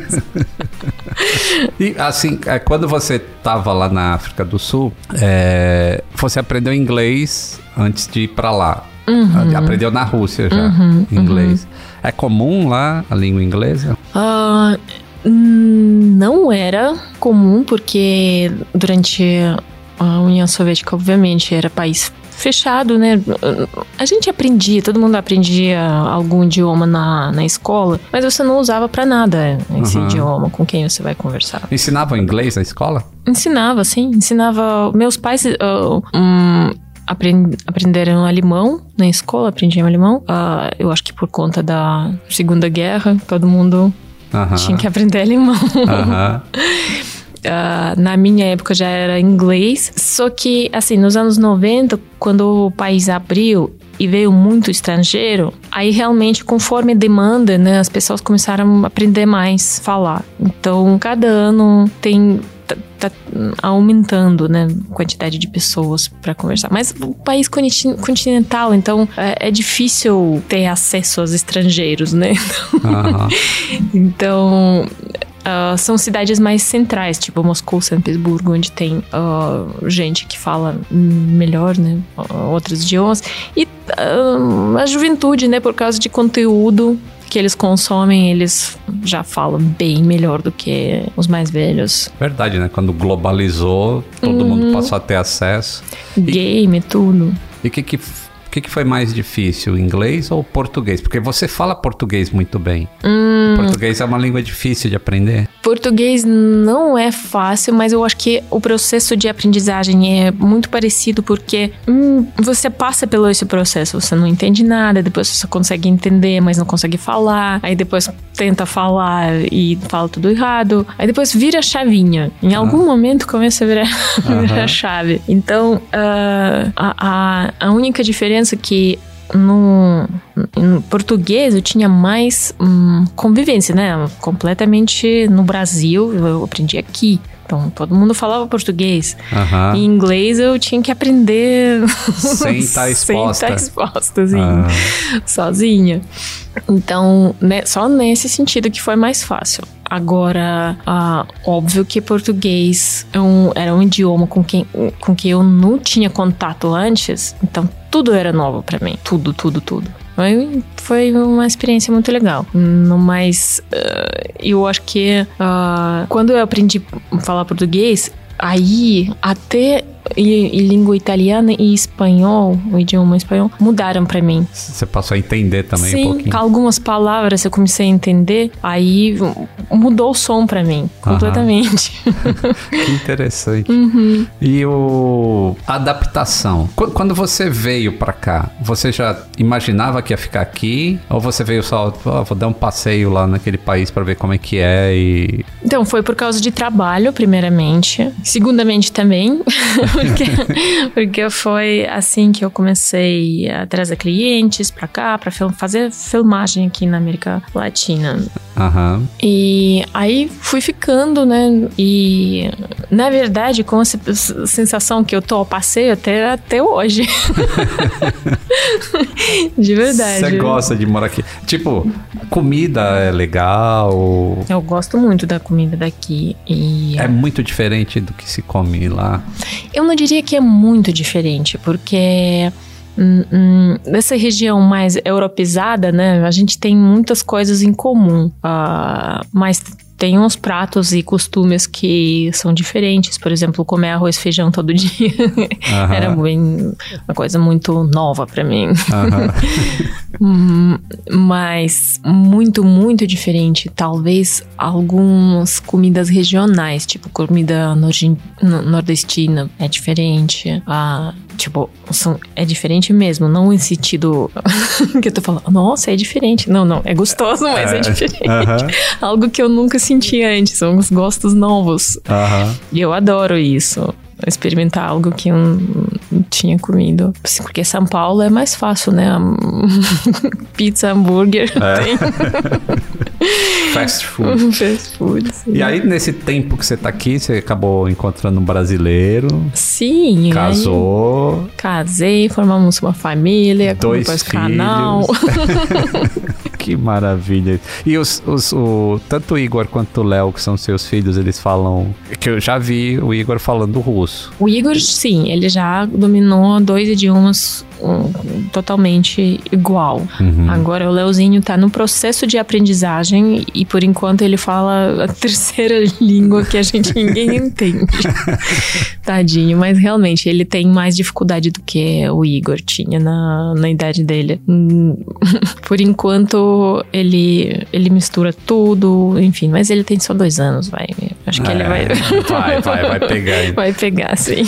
assim, 1.99 2.39
é, 2.47 2.59
quando 2.59 2.89
você 2.89 3.19
tava 3.19 3.73
lá 3.73 3.89
na 3.89 4.15
África 4.15 4.45
do 4.45 4.59
Sul, 4.59 4.93
é, 5.15 6.03
você 6.15 6.39
aprendeu 6.41 6.73
inglês 6.73 7.61
antes 7.77 8.09
de 8.09 8.21
ir 8.21 8.29
pra 8.29 8.51
lá. 8.51 8.85
Uhum. 9.07 9.57
Aprendeu 9.57 9.91
na 9.91 10.03
Rússia 10.03 10.49
já, 10.49 10.73
inglês. 11.13 11.67
É 12.03 12.11
comum 12.11 12.69
lá 12.69 13.05
a 13.11 13.15
língua 13.15 13.43
inglesa? 13.43 13.99
Hum, 15.27 16.17
não 16.19 16.53
era 16.53 16.95
comum, 17.19 17.65
porque 17.65 18.53
durante 18.75 19.25
a 19.99 20.21
União 20.21 20.47
Soviética, 20.47 20.95
obviamente, 20.95 21.55
era 21.55 21.71
país 21.71 22.13
fechado, 22.37 22.99
né? 22.99 23.21
A 23.99 24.05
gente 24.05 24.29
aprendia, 24.29 24.83
todo 24.83 24.99
mundo 25.01 25.15
aprendia 25.15 25.81
algum 25.83 26.45
idioma 26.45 26.87
na, 26.87 27.33
na 27.33 27.45
escola, 27.45 27.99
mas 28.13 28.25
você 28.25 28.43
não 28.43 28.59
usava 28.59 28.89
pra 28.89 29.07
nada 29.07 29.59
esse 29.83 29.97
Uhum. 29.99 30.05
idioma 30.07 30.51
com 30.51 30.65
quem 30.67 30.89
você 30.89 31.03
vai 31.03 31.15
conversar. 31.15 31.63
Ensinavam 31.71 32.19
inglês 32.19 32.57
na 32.57 32.63
escola? 32.63 33.05
Ensinava, 33.27 33.85
sim, 33.85 34.11
ensinava. 34.15 34.93
Meus 34.95 35.17
pais 35.17 35.45
hum, 35.47 36.71
apren- 37.07 37.51
aprenderam 37.67 38.27
alemão 38.27 38.81
na 38.99 39.09
escola, 39.09 39.49
aprendiam 39.49 39.87
alemão. 39.87 40.23
Ah, 40.29 40.71
eu 40.79 40.91
acho 40.93 41.03
que 41.05 41.13
por 41.13 41.29
conta 41.29 41.63
da 41.63 42.11
Segunda 42.29 42.69
Guerra, 42.69 43.17
todo 43.27 43.47
mundo 43.47 43.93
tinha 44.57 44.77
que 44.77 44.87
aprender 44.87 45.23
alemão. 45.23 45.55
Aham. 45.89 46.43
Ah, 47.47 47.95
na 47.97 48.17
minha 48.17 48.47
época 48.47 48.75
já 48.75 48.87
era 48.89 49.21
inglês. 49.21 49.93
Só 49.97 50.31
que, 50.31 50.69
assim, 50.73 50.97
nos 50.97 51.17
anos 51.17 51.37
90, 51.39 51.99
quando 52.19 52.67
o 52.67 52.71
país 52.71 53.09
abriu 53.09 53.75
e 53.99 54.09
veio 54.09 54.33
muito 54.33 54.71
estrangeiro, 54.71 55.53
aí 55.71 55.91
realmente, 55.91 56.45
conforme 56.45 56.93
a 56.93 56.97
demanda, 56.97 57.57
né, 57.57 57.79
as 57.79 57.89
pessoas 57.89 58.21
começaram 58.21 58.83
a 58.85 58.87
aprender 58.89 59.25
mais 59.27 59.79
falar. 59.79 60.25
Então, 60.41 60.99
cada 60.99 61.27
ano 61.29 61.89
tem. 62.01 62.41
Tá, 62.67 62.77
tá 62.99 63.11
aumentando, 63.63 64.49
né, 64.49 64.67
a 64.91 64.95
quantidade 64.95 65.37
de 65.39 65.47
pessoas 65.47 66.09
para 66.09 66.35
conversar. 66.35 66.71
Mas 66.73 66.95
o 66.99 67.13
país 67.13 67.47
conti- 67.47 67.95
continental, 68.01 68.73
então 68.75 69.07
é, 69.19 69.49
é 69.49 69.51
difícil 69.51 70.43
ter 70.49 70.65
acesso 70.67 71.21
aos 71.21 71.33
estrangeiros, 71.35 72.15
né? 72.15 72.33
Aham. 72.83 73.29
Então, 73.93 74.87
ah, 75.45 75.75
são 75.77 75.97
cidades 75.99 76.39
mais 76.39 76.63
centrais, 76.63 77.19
tipo 77.19 77.43
Moscou, 77.45 77.81
São 77.81 77.99
Petersburgo, 78.01 78.53
onde 78.55 78.71
tem 78.73 79.03
ah, 79.13 79.65
gente 79.87 80.27
que 80.27 80.39
fala 80.39 80.77
melhor, 80.91 81.77
né, 81.77 81.99
outros 82.51 82.83
idiomas. 82.83 83.23
E 83.57 83.67
ah, 83.97 84.81
a 84.83 84.87
juventude, 84.87 85.47
né, 85.49 85.61
por 85.61 85.75
causa 85.75 85.99
de 85.99 86.09
conteúdo 86.09 86.99
que 87.29 87.39
eles 87.39 87.55
consomem, 87.55 88.31
eles 88.31 88.79
já 89.03 89.25
falam 89.25 89.59
bem 89.61 90.05
melhor 90.05 90.41
do 90.41 90.53
que 90.53 91.03
os 91.17 91.27
mais 91.27 91.51
velhos. 91.51 92.09
Verdade, 92.21 92.59
né? 92.61 92.71
Quando 92.73 92.93
globalizou, 92.93 94.05
todo 94.21 94.41
Uhum. 94.43 94.49
mundo 94.49 94.73
passou 94.73 94.95
a 94.97 95.01
ter 95.01 95.17
acesso. 95.17 95.83
Game, 96.17 96.81
tudo. 96.81 97.35
E 97.65 97.69
o 97.69 97.71
que 97.73 97.83
que, 97.83 97.99
que 98.55 98.61
que 98.61 98.71
foi 98.71 98.85
mais 98.85 99.13
difícil, 99.13 99.77
inglês 99.77 100.31
ou 100.31 100.45
português? 100.45 101.01
Porque 101.01 101.19
você 101.19 101.49
fala 101.49 101.75
português 101.75 102.31
muito 102.31 102.57
bem. 102.57 102.89
Hum. 103.03 103.55
Português 103.57 104.01
é 104.01 104.05
uma 104.05 104.17
língua 104.17 104.41
difícil 104.41 104.89
de 104.89 104.95
aprender. 104.95 105.49
Português 105.61 106.25
não 106.25 106.97
é 106.97 107.11
fácil, 107.11 107.75
mas 107.75 107.93
eu 107.93 108.05
acho 108.05 108.17
que 108.17 108.45
o 108.51 108.61
processo 108.61 109.17
de 109.17 109.29
aprendizagem 109.29 110.25
é 110.25 110.31
muito 110.31 110.69
parecido 110.69 111.21
porque 111.21 111.73
hum, 111.89 112.27
você 112.37 112.71
passa 112.71 113.09
pelo 113.09 113.29
esse 113.29 113.45
processo, 113.45 114.01
você 114.01 114.15
não 114.15 114.27
entende 114.27 114.63
nada, 114.63 115.03
depois 115.03 115.27
você 115.27 115.47
consegue 115.49 115.89
entender, 115.89 116.41
mas 116.41 116.57
não 116.57 116.65
consegue 116.67 116.97
falar, 116.97 117.59
aí 117.61 117.75
depois 117.75 118.09
tenta 118.37 118.67
falar 118.67 119.33
e 119.51 119.79
fala 119.89 120.09
tudo 120.09 120.31
errado, 120.31 120.87
aí 120.97 121.07
depois 121.07 121.33
vira 121.33 121.61
chavinha. 121.63 122.31
Em 122.43 122.55
algum 122.55 122.85
momento 122.85 123.27
começa 123.27 123.65
a 123.65 123.67
virar, 123.67 123.89
virar 124.41 124.65
a 124.65 124.69
chave. 124.69 125.21
Então, 125.29 125.81
ah, 125.93 126.71
a, 126.77 126.95
a, 126.99 127.69
a 127.69 127.73
única 127.73 128.03
diferença 128.03 128.44
é 128.53 128.57
que 128.61 128.99
no, 129.35 130.07
em 130.57 130.81
português 130.83 131.55
eu 131.55 131.63
tinha 131.63 131.89
mais 131.89 132.55
hum, 132.61 133.05
convivência, 133.17 133.75
né? 133.75 134.09
Completamente 134.21 135.27
no 135.29 135.43
Brasil, 135.43 136.13
eu 136.15 136.45
aprendi 136.45 136.77
aqui. 136.79 137.21
Então, 137.47 137.69
todo 137.71 137.95
mundo 137.95 138.15
falava 138.15 138.47
português. 138.47 139.17
Aham. 139.31 139.77
Em 139.77 139.85
inglês 139.85 140.39
eu 140.39 140.59
tinha 140.59 140.81
que 140.81 140.91
aprender 140.91 141.87
Sem 142.17 142.57
estar 142.59 142.91
exposta. 142.91 143.47
Sem 143.47 143.55
estar 143.55 143.63
exposta, 143.63 144.23
assim, 144.23 144.41
Ah. 144.41 144.67
sozinha. 145.27 146.01
Então, 146.69 147.35
né, 147.41 147.63
só 147.67 147.87
nesse 147.89 148.29
sentido 148.31 148.71
que 148.71 148.81
foi 148.81 148.97
mais 148.97 149.23
fácil. 149.23 149.63
Agora, 149.95 150.77
ah, 150.85 151.25
óbvio 151.47 151.85
que 151.85 152.01
português 152.01 153.07
é 153.13 153.21
um- 153.21 153.53
era 153.55 153.73
um 153.73 153.81
idioma 153.81 154.27
com 154.27 154.43
quem, 154.43 154.67
com 154.99 155.15
que 155.15 155.29
eu 155.29 155.41
não 155.45 155.79
tinha 155.79 156.11
contato 156.11 156.75
antes, 156.75 157.37
então 157.45 157.69
tudo 157.93 158.13
era 158.13 158.33
novo 158.33 158.61
pra 158.61 158.85
mim. 158.85 158.99
Tudo, 159.05 159.33
tudo, 159.33 159.61
tudo. 159.61 159.89
Foi, 160.77 161.13
uma 161.13 161.47
experiência 161.47 161.93
muito 161.93 162.11
legal. 162.11 162.45
No 162.53 162.99
mais, 162.99 163.61
ah, 163.73 164.33
eu 164.41 164.67
acho 164.67 164.83
que 164.83 165.25
ah, 165.39 166.07
quando 166.09 166.31
eu 166.31 166.43
aprendi 166.43 166.83
a 167.13 167.21
falar 167.21 167.45
português, 167.45 168.11
aí 168.37 169.13
até 169.23 169.85
em, 170.17 170.47
em 170.47 170.67
língua 170.67 170.97
italiana 170.97 171.53
e 171.59 171.75
espanhol, 171.75 172.59
o 172.73 172.79
idioma 172.79 173.17
espanhol, 173.17 173.51
mudaram 173.61 174.05
pra 174.05 174.21
mim. 174.21 174.47
Você 174.53 174.87
passou 174.87 175.15
a 175.15 175.19
entender 175.19 175.65
também 175.65 175.91
Sim, 175.91 176.03
um 176.05 176.09
pouquinho. 176.13 176.31
com 176.31 176.37
algumas 176.39 176.79
palavras 176.79 177.45
eu 177.45 177.51
comecei 177.51 177.87
a 177.87 177.89
entender, 177.91 178.51
aí 178.63 179.17
mudou 179.71 180.11
o 180.11 180.15
som 180.15 180.47
pra 180.47 180.63
mim, 180.65 180.89
completamente. 181.01 181.93
Que 182.71 182.93
interessante. 182.93 183.71
Uhum. 183.71 184.27
E 184.41 184.65
o 184.67 185.57
a 185.67 185.75
adaptação. 185.75 186.69
Qu- 186.77 186.91
Quando 186.91 187.15
você 187.15 187.49
veio 187.49 187.93
pra 187.95 188.13
cá, 188.13 188.51
você 188.61 188.91
já 188.93 189.17
imaginava 189.39 190.03
que 190.03 190.13
ia 190.13 190.17
ficar 190.17 190.41
aqui? 190.43 190.99
Ou 191.09 191.21
você 191.21 191.43
veio 191.45 191.63
só, 191.63 191.93
"Ah, 192.07 192.23
vou 192.23 192.37
dar 192.37 192.49
um 192.49 192.53
passeio 192.53 193.11
lá 193.11 193.27
naquele 193.27 193.59
país 193.59 193.91
pra 193.91 194.03
ver 194.05 194.17
como 194.17 194.33
é 194.33 194.39
que 194.39 194.59
é 194.59 194.95
e 194.95 195.45
Então, 195.65 195.85
foi 195.85 196.03
por 196.03 196.15
causa 196.15 196.41
de 196.41 196.51
trabalho, 196.51 197.13
primeiramente. 197.13 198.11
Segundamente 198.23 198.93
também, 198.93 199.41
porque, 200.07 200.25
porque 200.95 201.31
foi 201.31 201.87
assim 201.87 202.33
que 202.33 202.45
eu 202.45 202.51
comecei 202.51 203.51
a 203.51 203.67
trazer 203.67 203.97
clientes 203.97 204.71
pra 204.71 204.87
cá, 204.89 205.17
pra 205.19 205.31
fil- 205.31 205.51
fazer 205.53 205.91
filmagem 205.91 206.67
aqui 206.67 206.87
na 206.87 206.99
América 206.99 207.43
Latina. 207.55 208.23
Aham. 208.57 209.03
E 209.23 209.85
aí 209.93 210.31
fui 210.41 210.61
ficando, 210.61 211.27
né? 211.27 211.69
E 211.77 212.49
na 212.91 213.11
verdade, 213.11 213.65
com 213.65 213.81
essa 213.81 213.99
sensação 214.47 215.03
que 215.03 215.15
eu 215.17 215.21
tô 215.21 215.37
ao 215.37 215.47
passeio 215.47 215.93
até, 215.93 216.31
até 216.31 216.63
hoje. 216.63 217.07
De 219.57 219.75
verdade. 219.75 220.21
Você 220.21 220.37
gosta 220.37 220.77
de 220.77 220.87
morar 220.87 221.07
aqui? 221.07 221.25
Tipo, 221.47 221.91
comida 222.31 222.81
é 222.99 223.11
legal? 223.11 224.39
Eu 224.49 224.61
gosto 224.61 224.99
muito 224.99 225.27
da 225.27 225.41
comida 225.41 225.77
daqui. 225.77 226.37
E 226.47 226.97
É 226.99 227.09
muito 227.09 227.43
diferente 227.43 228.01
do 228.01 228.13
que 228.13 228.29
se 228.31 228.43
come 228.43 228.89
lá. 228.89 229.23
eu 229.73 229.84
não 229.85 229.95
diria 229.95 230.23
que 230.23 230.37
é 230.37 230.41
muito 230.41 230.93
diferente, 230.93 231.59
porque. 231.59 232.51
hum, 232.97 233.25
hum, 233.33 233.77
nessa 233.87 234.17
região 234.17 234.61
mais 234.61 234.97
europeizada, 235.05 235.91
né, 235.93 236.25
a 236.25 236.31
gente 236.31 236.59
tem 236.59 236.77
muitas 236.77 237.23
coisas 237.23 237.63
em 237.63 237.73
comum, 237.73 238.31
ah, 238.43 239.25
mas 239.33 239.63
tem 239.97 240.19
uns 240.19 240.37
pratos 240.37 240.93
e 240.93 241.03
costumes 241.03 241.67
que 241.67 242.31
são 242.33 242.53
diferentes. 242.53 243.17
Por 243.17 243.31
exemplo, 243.31 243.65
comer 243.65 243.91
arroz 243.91 244.17
e 244.17 244.21
feijão 244.21 244.51
todo 244.51 244.73
dia 244.75 245.13
era 245.91 246.15
bem, 246.15 246.75
uma 247.07 247.15
coisa 247.15 247.39
muito 247.39 247.85
nova 247.85 248.27
pra 248.27 248.45
mim. 248.45 248.69
Hum, 250.21 250.79
mas 251.11 252.01
muito, 252.05 252.63
muito 252.63 253.05
diferente. 253.05 253.69
Talvez 253.75 254.45
algumas 254.57 255.59
comidas 255.59 256.09
regionais, 256.09 256.87
tipo 256.87 257.09
comida 257.09 257.75
nordestina, 257.75 259.51
é 259.59 259.67
diferente. 259.67 260.63
Ah, 260.69 261.13
tipo, 261.37 261.69
são, 261.91 262.19
é 262.35 262.45
diferente 262.45 262.93
mesmo, 262.93 263.29
não 263.29 263.53
em 263.53 263.59
sentido 263.59 264.31
que 265.03 265.09
eu 265.09 265.13
tô 265.13 265.21
falando, 265.21 265.43
nossa, 265.51 265.91
é 265.91 265.97
diferente. 265.97 266.49
Não, 266.51 266.65
não, 266.65 266.81
é 266.85 266.95
gostoso, 266.95 267.43
mas 267.45 267.73
é, 267.73 267.77
É, 267.79 267.81
diferente. 267.81 268.29
aham. 268.29 268.57
Algo 269.01 269.29
que 269.31 269.43
eu 269.43 269.49
nunca 269.49 269.79
senti 269.79 270.23
antes, 270.23 270.55
são 270.57 270.77
os 270.77 270.91
gostos 270.91 271.35
novos. 271.35 271.99
Aham. 272.09 272.55
E 272.73 272.81
eu 272.81 272.93
adoro 272.93 273.37
isso. 273.37 273.93
Experimentar 274.27 274.89
algo 274.89 275.11
que 275.11 275.29
eu 275.29 275.37
não 275.37 276.23
tinha 276.31 276.57
comido. 276.59 277.13
Assim, 277.23 277.43
Porque 277.43 277.65
São 277.65 277.85
Paulo 277.85 278.23
é 278.23 278.31
mais 278.31 278.55
fácil, 278.55 278.93
né? 278.93 279.11
Pizza, 280.57 280.93
hambúrguer, 280.93 281.51
tem 281.53 281.99
Fast 283.75 284.07
food. 284.09 284.53
fast 284.57 284.97
food. 284.97 285.35
Sim, 285.35 285.53
E 285.55 285.63
aí, 285.63 285.85
nesse 285.85 286.13
tempo 286.13 286.57
que 286.57 286.65
você 286.65 286.77
tá 286.77 286.89
aqui, 286.89 287.19
você 287.19 287.35
acabou 287.35 287.89
encontrando 287.89 288.41
um 288.41 288.45
brasileiro, 288.45 289.29
sim 289.53 290.31
casou, 290.33 291.49
casei, 291.57 292.29
formamos 292.29 292.81
uma 292.81 292.93
família, 292.93 293.75
dois 293.75 294.07
filhos. 294.07 294.23
canal. 294.23 295.05
que 296.59 296.77
maravilha. 296.77 297.61
E 297.85 297.99
os, 297.99 298.23
os- 298.27 298.53
o, 298.53 299.01
tanto 299.09 299.35
o 299.35 299.39
Igor 299.39 299.67
quanto 299.67 300.01
o 300.01 300.05
Léo, 300.05 300.33
que 300.33 300.41
são 300.41 300.57
seus 300.57 300.87
filhos, 300.87 301.17
eles 301.17 301.39
falam. 301.39 301.95
Que 302.19 302.31
eu 302.31 302.41
já 302.41 302.59
vi 302.59 302.99
o 302.99 303.13
Igor 303.13 303.39
falando 303.39 303.81
russo. 303.81 304.33
O 304.39 304.49
Igor, 304.49 304.77
sim, 304.77 305.31
ele 305.31 305.49
já 305.49 305.85
dominou 305.85 306.61
dois 306.61 306.89
idiomas 306.89 307.65
um, 307.81 308.49
totalmente 308.53 309.41
igual. 309.53 310.03
Uhum. 310.21 310.51
Agora 310.51 310.89
o 310.89 310.93
Leozinho 310.93 311.41
tá 311.43 311.57
no 311.57 311.69
processo 311.71 312.27
de 312.27 312.39
aprendizagem 312.39 313.45
e 313.55 313.65
por 313.65 313.83
enquanto 313.85 314.23
ele 314.23 314.37
fala 314.37 315.05
a 315.05 315.09
terceira 315.13 315.83
língua 316.01 316.45
que 316.45 316.57
a 316.57 316.63
gente 316.63 316.95
ninguém 316.95 317.37
entende. 317.37 317.85
Tadinho, 319.05 319.59
mas 319.59 319.79
realmente 319.79 320.29
ele 320.29 320.45
tem 320.45 320.67
mais 320.67 320.97
dificuldade 320.97 321.51
do 321.51 321.61
que 321.63 322.09
o 322.09 322.25
Igor 322.25 322.61
tinha 322.61 322.99
na, 322.99 323.55
na 323.55 323.71
idade 323.71 324.03
dele. 324.05 324.41
Por 325.67 325.81
enquanto 325.81 326.85
ele 326.93 327.67
ele 327.73 327.91
mistura 327.91 328.33
tudo, 328.33 329.17
enfim, 329.21 329.49
mas 329.49 329.71
ele 329.71 329.85
tem 329.85 329.99
só 329.99 330.15
dois 330.15 330.39
anos, 330.41 330.69
vai. 330.69 330.87
Acho 331.27 331.43
que 331.43 331.51
ele 331.51 331.63
É, 331.63 331.69
vai 331.69 331.87
vai, 331.89 332.61
vai, 332.61 332.83
vai 332.83 333.09
pegar. 333.09 333.53
vai 333.55 333.73
pegar, 333.73 334.17
sim. 334.17 334.43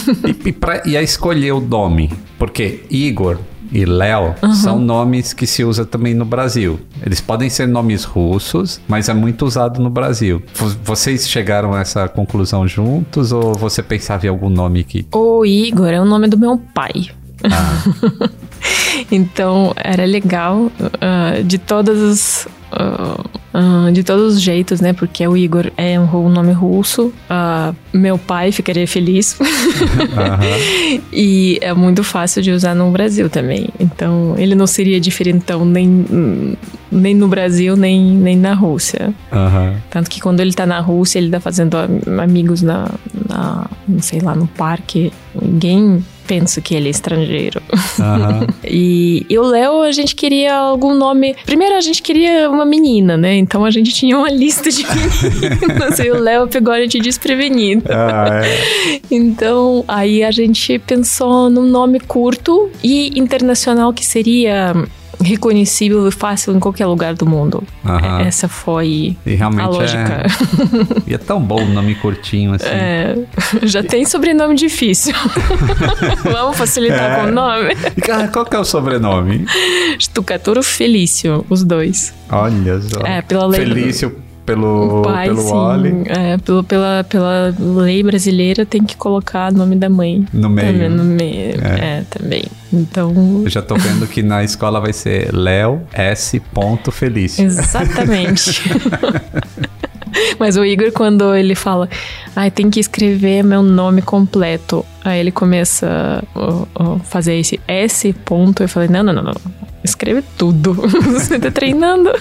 E, 0.45 0.49
e, 0.49 0.53
pra, 0.53 0.83
e 0.87 0.97
a 0.97 1.03
escolher 1.03 1.53
o 1.53 1.61
nome, 1.61 2.11
porque 2.39 2.85
Igor 2.91 3.39
e 3.73 3.85
Léo 3.85 4.35
são 4.63 4.79
nomes 4.79 5.33
que 5.33 5.47
se 5.47 5.65
usa 5.65 5.85
também 5.85 6.15
no 6.15 6.25
Brasil. 6.25 6.79
Eles 7.05 7.21
podem 7.21 7.51
ser 7.51 7.67
nomes 7.67 8.05
russos, 8.05 8.81
mas 8.87 9.09
é 9.09 9.15
muito 9.15 9.45
usado 9.45 9.81
no 9.83 9.91
Brasil. 9.91 10.41
Vo- 10.55 10.77
Vocês 10.85 11.29
chegaram 11.29 11.73
a 11.75 11.81
essa 11.81 12.07
conclusão 12.09 12.67
juntos 12.69 13.33
ou 13.33 13.55
você 13.55 13.83
pensava 13.83 14.25
em 14.27 14.29
algum 14.29 14.49
nome 14.49 14.85
que 14.85 15.05
O 15.13 15.45
Igor 15.45 15.89
é 15.89 16.01
o 16.01 16.05
nome 16.05 16.29
do 16.29 16.39
meu 16.39 16.57
pai. 16.73 17.09
então 19.11 19.73
era 19.77 20.05
legal 20.05 20.71
ah, 21.01 21.41
de 21.45 21.59
todas 21.59 22.01
as. 22.01 22.49
Ah, 22.79 23.91
de 23.93 24.03
todos 24.05 24.35
os 24.35 24.41
jeitos, 24.43 24.81
né? 24.81 24.93
Porque 24.93 25.27
o 25.27 25.37
Igor 25.37 25.71
é 25.77 25.99
um, 25.99 26.29
nome 26.29 26.53
russo. 26.53 27.13
ah, 27.29 27.73
meu 27.93 28.19
pai 28.19 28.53
ficaria 28.53 28.87
feliz. 28.87 29.37
e 31.13 31.59
é 31.61 31.73
muito 31.73 32.05
fácil 32.05 32.43
de 32.43 32.51
usar 32.51 32.75
no 32.75 32.91
Brasil 32.91 33.29
também. 33.31 33.69
Então 33.81 34.35
ele 34.39 34.55
não 34.55 34.67
seria 34.67 35.01
diferentão 35.01 35.65
nem, 35.65 36.57
nem 36.91 37.15
no 37.15 37.29
Brasil, 37.29 37.77
nem, 37.77 38.01
nem 38.01 38.37
na 38.37 38.55
Rússia. 38.55 39.13
Aham. 39.33 39.75
Tanto 39.91 40.11
que 40.11 40.21
quando 40.21 40.41
ele 40.41 40.53
tá 40.53 40.67
na 40.67 40.81
Rússia, 40.81 41.19
ele 41.19 41.31
tá 41.31 41.41
fazendo 41.41 41.77
am- 41.77 42.21
amigos 42.21 42.63
na, 42.63 42.89
na 43.29 43.67
não 43.89 44.01
sei 44.03 44.21
lá, 44.21 44.35
no 44.35 44.47
parque. 44.47 45.13
Ninguém 45.41 46.05
pensa 46.27 46.61
que 46.61 46.75
ele 46.75 46.89
é 46.89 46.91
estrangeiro. 46.91 47.63
Aham. 48.01 48.47
E, 48.69 49.25
e 49.29 49.39
o 49.39 49.43
Léo, 49.43 49.83
a 49.83 49.93
gente 49.93 50.15
queria 50.15 50.55
algum 50.55 50.93
nome. 50.93 51.37
Primeiro, 51.47 51.77
a 51.77 51.81
gente 51.81 52.03
queria 52.03 52.51
uma 52.51 52.65
menina, 52.65 53.17
né? 53.17 53.37
Então 53.37 53.65
a 53.65 53.71
gente 53.71 53.95
tinha 53.95 54.19
uma 54.19 54.31
lista 54.31 54.71
de 54.71 54.85
meninas. 54.91 55.99
e 56.01 56.11
o 56.11 56.19
Léo 56.19 56.49
pegou 56.49 56.75
a 56.75 56.81
gente 56.81 56.99
desprevenido. 56.99 57.85
Ah, 57.89 58.41
é. 58.45 59.01
Então, 59.11 59.85
aí 59.87 60.25
a 60.25 60.31
gente 60.31 60.79
pensou 60.81 61.49
num 61.49 61.67
nome 61.67 62.01
curto 62.01 62.69
e 62.83 63.19
internacional 63.19 63.93
que 63.93 64.05
seria 64.05 64.75
reconhecível 65.23 66.07
e 66.07 66.11
fácil 66.13 66.55
em 66.55 66.61
qualquer 66.61 66.87
lugar 66.87 67.15
do 67.15 67.27
mundo. 67.27 67.63
Aham. 67.85 68.21
Essa 68.21 68.49
foi 68.49 69.17
realmente 69.25 69.63
a 69.65 69.69
lógica. 69.69 70.23
é. 70.23 70.27
E 71.07 71.15
é 71.15 71.19
tão 71.19 71.41
bom 71.41 71.63
o 71.63 71.67
nome 71.69 71.95
curtinho 71.95 72.53
assim. 72.55 72.67
É, 72.69 73.17
já 73.63 73.83
tem 73.83 74.05
sobrenome 74.05 74.55
difícil. 74.57 75.15
Vamos 76.25 76.57
facilitar 76.57 77.21
com 77.21 77.29
o 77.29 77.33
nome? 77.33 77.75
Ah, 78.13 78.29
Qual 78.29 78.45
que 78.45 78.57
é 78.57 78.59
o 78.59 78.65
sobrenome? 78.65 79.47
Estucaturo 79.99 80.63
Felício, 80.63 81.45
os 81.49 81.63
dois. 81.65 82.13
Olha 82.31 82.81
só. 82.81 83.01
É, 83.07 83.23
pela 83.23 83.47
lei- 83.47 83.61
Felício 83.61 84.17
pelo, 84.47 85.03
pai, 85.03 85.27
pelo 85.27 85.43
sim. 85.43 85.53
Wally. 85.53 86.03
É, 86.07 86.39
pelo, 86.39 86.65
pela, 86.65 87.05
pela 87.05 87.55
lei 87.59 88.03
brasileira 88.03 88.65
tem 88.65 88.83
que 88.83 88.97
colocar 88.97 89.53
o 89.53 89.57
nome 89.57 89.77
da 89.77 89.91
mãe. 89.91 90.25
No 90.33 90.49
meio. 90.49 90.73
Também, 90.73 90.89
no 90.89 91.05
meio. 91.05 91.61
É. 91.63 91.99
É. 91.99 92.05
também. 92.09 92.45
Então. 92.73 93.43
Eu 93.45 93.51
já 93.51 93.61
tô 93.61 93.75
vendo 93.77 94.07
que 94.07 94.23
na 94.23 94.45
escola 94.45 94.81
vai 94.81 94.93
ser 94.93 95.35
Léo 95.35 95.83
S. 95.93 96.41
Ponto 96.55 96.93
Felício. 96.93 97.45
Exatamente. 97.45 98.63
Mas 100.39 100.57
o 100.57 100.65
Igor, 100.65 100.93
quando 100.93 101.35
ele 101.35 101.55
fala, 101.55 101.89
ai, 102.35 102.51
tem 102.51 102.71
que 102.71 102.81
escrever 102.81 103.43
meu 103.43 103.63
nome 103.63 104.03
completo. 104.03 104.85
Aí 105.05 105.21
ele 105.21 105.33
começa 105.33 106.23
a 106.35 106.99
fazer 107.05 107.35
esse 107.39 107.61
S 107.67 108.13
ponto. 108.25 108.63
Eu 108.63 108.69
falei, 108.69 108.89
não, 108.89 109.03
não, 109.03 109.13
não, 109.13 109.23
não. 109.23 109.35
Escreve 109.85 110.23
tudo. 110.37 110.75
Você 111.13 111.39
tá 111.39 111.51
treinando. 111.51 112.11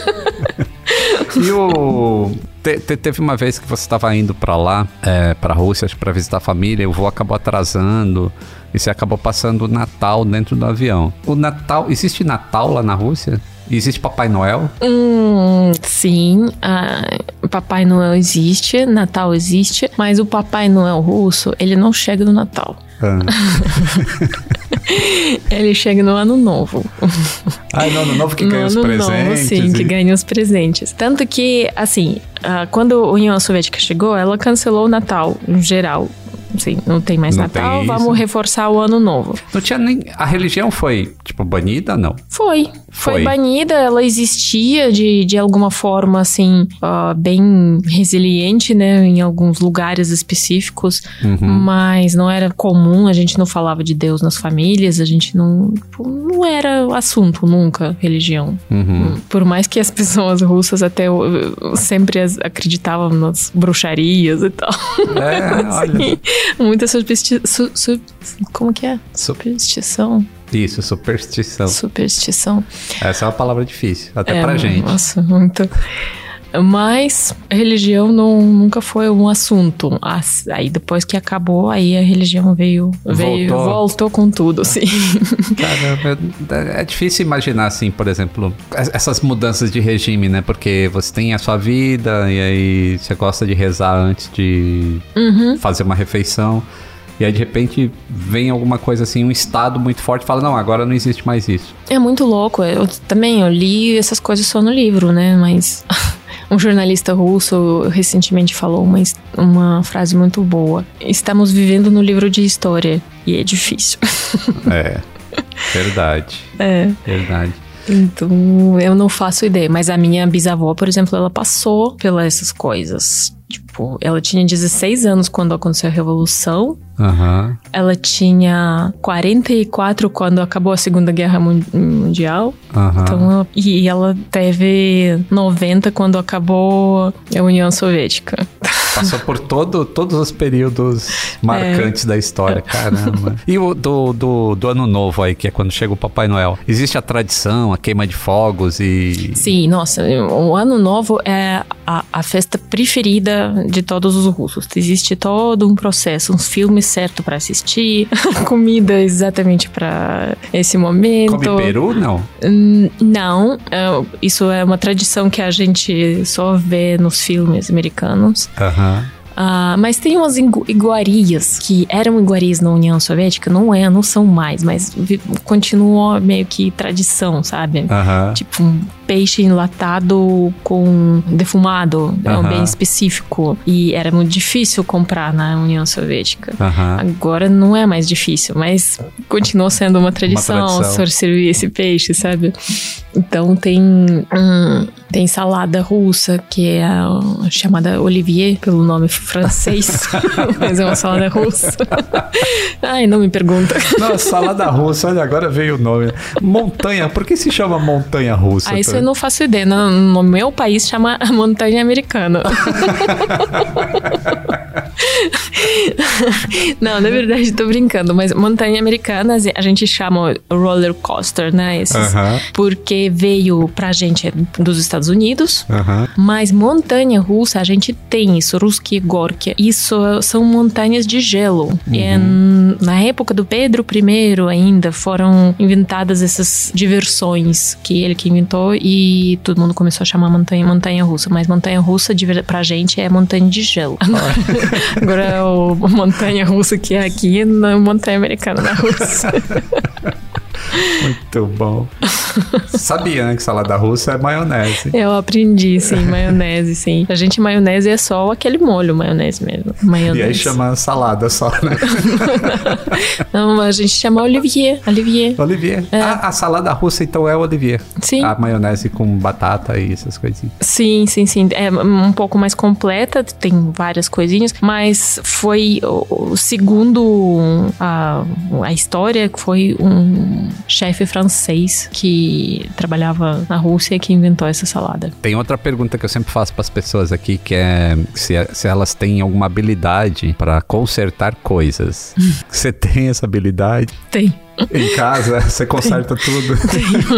E 1.35 1.51
o. 1.51 2.31
Te, 2.61 2.79
te, 2.79 2.95
teve 2.95 3.19
uma 3.19 3.35
vez 3.35 3.59
que 3.59 3.67
você 3.67 3.81
estava 3.81 4.15
indo 4.15 4.33
para 4.33 4.55
lá, 4.55 4.87
é, 5.01 5.33
para 5.33 5.53
a 5.53 5.57
Rússia, 5.57 5.87
para 5.99 6.11
visitar 6.11 6.37
a 6.37 6.39
família, 6.39 6.87
o 6.87 6.93
voo 6.93 7.07
acabou 7.07 7.35
atrasando 7.35 8.31
e 8.73 8.79
você 8.79 8.89
acabou 8.89 9.17
passando 9.17 9.65
o 9.65 9.67
Natal 9.67 10.23
dentro 10.23 10.55
do 10.55 10.65
avião. 10.65 11.11
O 11.25 11.35
Natal. 11.35 11.87
Existe 11.89 12.23
Natal 12.23 12.71
lá 12.71 12.83
na 12.83 12.93
Rússia? 12.93 13.41
Existe 13.69 13.99
Papai 13.99 14.29
Noel? 14.29 14.69
Hum, 14.81 15.71
sim, 15.81 16.49
ah, 16.61 17.17
Papai 17.49 17.85
Noel 17.85 18.15
existe, 18.15 18.85
Natal 18.85 19.33
existe, 19.33 19.89
mas 19.97 20.19
o 20.19 20.25
Papai 20.25 20.69
Noel 20.69 20.99
russo, 20.99 21.53
ele 21.59 21.75
não 21.75 21.91
chega 21.91 22.23
no 22.23 22.31
Natal. 22.31 22.77
Ah. 23.01 23.19
ele 25.51 25.73
chega 25.73 26.03
no 26.03 26.11
Ano 26.11 26.37
Novo. 26.37 26.85
Ah, 27.73 27.85
no 27.87 27.99
Ano 27.99 28.15
Novo 28.15 28.35
que 28.35 28.45
ganha 28.45 28.61
no 28.61 28.67
os 28.67 28.75
ano 28.75 28.85
presentes. 28.85 29.09
Novo, 29.09 29.37
sim, 29.37 29.65
e- 29.67 29.73
que 29.73 29.83
ganha 29.83 30.13
os 30.13 30.23
presentes. 30.23 30.91
Tanto 30.91 31.25
que, 31.27 31.69
assim, 31.75 32.17
ah, 32.43 32.67
quando 32.69 32.95
a 33.03 33.11
União 33.11 33.39
Soviética 33.39 33.79
chegou, 33.79 34.15
ela 34.15 34.37
cancelou 34.37 34.85
o 34.85 34.89
Natal, 34.89 35.35
em 35.47 35.61
geral. 35.61 36.07
Assim, 36.55 36.77
não 36.85 36.99
tem 37.01 37.17
mais 37.17 37.35
Não 37.35 37.43
Natal, 37.43 37.79
tem 37.79 37.87
vamos 37.87 38.17
reforçar 38.17 38.69
o 38.69 38.79
Ano 38.79 38.99
Novo. 38.99 39.35
Não 39.53 39.61
tinha 39.61 39.77
nem. 39.79 40.01
A 40.15 40.25
religião 40.25 40.71
foi, 40.71 41.13
tipo, 41.23 41.43
banida, 41.43 41.95
não? 41.97 42.15
Foi. 42.29 42.69
Foi, 42.89 43.13
Foi. 43.15 43.23
banida, 43.23 43.73
ela 43.73 44.01
existia 44.03 44.89
de, 44.91 45.25
de 45.25 45.37
alguma 45.37 45.69
forma, 45.69 46.21
assim, 46.21 46.65
ah, 46.81 47.13
bem 47.15 47.79
resiliente, 47.85 48.73
né, 48.73 49.05
em 49.05 49.19
alguns 49.19 49.59
lugares 49.59 50.09
específicos, 50.11 51.01
Uhum. 51.21 51.37
mas 51.41 52.15
não 52.15 52.31
era 52.31 52.49
comum, 52.51 53.05
a 53.07 53.11
gente 53.13 53.37
não 53.37 53.45
falava 53.45 53.83
de 53.83 53.93
Deus 53.93 54.21
nas 54.21 54.37
famílias, 54.37 55.01
a 55.01 55.05
gente 55.05 55.35
não, 55.35 55.73
tipo, 55.73 56.07
não 56.07 56.45
era 56.45 56.87
assunto 56.95 57.45
nunca, 57.45 57.97
religião. 57.99 58.57
Uhum. 58.71 59.15
Por 59.27 59.43
mais 59.43 59.67
que 59.67 59.77
as 59.79 59.91
pessoas 59.91 60.41
russas 60.41 60.81
até 60.81 61.11
uh, 61.11 61.75
sempre 61.75 62.19
acreditavam 62.43 63.09
nas 63.09 63.51
bruxarias 63.53 64.41
e 64.41 64.49
tal. 64.51 64.69
É, 65.17 65.67
olha. 65.73 66.19
Muita 66.59 66.87
superstição. 66.87 67.69
como 68.53 68.73
que 68.73 68.85
é? 68.85 68.99
Sup- 69.13 69.35
Superstição. 69.37 70.25
Isso, 70.53 70.81
superstição. 70.81 71.67
Superstição. 71.67 72.63
Essa 73.01 73.25
é 73.25 73.27
uma 73.27 73.33
palavra 73.33 73.65
difícil, 73.65 74.11
até 74.15 74.37
É, 74.37 74.41
pra 74.41 74.55
gente. 74.57 74.81
Nossa, 74.83 75.21
muito. 75.21 75.67
Mas 76.63 77.35
a 77.49 77.55
religião 77.55 78.11
não, 78.11 78.41
nunca 78.41 78.81
foi 78.81 79.09
um 79.09 79.27
assunto. 79.29 79.97
As- 80.01 80.47
Aí 80.47 80.69
depois 80.69 81.03
que 81.05 81.15
acabou, 81.17 81.69
aí 81.69 81.97
a 81.97 82.01
religião 82.01 82.53
veio, 82.55 82.91
veio 83.05 83.49
Voltou. 83.49 83.65
voltou 83.73 84.09
com 84.09 84.29
tudo, 84.29 84.63
sim. 84.65 84.81
Caramba, 85.57 86.17
é 86.79 86.83
difícil 86.83 87.25
imaginar, 87.25 87.67
assim, 87.67 87.91
por 87.91 88.07
exemplo, 88.07 88.53
es- 88.77 88.89
essas 88.93 89.21
mudanças 89.21 89.71
de 89.71 89.79
regime, 89.79 90.29
né? 90.29 90.41
Porque 90.41 90.89
você 90.91 91.13
tem 91.13 91.33
a 91.33 91.37
sua 91.37 91.57
vida 91.57 92.31
e 92.31 92.39
aí 92.41 92.97
você 92.99 93.15
gosta 93.15 93.45
de 93.45 93.53
rezar 93.53 93.95
antes 93.95 94.29
de 94.33 94.97
Uhum. 95.15 95.57
fazer 95.57 95.83
uma 95.83 95.95
refeição. 95.95 96.61
E 97.17 97.23
aí, 97.23 97.31
de 97.31 97.39
repente, 97.39 97.89
vem 98.09 98.49
alguma 98.49 98.77
coisa 98.77 99.03
assim, 99.03 99.23
um 99.23 99.31
estado 99.31 99.79
muito 99.79 100.01
forte 100.01 100.23
e 100.23 100.25
fala, 100.25 100.41
não, 100.41 100.55
agora 100.57 100.85
não 100.85 100.91
existe 100.93 101.25
mais 101.25 101.47
isso. 101.47 101.73
É 101.89 101.97
muito 101.97 102.25
louco. 102.25 102.61
Eu 102.61 102.85
também 103.07 103.39
eu 103.39 103.47
li 103.47 103.97
essas 103.97 104.19
coisas 104.19 104.45
só 104.45 104.61
no 104.61 104.69
livro, 104.69 105.13
né? 105.13 105.33
Mas 105.37 105.85
um 106.55 106.59
jornalista 106.59 107.13
russo 107.13 107.81
recentemente 107.89 108.55
falou 108.55 108.83
uma, 108.83 109.01
uma 109.37 109.83
frase 109.83 110.15
muito 110.15 110.41
boa. 110.41 110.85
Estamos 110.99 111.51
vivendo 111.51 111.91
no 111.91 112.01
livro 112.01 112.29
de 112.29 112.43
história 112.43 113.01
e 113.25 113.37
é 113.37 113.43
difícil. 113.43 113.99
É, 114.71 114.99
verdade, 115.73 116.37
é. 116.57 116.89
verdade. 117.05 117.53
Então, 117.87 118.79
eu 118.79 118.95
não 118.95 119.07
faço 119.07 119.45
ideia. 119.45 119.69
Mas 119.69 119.89
a 119.89 119.97
minha 119.97 120.25
bisavó, 120.25 120.73
por 120.73 120.87
exemplo, 120.87 121.15
ela 121.15 121.29
passou 121.29 121.95
pelas 121.95 122.25
essas 122.25 122.51
coisas. 122.51 123.35
Tipo, 123.49 123.64
ela 124.01 124.19
tinha 124.21 124.45
16 124.45 125.05
anos 125.05 125.29
quando 125.29 125.53
aconteceu 125.53 125.89
a 125.89 125.93
Revolução. 125.93 126.77
Aham, 126.97 127.57
Ela 127.73 127.93
tinha 127.93 128.93
44 129.01 130.09
quando 130.09 130.39
acabou 130.39 130.71
a 130.71 130.77
Segunda 130.77 131.11
Guerra 131.11 131.39
Mun- 131.41 131.61
Mundial. 131.73 132.53
aham. 132.73 133.01
Então, 133.01 133.47
e 133.53 133.85
ela 133.87 134.15
teve 134.31 135.19
90 135.29 135.91
quando 135.91 136.17
acabou 136.17 137.13
a 137.37 137.41
União 137.43 137.69
Soviética. 137.69 138.47
Passou 138.95 139.19
por 139.19 139.37
todo, 139.37 139.83
todos 139.83 140.17
os 140.17 140.31
períodos 140.31 141.09
marcantes 141.41 142.05
da 142.05 142.17
história, 142.17 142.61
caramba. 142.61 143.35
E 143.45 143.59
o 143.59 143.73
do, 143.73 144.13
do, 144.13 144.55
do 144.55 144.67
Ano 144.69 144.87
Novo 144.87 145.21
aí, 145.21 145.35
que 145.35 145.49
é 145.49 145.51
quando 145.51 145.71
chega 145.71 145.91
o 145.91 145.97
Papai 145.97 146.29
Noel? 146.29 146.57
Existe 146.65 146.97
a 146.97 147.01
tradição, 147.01 147.73
a 147.73 147.77
queima 147.77 148.07
de 148.07 148.15
fogos 148.15 148.79
e. 148.79 149.33
Sim, 149.35 149.67
nossa, 149.67 150.01
o 150.01 150.55
Ano 150.55 150.77
Novo 150.79 151.19
é 151.25 151.61
a, 151.85 152.05
a 152.11 152.23
festa 152.23 152.57
preferida 152.57 153.64
de 153.67 153.81
todos 153.81 154.15
os 154.15 154.25
russos. 154.33 154.67
Existe 154.75 155.15
todo 155.15 155.67
um 155.67 155.75
processo, 155.75 156.33
uns 156.33 156.47
filmes 156.47 156.85
certo 156.85 157.23
para 157.23 157.35
assistir, 157.35 158.07
comida 158.45 159.01
exatamente 159.01 159.69
para 159.69 160.35
esse 160.53 160.77
momento. 160.77 161.37
Come 161.37 161.63
peru? 161.63 161.93
Não. 161.93 162.23
Hum, 162.43 162.89
Não, 163.01 163.53
é, 163.71 164.05
isso 164.21 164.49
é 164.51 164.63
uma 164.63 164.77
tradição 164.77 165.29
que 165.29 165.41
a 165.41 165.51
gente 165.51 166.25
só 166.25 166.55
vê 166.55 166.97
nos 166.97 167.21
filmes 167.21 167.69
americanos. 167.69 168.49
Aham. 168.59 169.05
Ah, 169.35 169.75
mas 169.77 169.97
tem 169.97 170.15
umas 170.17 170.37
igu- 170.37 170.65
iguarias 170.67 171.59
que 171.59 171.85
eram 171.89 172.19
iguarias 172.19 172.61
na 172.61 172.71
União 172.71 172.99
Soviética, 172.99 173.49
não 173.51 173.73
é, 173.73 173.89
não 173.89 174.01
são 174.01 174.25
mais, 174.25 174.63
mas 174.63 174.95
continuou 175.43 176.19
meio 176.21 176.45
que 176.45 176.71
tradição, 176.71 177.43
sabe? 177.43 177.85
Aham. 177.89 178.33
Tipo 178.33 178.63
um 178.63 178.79
peixe 179.05 179.43
enlatado 179.43 180.53
com 180.63 181.21
defumado, 181.27 182.17
é 182.23 182.31
um 182.31 182.39
Aham. 182.39 182.49
bem 182.49 182.63
específico. 182.63 183.57
E 183.67 183.93
era 183.93 184.11
muito 184.11 184.29
difícil 184.31 184.83
comprar 184.83 185.33
na 185.33 185.57
União 185.61 185.85
Soviética. 185.85 186.53
Aham. 186.59 186.97
Agora 187.01 187.49
não 187.49 187.75
é 187.75 187.85
mais 187.85 188.07
difícil, 188.07 188.55
mas 188.57 188.99
continuou 189.27 189.69
sendo 189.69 189.99
uma 189.99 190.11
tradição, 190.11 190.65
tradição. 190.79 191.05
servir 191.07 191.49
esse 191.49 191.69
peixe, 191.69 192.13
sabe? 192.13 192.53
Então 193.15 193.55
tem 193.55 193.81
hum, 193.81 194.87
tem 195.15 195.27
salada 195.27 195.79
russa, 195.79 196.43
que 196.49 196.67
é 196.67 196.83
a 196.83 197.21
chamada 197.49 198.01
Olivier, 198.01 198.57
pelo 198.59 198.83
nome 198.83 199.07
francês, 199.07 200.09
mas 200.59 200.77
é 200.77 200.83
uma 200.83 200.93
salada 200.93 201.29
russa. 201.29 201.77
Ai, 202.81 203.07
não 203.07 203.19
me 203.19 203.29
pergunta. 203.29 203.75
Nossa, 203.97 204.17
salada 204.17 204.65
russa, 204.65 205.07
olha, 205.07 205.23
agora 205.23 205.47
veio 205.47 205.75
o 205.75 205.77
nome. 205.77 206.11
Montanha, 206.41 207.07
por 207.07 207.23
que 207.23 207.37
se 207.37 207.49
chama 207.49 207.79
montanha 207.79 208.35
russa? 208.35 208.71
Ah, 208.71 208.77
isso 208.77 208.93
eu 208.93 209.01
não 209.01 209.15
faço 209.15 209.41
ideia. 209.45 209.65
No, 209.65 209.89
no 209.89 210.21
meu 210.21 210.51
país 210.51 210.85
chama 210.85 211.17
montanha 211.31 211.81
americana. 211.81 212.43
não, 216.81 216.99
na 217.01 217.09
verdade 217.09 217.51
tô 217.51 217.65
brincando, 217.67 218.13
mas 218.13 218.33
montanha 218.33 218.79
americana 218.79 219.35
a 219.55 219.61
gente 219.61 219.85
chama 219.87 220.35
roller 220.51 220.93
coaster, 220.93 221.53
né? 221.53 221.81
Esses, 221.81 221.95
Aham. 221.95 222.39
Porque 222.53 223.11
veio 223.13 223.67
pra 223.69 223.91
gente 223.91 224.31
dos 224.59 224.77
Estados 224.79 225.09
Unidos. 225.09 225.65
Aham. 225.69 226.07
Mas 226.17 226.51
montanha 226.51 227.19
russa, 227.19 227.59
a 227.59 227.63
gente 227.63 227.93
tem 227.93 228.37
isso, 228.37 228.57
Ruski 228.57 228.99
Gorky. 228.99 229.53
Isso 229.57 229.95
são 230.21 230.43
montanhas 230.43 231.05
de 231.05 231.19
gelo. 231.19 231.77
E 231.91 231.99
é 231.99 232.15
n- 232.17 232.75
na 232.81 232.99
época 233.01 233.33
do 233.33 233.45
Pedro 233.45 233.85
I 233.93 234.35
ainda 234.49 234.91
foram 234.91 235.55
inventadas 235.59 236.21
essas 236.21 236.71
diversões 236.73 237.77
que 237.83 238.03
ele 238.03 238.15
que 238.15 238.29
inventou 238.29 238.75
e 238.75 239.39
todo 239.43 239.59
mundo 239.59 239.73
começou 239.73 240.03
a 240.03 240.05
chamar 240.05 240.29
montanha 240.29 240.65
montanha 240.65 241.03
russa. 241.03 241.29
Mas 241.29 241.47
montanha 241.47 241.79
russa 241.79 242.13
pra 242.45 242.63
gente 242.63 242.99
é 242.99 243.09
montanha 243.09 243.47
de 243.49 243.61
gelo. 243.61 243.97
Agora 245.01 245.45
o 245.45 245.75
montanha 245.75 246.45
russa 246.45 246.77
que 246.77 246.93
é 246.93 247.05
aqui 247.05 247.41
é 247.41 247.45
na 247.45 247.77
montanha 247.77 248.17
americana 248.17 248.61
na 248.61 248.73
Rússia. 248.73 249.31
Muito 251.01 251.45
bom. 251.45 251.87
Sabia, 252.67 253.25
né, 253.27 253.35
que 253.35 253.43
salada 253.43 253.75
russa 253.75 254.13
é 254.13 254.17
maionese. 254.17 254.89
Eu 254.93 255.13
aprendi, 255.13 255.79
sim, 255.79 256.03
maionese, 256.05 256.75
sim. 256.75 257.05
A 257.09 257.15
gente, 257.15 257.39
maionese 257.39 257.89
é 257.89 257.97
só 257.97 258.31
aquele 258.31 258.57
molho, 258.57 258.95
maionese 258.95 259.43
mesmo. 259.43 259.73
Maionese. 259.81 260.19
E 260.19 260.23
aí 260.23 260.33
chama 260.33 260.75
salada 260.75 261.29
só, 261.29 261.49
né? 261.49 261.77
Não, 263.31 263.59
a 263.61 263.71
gente 263.71 263.89
chama 263.89 264.21
Olivier. 264.21 264.81
Olivier. 264.85 265.39
Olivier. 265.39 265.85
É. 265.91 266.01
Ah, 266.01 266.19
a 266.23 266.31
salada 266.31 266.71
russa 266.73 267.03
então 267.03 267.27
é 267.27 267.35
Olivier. 267.35 267.81
Sim. 268.01 268.23
A 268.23 268.37
maionese 268.37 268.89
com 268.89 269.05
batata 269.17 269.77
e 269.77 269.93
essas 269.93 270.17
coisinhas. 270.17 270.53
Sim, 270.59 271.05
sim, 271.07 271.25
sim. 271.25 271.49
É 271.51 271.69
um 271.71 272.11
pouco 272.11 272.37
mais 272.37 272.53
completa, 272.53 273.23
tem 273.23 273.71
várias 273.71 274.09
coisinhas, 274.09 274.53
mas 274.61 275.19
foi 275.23 275.79
segundo 276.35 277.71
a, 277.79 278.23
a 278.63 278.73
história 278.73 279.29
foi 279.35 279.75
um 279.79 280.44
chefe 280.67 281.05
francês 281.05 281.89
que 281.91 282.69
trabalhava 282.75 283.45
na 283.49 283.57
Rússia 283.57 283.97
que 283.99 284.13
inventou 284.13 284.47
essa 284.47 284.65
salada. 284.65 285.11
Tem 285.21 285.35
outra 285.35 285.57
pergunta 285.57 285.97
que 285.97 286.05
eu 286.05 286.09
sempre 286.09 286.31
faço 286.31 286.53
para 286.53 286.61
as 286.61 286.69
pessoas 286.69 287.11
aqui, 287.11 287.37
que 287.37 287.55
é 287.55 287.97
se, 288.13 288.33
se 288.53 288.67
elas 288.67 288.93
têm 288.93 289.21
alguma 289.21 289.45
habilidade 289.45 290.35
para 290.37 290.61
consertar 290.61 291.35
coisas. 291.35 292.13
Você 292.49 292.71
tem 292.71 293.09
essa 293.09 293.25
habilidade? 293.25 293.93
Tem. 294.11 294.33
Em 294.71 294.95
casa, 294.95 295.41
você 295.49 295.65
conserta 295.65 296.15
tudo. 296.15 296.55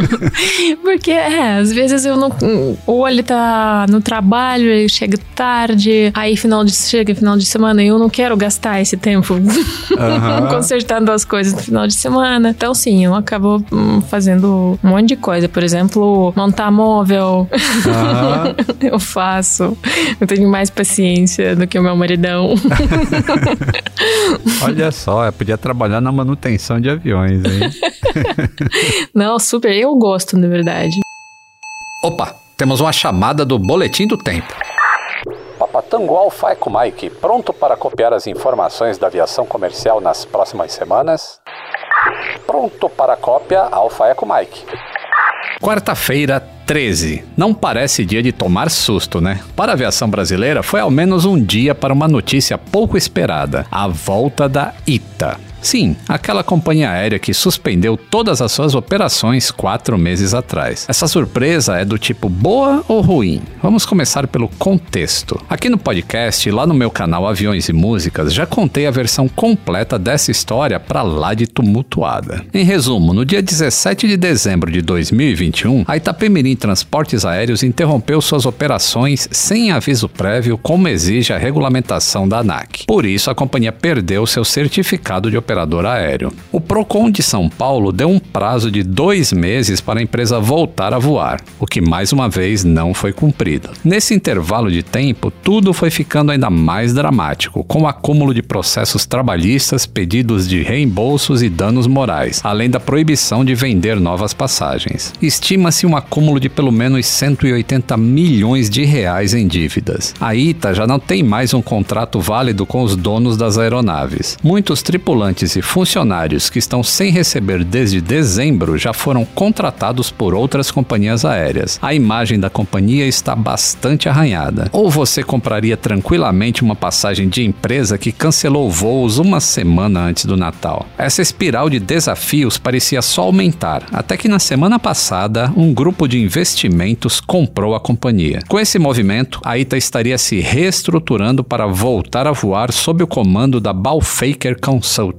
Porque, 0.82 1.12
é, 1.12 1.58
às 1.58 1.72
vezes 1.72 2.06
eu 2.06 2.16
não. 2.16 2.32
Ou 2.86 3.08
ele 3.08 3.24
tá 3.24 3.86
no 3.90 4.02
trabalho, 4.02 4.66
ele 4.66 4.90
chega 4.90 5.18
tarde, 5.36 6.12
aí 6.14 6.36
final 6.36 6.64
de, 6.64 6.74
chega 6.74 7.14
final 7.14 7.38
de 7.38 7.46
semana 7.46 7.84
e 7.84 7.88
eu 7.88 8.00
não 8.00 8.10
quero 8.10 8.36
gastar 8.36 8.82
esse 8.82 8.98
tempo 8.98 9.36
Aham. 9.98 10.48
consertando 10.48 11.12
as 11.12 11.24
coisas 11.24 11.54
no 11.54 11.60
final 11.60 11.88
de 11.88 11.94
semana. 11.94 12.50
Então, 12.50 12.74
sim, 12.74 13.06
eu 13.06 13.14
acabo 13.14 13.64
hum, 13.72 14.02
fazendo 14.02 14.80
um 14.84 14.90
monte 14.90 15.10
de 15.10 15.16
coisa. 15.16 15.48
Por 15.48 15.64
exemplo, 15.64 16.34
montar 16.36 16.72
móvel. 16.72 17.48
Aham. 17.86 18.56
eu 18.82 19.00
faço. 19.00 19.78
Eu 20.20 20.28
tenho 20.28 20.50
mais 20.50 20.70
paciência 20.70 21.56
do 21.56 21.68
que 21.68 21.78
o 21.78 21.84
meu 21.84 21.96
maridão. 21.96 22.54
Olha 24.64 24.92
só, 24.92 25.26
eu 25.26 25.34
podia 25.34 25.58
trabalhar 25.58 26.02
na 26.02 26.12
manutenção 26.12 26.80
de 26.80 26.90
aviões, 26.90 27.27
hein? 27.28 27.42
não, 29.14 29.38
super. 29.40 29.72
Eu 29.76 29.96
gosto, 29.96 30.38
na 30.38 30.48
verdade. 30.48 31.00
Opa, 32.04 32.36
temos 32.56 32.80
uma 32.80 32.92
chamada 32.92 33.46
do 33.46 33.60
Boletim 33.60 34.08
do 34.08 34.18
Tempo. 34.18 34.54
Papatango 35.58 36.16
Alfa 36.16 36.52
Eco 36.52 36.70
Mike, 36.70 37.10
pronto 37.10 37.52
para 37.52 37.76
copiar 37.76 38.14
as 38.14 38.28
informações 38.28 38.98
da 38.98 39.08
aviação 39.08 39.46
comercial 39.46 40.00
nas 40.00 40.24
próximas 40.24 40.72
semanas? 40.72 41.40
Pronto 42.46 42.90
para 42.90 43.14
a 43.14 43.18
cópia 43.18 43.62
Alfa 43.62 44.08
Eco 44.08 44.26
Mike. 44.26 44.66
Quarta-feira, 45.60 46.40
13. 46.68 47.24
Não 47.36 47.54
parece 47.54 48.06
dia 48.06 48.22
de 48.22 48.32
tomar 48.32 48.70
susto, 48.70 49.20
né? 49.20 49.40
Para 49.56 49.72
a 49.72 49.74
aviação 49.74 50.08
brasileira, 50.10 50.62
foi 50.62 50.80
ao 50.80 50.92
menos 50.92 51.26
um 51.26 51.42
dia 51.42 51.74
para 51.74 51.94
uma 51.94 52.08
notícia 52.08 52.58
pouco 52.58 52.96
esperada: 52.96 53.66
a 53.72 53.88
volta 53.88 54.48
da 54.48 54.74
ITA. 54.86 55.47
Sim, 55.68 55.98
aquela 56.08 56.46
companhia 56.46 56.90
aérea 56.90 57.20
que 57.20 57.34
suspendeu 57.34 57.98
todas 57.98 58.42
as 58.42 58.54
suas 58.54 58.74
operações 58.74 59.52
quatro 59.52 59.98
meses 59.98 60.34
atrás. 60.34 60.86
Essa 60.88 61.10
surpresa 61.10 61.76
é 61.76 61.84
do 61.84 61.98
tipo 61.98 62.30
boa 62.30 62.86
ou 62.88 63.02
ruim? 63.02 63.42
Vamos 63.62 63.86
começar 63.86 64.28
pelo 64.28 64.48
contexto. 64.48 65.38
Aqui 65.50 65.68
no 65.68 65.78
podcast, 65.78 66.50
lá 66.52 66.66
no 66.66 66.74
meu 66.74 66.90
canal 66.90 67.28
Aviões 67.28 67.68
e 67.68 67.74
Músicas, 67.74 68.34
já 68.34 68.46
contei 68.46 68.88
a 68.88 68.92
versão 68.92 69.28
completa 69.28 70.00
dessa 70.00 70.32
história 70.32 70.80
para 70.80 71.02
lá 71.02 71.34
de 71.34 71.46
tumultuada. 71.46 72.46
Em 72.54 72.64
resumo, 72.64 73.14
no 73.14 73.26
dia 73.26 73.42
17 73.42 74.08
de 74.08 74.16
dezembro 74.16 74.72
de 74.72 74.82
2021, 74.82 75.84
a 75.86 75.98
Itapemirim 75.98 76.56
Transportes 76.56 77.26
Aéreos 77.26 77.62
interrompeu 77.62 78.22
suas 78.22 78.46
operações 78.46 79.28
sem 79.34 79.72
aviso 79.72 80.08
prévio, 80.08 80.58
como 80.58 80.88
exige 80.88 81.34
a 81.34 81.38
regulamentação 81.38 82.26
da 82.26 82.38
ANAC. 82.38 82.86
Por 82.88 83.06
isso, 83.06 83.30
a 83.30 83.36
companhia 83.36 83.74
perdeu 83.74 84.26
seu 84.26 84.46
certificado 84.46 85.30
de 85.30 85.36
operador 85.58 85.86
aéreo. 85.86 86.32
O 86.52 86.62
Procon 86.62 87.10
de 87.10 87.24
São 87.24 87.50
Paulo 87.50 87.92
deu 87.92 88.10
um 88.10 88.20
prazo 88.20 88.70
de 88.70 88.84
dois 88.84 89.34
meses 89.34 89.82
para 89.82 90.00
a 90.00 90.04
empresa 90.04 90.40
voltar 90.40 90.94
a 90.94 91.00
voar, 91.00 91.42
o 91.60 91.66
que 91.66 91.82
mais 91.82 92.14
uma 92.14 92.30
vez 92.30 92.64
não 92.64 92.94
foi 92.94 93.12
cumprido. 93.12 93.70
Nesse 93.84 94.14
intervalo 94.14 94.70
de 94.70 94.84
tempo, 94.84 95.32
tudo 95.32 95.74
foi 95.74 95.90
ficando 95.90 96.32
ainda 96.32 96.50
mais 96.50 96.94
dramático, 96.94 97.64
com 97.64 97.84
o 97.84 97.88
acúmulo 97.88 98.34
de 98.34 98.44
processos 98.44 99.06
trabalhistas, 99.06 99.86
pedidos 99.86 100.48
de 100.48 100.62
reembolsos 100.62 101.42
e 101.42 101.50
danos 101.50 101.88
morais, 101.88 102.42
além 102.44 102.70
da 102.70 102.80
proibição 102.80 103.44
de 103.44 103.56
vender 103.56 104.00
novas 104.00 104.34
passagens. 104.34 105.14
Estima-se 105.22 105.86
um 105.86 105.96
acúmulo 105.96 106.40
de 106.40 106.50
pelo 106.50 106.72
menos 106.72 107.06
180 107.08 107.98
milhões 107.98 108.70
de 108.70 108.84
reais 108.84 109.34
em 109.34 109.48
dívidas. 109.48 110.14
A 110.20 110.36
ITA 110.36 110.74
já 110.74 110.86
não 110.86 111.00
tem 111.00 111.24
mais 111.24 111.54
um 111.54 111.62
contrato 111.62 112.20
válido 112.20 112.66
com 112.66 112.84
os 112.84 112.96
donos 112.96 113.38
das 113.38 113.58
aeronaves. 113.58 114.38
Muitos 114.44 114.82
tripulantes 114.84 115.37
e 115.44 115.62
funcionários 115.62 116.50
que 116.50 116.60
estão 116.60 116.82
sem 116.82 117.12
receber 117.12 117.64
desde 117.64 118.02
dezembro 118.02 118.78
já 118.78 118.94
foram 118.94 119.24
contratados 119.24 120.10
por 120.10 120.34
outras 120.34 120.72
companhias 120.72 121.24
aéreas. 121.24 121.78
A 121.82 121.94
imagem 121.94 122.40
da 122.40 122.50
companhia 122.50 123.06
está 123.06 123.36
bastante 123.36 124.10
arranhada. 124.10 124.70
Ou 124.72 124.90
você 124.90 125.24
compraria 125.24 125.78
tranquilamente 125.78 126.64
uma 126.64 126.76
passagem 126.76 127.30
de 127.30 127.44
empresa 127.44 127.98
que 127.98 128.12
cancelou 128.12 128.70
voos 128.72 129.18
uma 129.20 129.40
semana 129.40 130.02
antes 130.02 130.26
do 130.26 130.36
Natal. 130.36 130.86
Essa 130.98 131.22
espiral 131.22 131.70
de 131.70 131.80
desafios 131.80 132.58
parecia 132.58 133.02
só 133.02 133.24
aumentar, 133.24 133.84
até 133.92 134.18
que 134.18 134.28
na 134.28 134.40
semana 134.40 134.80
passada 134.80 135.52
um 135.56 135.74
grupo 135.74 136.08
de 136.08 136.20
investimentos 136.20 137.20
comprou 137.20 137.76
a 137.76 137.80
companhia. 137.80 138.40
Com 138.48 138.60
esse 138.60 138.80
movimento, 138.80 139.40
a 139.44 139.58
ITA 139.58 139.78
estaria 139.78 140.18
se 140.18 140.40
reestruturando 140.40 141.44
para 141.44 141.68
voltar 141.68 142.26
a 142.28 142.32
voar 142.32 142.72
sob 142.72 143.04
o 143.04 143.08
comando 143.08 143.60
da 143.60 143.74
Balfaker 143.74 144.60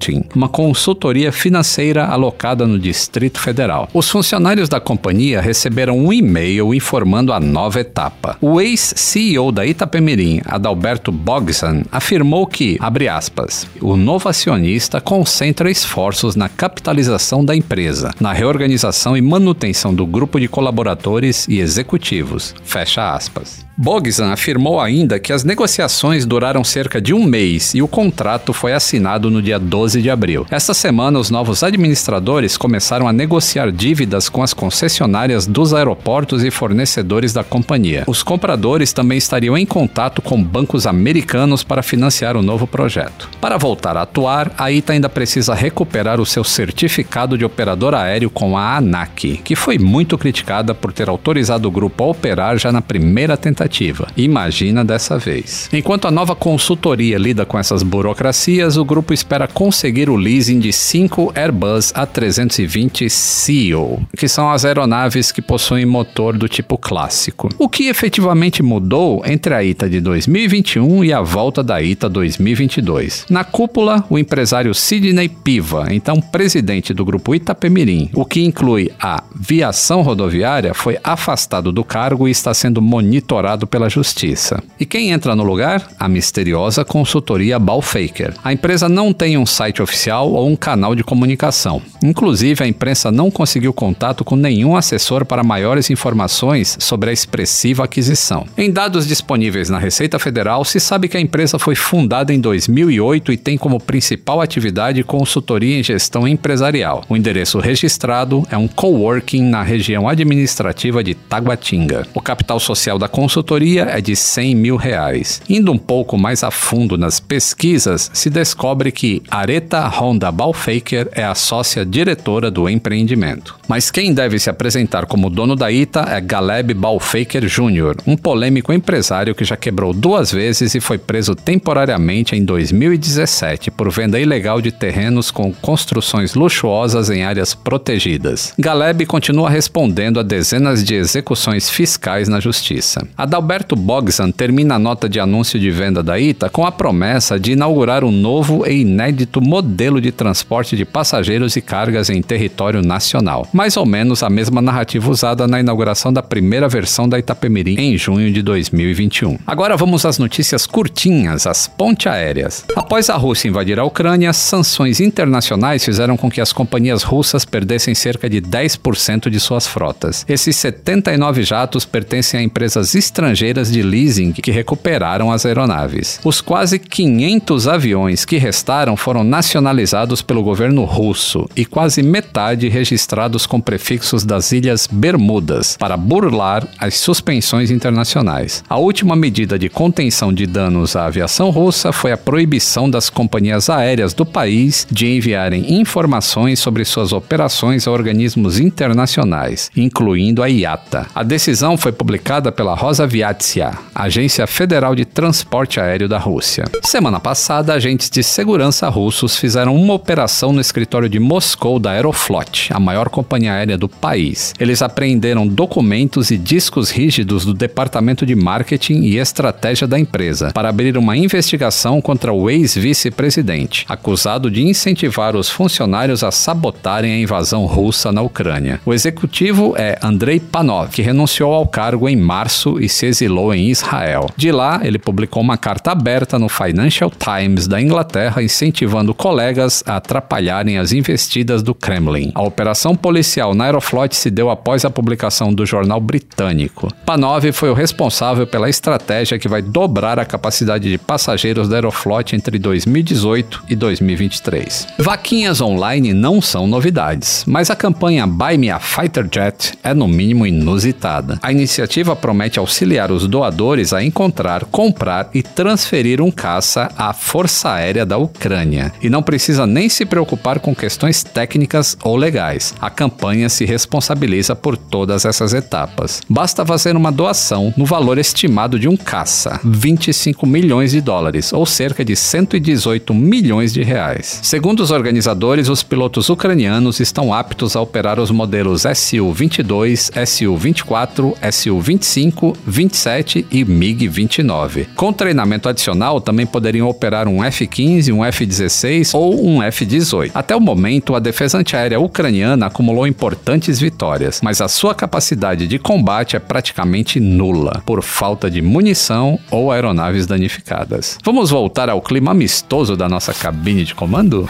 Consulting, 0.08 0.24
uma 0.34 0.48
consultoria 0.48 1.30
financeira 1.30 2.06
alocada 2.06 2.66
no 2.66 2.78
Distrito 2.78 3.40
Federal. 3.40 3.88
Os 3.92 4.08
funcionários 4.08 4.68
da 4.68 4.80
companhia 4.80 5.40
receberam 5.40 5.98
um 5.98 6.12
e-mail 6.12 6.74
informando 6.74 7.32
a 7.32 7.38
nova 7.38 7.80
etapa. 7.80 8.36
O 8.40 8.60
ex-CEO 8.60 9.52
da 9.52 9.66
Itapemirim, 9.66 10.40
Adalberto 10.44 11.12
Bogsan, 11.12 11.82
afirmou 11.92 12.46
que, 12.46 12.78
abre 12.80 13.08
aspas, 13.08 13.66
o 13.80 13.96
novo 13.96 14.28
acionista 14.28 15.00
concentra 15.00 15.70
esforços 15.70 16.34
na 16.34 16.48
capitalização 16.48 17.44
da 17.44 17.54
empresa, 17.54 18.12
na 18.20 18.32
reorganização 18.32 19.16
e 19.16 19.20
manutenção 19.20 19.94
do 19.94 20.06
grupo 20.06 20.40
de 20.40 20.48
colaboradores 20.48 21.46
e 21.48 21.60
executivos. 21.60 22.54
Fecha 22.64 23.12
aspas. 23.14 23.67
Bogsan 23.80 24.32
afirmou 24.32 24.80
ainda 24.80 25.20
que 25.20 25.32
as 25.32 25.44
negociações 25.44 26.26
duraram 26.26 26.64
cerca 26.64 27.00
de 27.00 27.14
um 27.14 27.22
mês 27.22 27.76
e 27.76 27.80
o 27.80 27.86
contrato 27.86 28.52
foi 28.52 28.72
assinado 28.72 29.30
no 29.30 29.40
dia 29.40 29.56
12 29.56 30.02
de 30.02 30.10
abril. 30.10 30.44
Esta 30.50 30.74
semana, 30.74 31.16
os 31.16 31.30
novos 31.30 31.62
administradores 31.62 32.56
começaram 32.56 33.06
a 33.06 33.12
negociar 33.12 33.70
dívidas 33.70 34.28
com 34.28 34.42
as 34.42 34.52
concessionárias 34.52 35.46
dos 35.46 35.72
aeroportos 35.72 36.42
e 36.42 36.50
fornecedores 36.50 37.32
da 37.32 37.44
companhia. 37.44 38.02
Os 38.08 38.20
compradores 38.20 38.92
também 38.92 39.16
estariam 39.16 39.56
em 39.56 39.64
contato 39.64 40.20
com 40.20 40.42
bancos 40.42 40.84
americanos 40.84 41.62
para 41.62 41.80
financiar 41.80 42.36
o 42.36 42.42
novo 42.42 42.66
projeto. 42.66 43.30
Para 43.40 43.58
voltar 43.58 43.96
a 43.96 44.02
atuar, 44.02 44.50
a 44.58 44.72
ITA 44.72 44.94
ainda 44.94 45.08
precisa 45.08 45.54
recuperar 45.54 46.20
o 46.20 46.26
seu 46.26 46.42
certificado 46.42 47.38
de 47.38 47.44
operador 47.44 47.94
aéreo 47.94 48.28
com 48.28 48.58
a 48.58 48.76
ANAC, 48.78 49.36
que 49.44 49.54
foi 49.54 49.78
muito 49.78 50.18
criticada 50.18 50.74
por 50.74 50.92
ter 50.92 51.08
autorizado 51.08 51.68
o 51.68 51.70
grupo 51.70 52.02
a 52.02 52.08
operar 52.08 52.58
já 52.58 52.72
na 52.72 52.82
primeira 52.82 53.36
tentativa. 53.36 53.67
Imagina 54.16 54.84
dessa 54.84 55.18
vez. 55.18 55.68
Enquanto 55.72 56.06
a 56.06 56.10
nova 56.10 56.34
consultoria 56.34 57.18
lida 57.18 57.44
com 57.44 57.58
essas 57.58 57.82
burocracias, 57.82 58.76
o 58.76 58.84
grupo 58.84 59.12
espera 59.12 59.46
conseguir 59.46 60.10
o 60.10 60.16
leasing 60.16 60.58
de 60.58 60.72
cinco 60.72 61.32
Airbus 61.34 61.92
A320 61.92 63.08
CEO, 63.08 64.02
que 64.16 64.28
são 64.28 64.50
as 64.50 64.64
aeronaves 64.64 65.30
que 65.32 65.42
possuem 65.42 65.86
motor 65.86 66.36
do 66.36 66.48
tipo 66.48 66.76
clássico. 66.78 67.48
O 67.58 67.68
que 67.68 67.88
efetivamente 67.88 68.62
mudou 68.62 69.22
entre 69.24 69.54
a 69.54 69.62
ITA 69.62 69.88
de 69.88 70.00
2021 70.00 71.04
e 71.04 71.12
a 71.12 71.20
volta 71.20 71.62
da 71.62 71.82
ITA 71.82 72.08
2022? 72.08 73.26
Na 73.30 73.44
cúpula, 73.44 74.04
o 74.08 74.18
empresário 74.18 74.74
Sidney 74.74 75.28
Piva, 75.28 75.88
então 75.90 76.20
presidente 76.20 76.94
do 76.94 77.04
grupo 77.04 77.34
Itapemirim, 77.34 78.10
o 78.14 78.24
que 78.24 78.44
inclui 78.44 78.90
a 79.00 79.22
viação 79.34 80.02
rodoviária, 80.02 80.74
foi 80.74 80.98
afastado 81.02 81.72
do 81.72 81.84
cargo 81.84 82.28
e 82.28 82.30
está 82.30 82.52
sendo 82.54 82.80
monitorado 82.80 83.57
pela 83.66 83.88
justiça. 83.88 84.62
E 84.78 84.86
quem 84.86 85.10
entra 85.10 85.34
no 85.34 85.42
lugar? 85.42 85.88
A 85.98 86.08
misteriosa 86.08 86.84
consultoria 86.84 87.58
Balfaker. 87.58 88.34
A 88.42 88.52
empresa 88.52 88.88
não 88.88 89.12
tem 89.12 89.36
um 89.36 89.46
site 89.46 89.82
oficial 89.82 90.30
ou 90.32 90.48
um 90.48 90.56
canal 90.56 90.94
de 90.94 91.04
comunicação. 91.04 91.82
Inclusive, 92.02 92.62
a 92.62 92.68
imprensa 92.68 93.10
não 93.10 93.30
conseguiu 93.30 93.72
contato 93.72 94.24
com 94.24 94.36
nenhum 94.36 94.76
assessor 94.76 95.24
para 95.24 95.42
maiores 95.42 95.90
informações 95.90 96.76
sobre 96.80 97.10
a 97.10 97.12
expressiva 97.12 97.84
aquisição. 97.84 98.46
Em 98.56 98.70
dados 98.70 99.06
disponíveis 99.06 99.68
na 99.68 99.78
Receita 99.78 100.18
Federal, 100.18 100.64
se 100.64 100.78
sabe 100.78 101.08
que 101.08 101.16
a 101.16 101.20
empresa 101.20 101.58
foi 101.58 101.74
fundada 101.74 102.32
em 102.32 102.40
2008 102.40 103.32
e 103.32 103.36
tem 103.36 103.58
como 103.58 103.80
principal 103.80 104.40
atividade 104.40 105.02
consultoria 105.02 105.78
em 105.78 105.82
gestão 105.82 106.26
empresarial. 106.26 107.04
O 107.08 107.16
endereço 107.16 107.58
registrado 107.58 108.42
é 108.50 108.56
um 108.56 108.68
coworking 108.68 109.42
na 109.42 109.62
região 109.62 110.08
administrativa 110.08 111.02
de 111.02 111.14
Taguatinga. 111.14 112.06
O 112.14 112.20
capital 112.20 112.60
social 112.60 112.98
da 112.98 113.08
consultoria 113.08 113.47
é 113.88 114.00
de 114.00 114.14
100 114.14 114.54
mil 114.54 114.76
reais. 114.76 115.40
Indo 115.48 115.72
um 115.72 115.78
pouco 115.78 116.18
mais 116.18 116.44
a 116.44 116.50
fundo 116.50 116.98
nas 116.98 117.18
pesquisas, 117.18 118.10
se 118.12 118.28
descobre 118.28 118.92
que 118.92 119.22
Areta 119.30 119.88
Honda 119.88 120.30
Balfaker 120.30 121.08
é 121.12 121.24
a 121.24 121.34
sócia 121.34 121.84
diretora 121.84 122.50
do 122.50 122.68
empreendimento. 122.68 123.56
Mas 123.66 123.90
quem 123.90 124.12
deve 124.12 124.38
se 124.38 124.50
apresentar 124.50 125.06
como 125.06 125.30
dono 125.30 125.56
da 125.56 125.72
ITA 125.72 126.00
é 126.10 126.20
Galeb 126.20 126.74
Balfaker 126.74 127.46
Jr., 127.46 127.96
um 128.06 128.16
polêmico 128.16 128.72
empresário 128.72 129.34
que 129.34 129.44
já 129.44 129.56
quebrou 129.56 129.92
duas 129.92 130.30
vezes 130.30 130.74
e 130.74 130.80
foi 130.80 130.98
preso 130.98 131.34
temporariamente 131.34 132.36
em 132.36 132.44
2017 132.44 133.70
por 133.70 133.90
venda 133.90 134.20
ilegal 134.20 134.60
de 134.60 134.70
terrenos 134.72 135.30
com 135.30 135.52
construções 135.52 136.34
luxuosas 136.34 137.10
em 137.10 137.22
áreas 137.24 137.54
protegidas. 137.54 138.52
Galeb 138.58 139.06
continua 139.06 139.48
respondendo 139.48 140.20
a 140.20 140.22
dezenas 140.22 140.84
de 140.84 140.94
execuções 140.94 141.70
fiscais 141.70 142.28
na 142.28 142.40
justiça. 142.40 143.06
Adalberto 143.38 143.76
Bogsan 143.76 144.32
termina 144.32 144.74
a 144.74 144.78
nota 144.80 145.08
de 145.08 145.20
anúncio 145.20 145.60
de 145.60 145.70
venda 145.70 146.02
da 146.02 146.18
ITA 146.18 146.50
com 146.50 146.66
a 146.66 146.72
promessa 146.72 147.38
de 147.38 147.52
inaugurar 147.52 148.02
um 148.02 148.10
novo 148.10 148.66
e 148.66 148.80
inédito 148.80 149.40
modelo 149.40 150.00
de 150.00 150.10
transporte 150.10 150.76
de 150.76 150.84
passageiros 150.84 151.54
e 151.54 151.60
cargas 151.60 152.10
em 152.10 152.20
território 152.20 152.82
nacional. 152.82 153.46
Mais 153.52 153.76
ou 153.76 153.86
menos 153.86 154.24
a 154.24 154.28
mesma 154.28 154.60
narrativa 154.60 155.08
usada 155.08 155.46
na 155.46 155.60
inauguração 155.60 156.12
da 156.12 156.20
primeira 156.20 156.68
versão 156.68 157.08
da 157.08 157.16
Itapemirim 157.16 157.76
em 157.78 157.96
junho 157.96 158.32
de 158.32 158.42
2021. 158.42 159.38
Agora 159.46 159.76
vamos 159.76 160.04
às 160.04 160.18
notícias 160.18 160.66
curtinhas, 160.66 161.46
as 161.46 161.68
ponte 161.68 162.08
aéreas. 162.08 162.64
Após 162.74 163.08
a 163.08 163.16
Rússia 163.16 163.46
invadir 163.46 163.78
a 163.78 163.84
Ucrânia, 163.84 164.32
sanções 164.32 164.98
internacionais 164.98 165.84
fizeram 165.84 166.16
com 166.16 166.28
que 166.28 166.40
as 166.40 166.52
companhias 166.52 167.04
russas 167.04 167.44
perdessem 167.44 167.94
cerca 167.94 168.28
de 168.28 168.42
10% 168.42 169.30
de 169.30 169.38
suas 169.38 169.64
frotas. 169.64 170.26
Esses 170.28 170.56
79 170.56 171.44
jatos 171.44 171.84
pertencem 171.84 172.40
a 172.40 172.42
empresas 172.42 172.96
estrangeiras 172.96 173.27
de 173.70 173.82
leasing 173.82 174.32
que 174.32 174.50
recuperaram 174.50 175.30
as 175.30 175.44
aeronaves. 175.44 176.20
Os 176.24 176.40
quase 176.40 176.78
500 176.78 177.68
aviões 177.68 178.24
que 178.24 178.36
restaram 178.36 178.96
foram 178.96 179.24
nacionalizados 179.24 180.22
pelo 180.22 180.42
governo 180.42 180.84
russo 180.84 181.48
e 181.56 181.64
quase 181.64 182.02
metade 182.02 182.68
registrados 182.68 183.46
com 183.46 183.60
prefixos 183.60 184.24
das 184.24 184.52
Ilhas 184.52 184.88
Bermudas 184.90 185.76
para 185.76 185.96
burlar 185.96 186.66
as 186.78 186.94
suspensões 186.94 187.70
internacionais. 187.70 188.64
A 188.68 188.76
última 188.76 189.16
medida 189.16 189.58
de 189.58 189.68
contenção 189.68 190.32
de 190.32 190.46
danos 190.46 190.96
à 190.96 191.06
aviação 191.06 191.50
russa 191.50 191.92
foi 191.92 192.12
a 192.12 192.16
proibição 192.16 192.88
das 192.88 193.10
companhias 193.10 193.68
aéreas 193.68 194.14
do 194.14 194.24
país 194.24 194.86
de 194.90 195.06
enviarem 195.06 195.80
informações 195.80 196.60
sobre 196.60 196.84
suas 196.84 197.12
operações 197.12 197.86
a 197.86 197.90
organismos 197.90 198.58
internacionais, 198.58 199.70
incluindo 199.76 200.42
a 200.42 200.46
IATA. 200.46 201.06
A 201.14 201.22
decisão 201.22 201.76
foi 201.76 201.92
publicada 201.92 202.52
pela 202.52 202.74
Rosaviatsia, 203.08 203.72
Agência 203.94 204.46
Federal 204.46 204.94
de 204.94 205.04
Transporte 205.04 205.80
Aéreo 205.80 206.08
da 206.08 206.18
Rússia. 206.18 206.66
Semana 206.84 207.18
passada, 207.18 207.72
agentes 207.72 208.10
de 208.10 208.22
segurança 208.22 208.88
russos 208.88 209.36
fizeram 209.36 209.74
uma 209.74 209.94
operação 209.94 210.52
no 210.52 210.60
escritório 210.60 211.08
de 211.08 211.18
Moscou 211.18 211.78
da 211.78 211.92
Aeroflot, 211.92 212.70
a 212.72 212.78
maior 212.78 213.08
companhia 213.08 213.54
aérea 213.54 213.78
do 213.78 213.88
país. 213.88 214.54
Eles 214.60 214.82
apreenderam 214.82 215.46
documentos 215.46 216.30
e 216.30 216.36
discos 216.36 216.90
rígidos 216.90 217.44
do 217.44 217.54
departamento 217.54 218.26
de 218.26 218.34
marketing 218.36 219.00
e 219.00 219.18
estratégia 219.18 219.86
da 219.86 219.98
empresa 219.98 220.52
para 220.52 220.68
abrir 220.68 220.96
uma 220.98 221.16
investigação 221.16 222.00
contra 222.00 222.32
o 222.32 222.50
ex-vice-presidente, 222.50 223.86
acusado 223.88 224.50
de 224.50 224.62
incentivar 224.62 225.34
os 225.34 225.48
funcionários 225.48 226.22
a 226.22 226.30
sabotarem 226.30 227.12
a 227.12 227.18
invasão 227.18 227.64
russa 227.64 228.12
na 228.12 228.20
Ucrânia. 228.20 228.80
O 228.84 228.92
executivo 228.92 229.74
é 229.76 229.98
Andrei 230.02 230.38
Panov, 230.38 230.90
que 230.90 231.02
renunciou 231.02 231.54
ao 231.54 231.66
cargo 231.66 232.08
em 232.08 232.16
março 232.16 232.78
e 232.78 232.88
se 232.98 233.06
exilou 233.06 233.54
em 233.54 233.70
Israel. 233.70 234.28
De 234.36 234.50
lá, 234.50 234.80
ele 234.82 234.98
publicou 234.98 235.40
uma 235.40 235.56
carta 235.56 235.92
aberta 235.92 236.38
no 236.38 236.48
Financial 236.48 237.10
Times 237.10 237.68
da 237.68 237.80
Inglaterra 237.80 238.42
incentivando 238.42 239.14
colegas 239.14 239.84
a 239.86 239.96
atrapalharem 239.96 240.78
as 240.78 240.92
investidas 240.92 241.62
do 241.62 241.74
Kremlin. 241.74 242.32
A 242.34 242.42
operação 242.42 242.96
policial 242.96 243.54
na 243.54 243.66
Aeroflot 243.66 244.16
se 244.16 244.30
deu 244.30 244.50
após 244.50 244.84
a 244.84 244.90
publicação 244.90 245.54
do 245.54 245.64
jornal 245.64 246.00
britânico. 246.00 246.92
Panov 247.06 247.52
foi 247.52 247.70
o 247.70 247.74
responsável 247.74 248.46
pela 248.46 248.68
estratégia 248.68 249.38
que 249.38 249.48
vai 249.48 249.62
dobrar 249.62 250.18
a 250.18 250.24
capacidade 250.24 250.90
de 250.90 250.98
passageiros 250.98 251.68
da 251.68 251.76
Aeroflot 251.76 252.34
entre 252.34 252.58
2018 252.58 253.64
e 253.68 253.76
2023. 253.76 254.88
Vaquinhas 254.98 255.60
online 255.60 256.12
não 256.12 256.42
são 256.42 256.66
novidades, 256.66 257.44
mas 257.46 257.70
a 257.70 257.76
campanha 257.76 258.26
Buy 258.26 258.58
Me 258.58 258.70
a 258.70 258.80
Fighter 258.80 259.28
Jet 259.32 259.78
é 259.84 259.94
no 259.94 260.08
mínimo 260.08 260.44
inusitada. 260.46 261.38
A 261.40 261.52
iniciativa 261.52 262.16
promete 262.16 262.58
auxiliar 262.58 262.87
os 263.10 263.28
doadores 263.28 263.92
a 263.92 264.02
encontrar, 264.02 264.64
comprar 264.64 265.28
e 265.34 265.42
transferir 265.42 266.22
um 266.22 266.30
caça 266.30 266.90
à 266.96 267.12
Força 267.12 267.70
Aérea 267.70 268.06
da 268.06 268.16
Ucrânia. 268.16 268.92
E 269.02 269.10
não 269.10 269.22
precisa 269.22 269.66
nem 269.66 269.88
se 269.88 270.06
preocupar 270.06 270.58
com 270.58 270.74
questões 270.74 271.22
técnicas 271.22 271.96
ou 272.02 272.16
legais. 272.16 272.74
A 272.80 272.88
campanha 272.88 273.48
se 273.50 273.64
responsabiliza 273.64 274.56
por 274.56 274.76
todas 274.76 275.24
essas 275.24 275.52
etapas. 275.52 276.22
Basta 276.28 276.64
fazer 276.64 276.96
uma 276.96 277.12
doação 277.12 277.72
no 277.76 277.84
valor 277.84 278.16
estimado 278.16 278.78
de 278.78 278.88
um 278.88 278.96
caça, 278.96 279.60
25 279.62 280.46
milhões 280.46 280.92
de 280.92 281.00
dólares, 281.00 281.52
ou 281.52 281.66
cerca 281.66 282.04
de 282.04 282.16
118 282.16 283.12
milhões 283.12 283.72
de 283.72 283.82
reais. 283.82 284.40
Segundo 284.42 284.80
os 284.80 284.90
organizadores, 284.90 285.68
os 285.68 285.82
pilotos 285.82 286.28
ucranianos 286.30 287.00
estão 287.00 287.34
aptos 287.34 287.76
a 287.76 287.80
operar 287.80 288.18
os 288.18 288.30
modelos 288.30 288.82
Su-22, 288.82 290.10
Su-24, 290.26 291.34
Su-25, 291.52 292.56
27 292.78 293.44
e 293.50 293.64
MiG-29. 293.64 294.86
Com 294.94 295.12
treinamento 295.12 295.68
adicional, 295.68 296.20
também 296.20 296.46
poderiam 296.46 296.88
operar 296.88 297.26
um 297.26 297.42
F-15, 297.42 298.14
um 298.14 298.24
F-16 298.24 299.18
ou 299.18 299.44
um 299.44 299.60
F-18. 299.60 300.30
Até 300.32 300.54
o 300.54 300.60
momento, 300.60 301.16
a 301.16 301.18
defesa 301.18 301.58
antiaérea 301.58 301.98
ucraniana 301.98 302.66
acumulou 302.66 303.04
importantes 303.04 303.80
vitórias, 303.80 304.40
mas 304.44 304.60
a 304.60 304.68
sua 304.68 304.94
capacidade 304.94 305.66
de 305.66 305.76
combate 305.76 306.36
é 306.36 306.38
praticamente 306.38 307.18
nula, 307.18 307.82
por 307.84 308.00
falta 308.00 308.48
de 308.48 308.62
munição 308.62 309.40
ou 309.50 309.72
aeronaves 309.72 310.24
danificadas. 310.24 311.18
Vamos 311.24 311.50
voltar 311.50 311.90
ao 311.90 312.00
clima 312.00 312.30
amistoso 312.30 312.96
da 312.96 313.08
nossa 313.08 313.34
cabine 313.34 313.82
de 313.82 313.92
comando? 313.92 314.48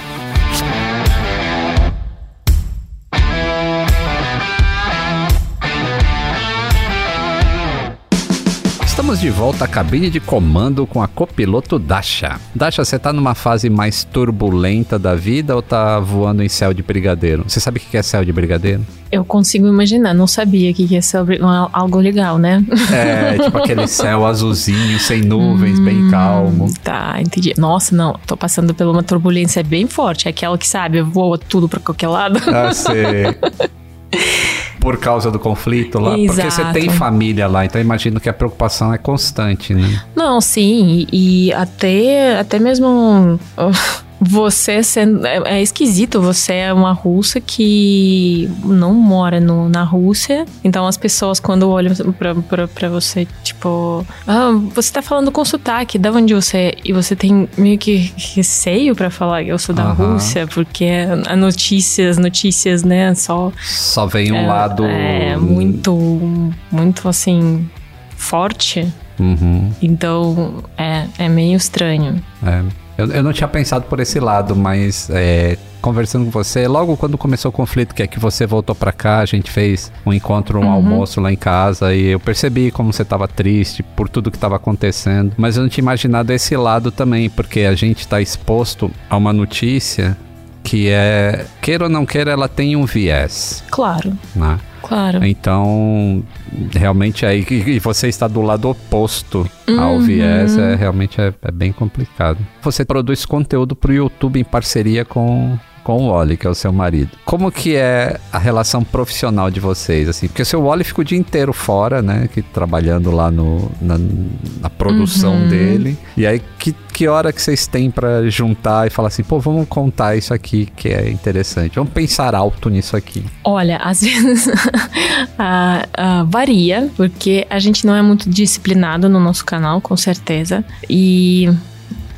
Estamos 9.09 9.22
de 9.22 9.30
volta 9.30 9.64
à 9.64 9.68
cabine 9.68 10.11
de 10.11 10.20
comando 10.20 10.86
com 10.86 11.02
a 11.02 11.09
copiloto 11.09 11.78
Dasha. 11.78 12.38
Dasha, 12.54 12.84
você 12.84 12.98
tá 12.98 13.11
numa 13.11 13.34
fase 13.34 13.70
mais 13.70 14.04
turbulenta 14.04 14.98
da 14.98 15.14
vida 15.14 15.56
ou 15.56 15.62
tá 15.62 15.98
voando 15.98 16.42
em 16.42 16.48
céu 16.50 16.74
de 16.74 16.82
brigadeiro? 16.82 17.42
Você 17.48 17.59
sabe 17.59 17.78
o 17.78 17.80
que 17.80 17.96
é 17.96 18.02
céu 18.02 18.22
de 18.22 18.30
brigadeiro? 18.30 18.84
Eu 19.11 19.24
consigo 19.24 19.66
imaginar, 19.66 20.12
não 20.12 20.26
sabia 20.26 20.74
que 20.74 20.84
ia 20.84 21.00
ser 21.00 21.22
algo 21.72 21.98
legal, 21.98 22.36
né? 22.36 22.62
É, 22.92 23.38
tipo 23.38 23.56
aquele 23.56 23.86
céu 23.86 24.26
azulzinho, 24.26 24.98
sem 24.98 25.22
nuvens, 25.22 25.78
hum, 25.78 25.84
bem 25.86 26.11
calmo. 26.11 26.70
Tá, 26.84 27.16
entendi. 27.18 27.54
Nossa, 27.56 27.96
não, 27.96 28.14
tô 28.26 28.36
passando 28.36 28.74
por 28.74 28.86
uma 28.88 29.02
turbulência 29.02 29.64
bem 29.64 29.86
forte. 29.86 30.28
É 30.28 30.30
aquela 30.32 30.59
que, 30.59 30.68
sabe, 30.68 31.00
voa 31.00 31.38
tudo 31.38 31.66
pra 31.66 31.80
qualquer 31.80 32.09
lado. 32.09 32.38
Ah, 32.46 32.74
sei. 32.74 33.34
por 34.81 34.97
causa 34.99 35.31
do 35.31 35.39
conflito 35.39 35.99
lá? 35.99 36.18
Exato. 36.18 36.37
Porque 36.37 36.51
você 36.51 36.64
tem 36.72 36.89
família 36.91 37.47
lá, 37.47 37.64
então 37.64 37.81
imagino 37.81 38.20
que 38.20 38.29
a 38.29 38.33
preocupação 38.33 38.93
é 38.93 38.99
constante, 38.99 39.74
né? 39.74 40.03
Não, 40.14 40.41
sim, 40.41 41.07
e, 41.12 41.49
e 41.49 41.53
até, 41.53 42.39
até 42.39 42.59
mesmo 42.59 43.39
você 44.21 44.83
sendo. 44.83 45.27
É, 45.27 45.59
é, 45.59 45.62
esquisito, 45.62 46.21
você 46.21 46.55
é 46.55 46.73
uma 46.73 46.93
russa 46.93 47.41
que 47.41 48.51
não 48.64 48.93
mora 48.95 49.41
no, 49.41 49.69
na 49.69 49.83
Rússia. 49.85 50.45
Então 50.64 50.87
as 50.87 50.97
pessoas, 50.97 51.39
quando 51.39 51.69
olham 51.69 51.95
pra, 52.19 52.35
pra, 52.35 52.69
pra 52.69 52.89
você, 52.89 53.27
tipo, 53.43 54.05
ah, 54.27 54.51
você 54.75 54.93
tá 54.93 55.03
falando 55.03 55.31
com 55.31 55.45
sotaque, 55.45 55.99
da 55.99 56.11
onde 56.11 56.35
você 56.35 56.59
é? 56.59 56.75
E 56.85 56.93
você 56.93 57.14
tem 57.14 57.49
meio 57.57 57.79
que 57.79 58.12
receio 58.16 58.95
para 58.95 59.11
falar 59.11 59.43
eu 59.43 59.59
sou 59.59 59.75
da 59.75 59.91
uhum. 59.91 60.12
Rússia, 60.12 60.47
porque 60.47 60.89
a 61.27 61.37
notícias, 61.37 62.19
notícias, 62.19 62.83
né, 62.83 63.14
só. 63.14 63.53
Só 63.62 64.07
vem 64.07 64.33
um 64.33 64.37
é, 64.37 64.47
lado. 64.47 64.85
É 64.85 65.37
muito, 65.37 66.53
muito 66.71 67.09
assim 67.09 67.69
forte. 68.16 68.93
Uhum. 69.19 69.73
Então, 69.81 70.62
é, 70.77 71.07
é 71.19 71.29
meio 71.29 71.57
estranho. 71.57 72.23
É. 72.45 72.88
Eu, 72.99 73.07
eu 73.12 73.22
não 73.22 73.32
tinha 73.32 73.46
pensado 73.46 73.84
por 73.86 74.01
esse 74.01 74.18
lado, 74.18 74.57
mas 74.57 75.09
é, 75.11 75.57
conversando 75.80 76.24
com 76.24 76.30
você, 76.32 76.66
logo 76.66 76.96
quando 76.96 77.16
começou 77.16 77.49
o 77.51 77.53
conflito, 77.53 77.94
que 77.94 78.03
é 78.03 78.09
que 78.09 78.18
você 78.18 78.44
voltou 78.44 78.74
para 78.74 78.90
cá, 78.90 79.20
a 79.20 79.24
gente 79.24 79.51
fez 79.51 79.92
um 80.05 80.12
encontro, 80.12 80.59
um 80.59 80.64
Uhum. 80.64 80.70
almoço 80.72 81.20
lá 81.20 81.32
em 81.32 81.36
casa 81.36 81.94
e 81.94 82.07
eu 82.09 82.18
percebi 82.20 82.72
como 82.72 82.92
você 82.92 83.05
tava 83.05 83.28
triste 83.28 83.82
por 83.84 84.09
tudo 84.09 84.30
que 84.32 84.38
tava 84.38 84.57
acontecendo, 84.57 85.32
mas 85.36 85.57
eu 85.57 85.62
não 85.62 85.68
tinha 85.70 85.82
imaginado 85.82 86.32
esse 86.32 86.57
lado 86.57 86.90
também, 86.90 87.30
porque 87.30 87.61
a 87.61 87.74
gente 87.76 88.07
tá 88.09 88.20
exposto 88.20 88.90
a 89.09 89.16
uma 89.16 89.32
notícia 89.32 90.16
que 90.64 90.88
é, 90.90 91.46
queira 91.62 91.84
ou 91.84 91.90
não 91.90 92.05
queira, 92.05 92.32
ela 92.32 92.49
tem 92.49 92.74
um 92.76 92.84
viés, 92.84 93.62
Claro, 93.70 94.12
né? 94.34 94.59
Claro. 94.83 95.24
Então, 95.24 96.22
realmente 96.72 97.24
aí, 97.26 97.45
e 97.51 97.70
e 97.70 97.79
você 97.79 98.09
está 98.09 98.26
do 98.29 98.41
lado 98.43 98.68
oposto 98.68 99.49
ao 99.79 99.95
Uhum. 99.95 100.01
viés, 100.01 100.57
é, 100.57 100.74
realmente 100.74 101.20
é, 101.20 101.33
é 101.43 101.51
bem 101.53 101.72
complicado. 101.72 102.39
Você 102.62 102.85
produz 102.85 103.24
conteúdo 103.26 103.76
para 103.76 103.91
o 103.91 103.95
YouTube 103.95 104.41
em 104.41 104.45
parceria 104.45 105.05
com, 105.05 105.59
com 105.85 105.97
o 106.07 106.12
Wally, 106.12 106.37
que 106.37 106.47
é 106.47 106.51
o 106.51 106.55
seu 106.55 106.72
marido. 106.72 107.11
Como 107.24 107.51
que 107.51 107.76
é 107.76 108.18
a 108.33 108.39
relação 108.39 108.83
profissional 108.85 109.51
de 109.51 109.61
vocês, 109.61 110.09
assim? 110.09 110.26
Porque 110.29 110.43
o 110.43 110.47
seu 110.47 110.62
Wally 110.62 110.85
fica 110.85 111.01
o 111.01 111.05
dia 111.05 111.18
inteiro 111.18 111.53
fora, 111.53 112.03
né? 112.03 112.29
Que, 112.33 112.43
trabalhando 112.43 113.11
lá 113.11 113.31
no, 113.31 113.70
na, 113.81 113.97
na 114.61 114.70
produção 114.70 115.35
Uhum. 115.35 115.49
dele. 115.49 115.99
E 116.16 116.26
aí, 116.26 116.41
que, 116.59 116.74
que 116.93 117.07
hora 117.09 117.33
que 117.33 117.41
vocês 117.41 117.66
têm 117.66 117.91
para 117.91 118.29
juntar 118.29 118.87
e 118.87 118.91
falar 118.91 119.09
assim, 119.09 119.22
pô, 119.22 119.39
vamos 119.39 119.66
contar 119.68 120.16
isso 120.16 120.33
aqui 120.35 120.66
que 120.76 120.89
é 120.89 121.11
interessante. 121.11 121.74
Vamos 121.76 121.93
pensar 121.93 122.35
alto 122.35 122.68
nisso 122.68 122.97
aqui. 122.97 123.24
Olha, 123.45 123.76
às 123.79 124.01
vezes 124.05 124.49
ah, 125.39 125.87
ah, 125.97 126.24
varia, 126.29 126.89
porque 126.97 127.47
a 127.51 127.59
gente 127.59 127.87
não 127.87 127.95
é 127.95 128.03
muito 128.03 128.29
disciplinado 128.29 129.09
no 129.09 129.20
nosso 129.20 129.45
canal, 129.45 129.81
com 129.81 129.97
certeza. 129.97 130.64
E 130.89 131.49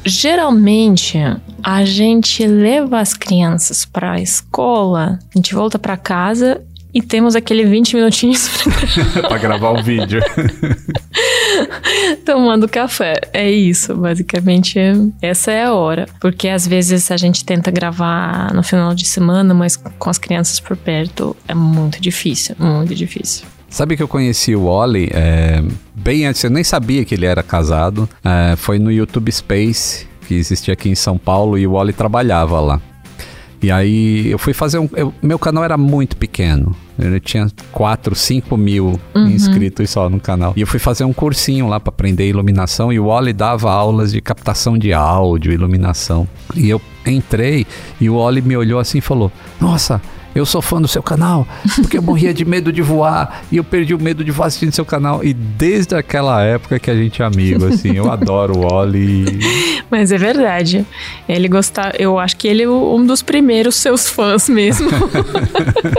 geralmente 0.05 1.19
a 1.63 1.85
gente 1.85 2.47
leva 2.47 3.01
as 3.01 3.15
crianças 3.15 3.85
para 3.85 4.13
a 4.13 4.21
escola, 4.21 5.19
a 5.35 5.39
gente 5.39 5.55
volta 5.55 5.79
para 5.79 5.97
casa 5.97 6.63
e 6.93 7.01
temos 7.01 7.37
aquele 7.37 7.65
20 7.65 7.97
minutinhos 7.97 8.49
para 9.29 9.39
gravar 9.39 9.73
um 9.73 9.83
vídeo. 9.83 10.21
tomando 12.25 12.69
café. 12.69 13.15
É 13.33 13.51
isso, 13.51 13.95
basicamente. 13.95 14.79
Essa 15.21 15.53
é 15.53 15.65
a 15.65 15.75
hora. 15.75 16.07
Porque 16.21 16.49
às 16.49 16.67
vezes 16.67 17.11
a 17.11 17.17
gente 17.17 17.45
tenta 17.45 17.71
gravar 17.71 18.53
no 18.55 18.63
final 18.63 18.95
de 18.95 19.07
semana, 19.07 19.55
mas 19.55 19.77
com 19.77 20.11
as 20.11 20.19
crianças 20.19 20.61
por 20.61 20.77
perto 20.77 21.37
é 21.47 21.55
muito 21.55 22.01
difícil, 22.01 22.57
muito 22.59 22.95
difícil. 22.95 23.47
Sabe 23.71 23.97
que 23.97 24.03
eu 24.03 24.09
conheci 24.09 24.55
o 24.55 24.65
Wally 24.67 25.09
é, 25.13 25.63
bem 25.95 26.27
antes, 26.27 26.43
eu 26.43 26.51
nem 26.51 26.65
sabia 26.65 27.05
que 27.05 27.15
ele 27.15 27.25
era 27.25 27.43
casado. 27.43 28.09
É, 28.25 28.57
foi 28.57 28.79
no 28.79 28.91
YouTube 28.91 29.31
Space, 29.31 30.07
que 30.27 30.35
existia 30.35 30.75
aqui 30.75 30.89
em 30.89 30.95
São 30.97 31.17
Paulo, 31.17 31.57
e 31.57 31.67
o 31.67 31.73
Wally 31.73 31.93
trabalhava 31.93 32.61
lá. 32.61 32.81
E 33.63 33.71
aí 33.71 34.29
eu 34.31 34.39
fui 34.39 34.55
fazer 34.55 34.79
um. 34.79 34.89
eu- 34.97 35.13
meu 35.23 35.39
canal 35.39 35.63
era 35.63 35.77
muito 35.77 36.17
pequeno. 36.17 36.75
Eu 36.99 37.21
tinha 37.21 37.47
4, 37.73 38.15
5 38.15 38.57
mil 38.57 38.99
inscritos 39.15 39.89
só 39.91 40.09
no 40.09 40.19
canal. 40.19 40.55
E 40.57 40.63
eu 40.63 40.67
fui 40.67 40.79
fazer 40.79 41.05
um 41.05 41.13
cursinho 41.13 41.69
lá 41.69 41.79
pra 41.79 41.91
aprender 41.91 42.27
iluminação. 42.29 42.91
E 42.93 42.99
o 42.99 43.07
Wally 43.07 43.33
dava 43.35 43.71
aulas 43.71 44.13
de 44.13 44.21
captação 44.23 44.77
de 44.79 44.93
áudio, 44.95 45.53
iluminação. 45.53 46.27
E 46.57 46.71
eu 46.71 46.81
entrei 47.07 47.67
e 48.01 48.09
o 48.09 48.17
Wally 48.19 48.41
me 48.43 48.57
olhou 48.57 48.81
assim 48.81 48.99
e 48.99 49.03
falou: 49.03 49.31
Nossa, 49.61 50.01
eu 50.41 50.47
sou 50.47 50.63
fã 50.63 50.81
do 50.81 50.89
seu 50.89 51.03
canal, 51.03 51.47
porque 51.77 51.99
eu 51.99 52.03
morria 52.03 52.33
de 52.35 52.45
medo 52.45 52.73
de 52.73 52.83
voar 52.83 53.45
e 53.53 53.57
eu 53.57 53.65
perdi 53.65 53.95
o 53.95 53.99
medo 53.99 54.25
de 54.25 54.31
voar 54.31 54.47
assistindo 54.47 54.73
seu 54.73 54.85
canal. 54.85 55.23
E 55.23 55.33
desde 55.33 55.95
aquela 55.95 56.43
época 56.43 56.79
que 56.79 56.91
a 56.91 56.95
gente 56.95 57.23
é 57.23 57.25
amigo, 57.25 57.67
assim, 57.67 57.97
eu 57.97 58.11
adoro 58.11 58.59
o 58.59 58.69
Wally. 58.69 59.39
Mas 59.91 60.11
é 60.11 60.19
verdade. 60.19 60.87
Ele 61.29 61.49
gostava. 61.49 61.93
Eu 61.99 62.19
acho 62.19 62.37
que 62.37 62.49
ele 62.49 62.63
é 62.63 62.69
um 62.69 63.05
dos 63.05 63.23
primeiros 63.23 63.77
seus 63.77 64.09
fãs 64.09 64.49
mesmo. 64.49 64.89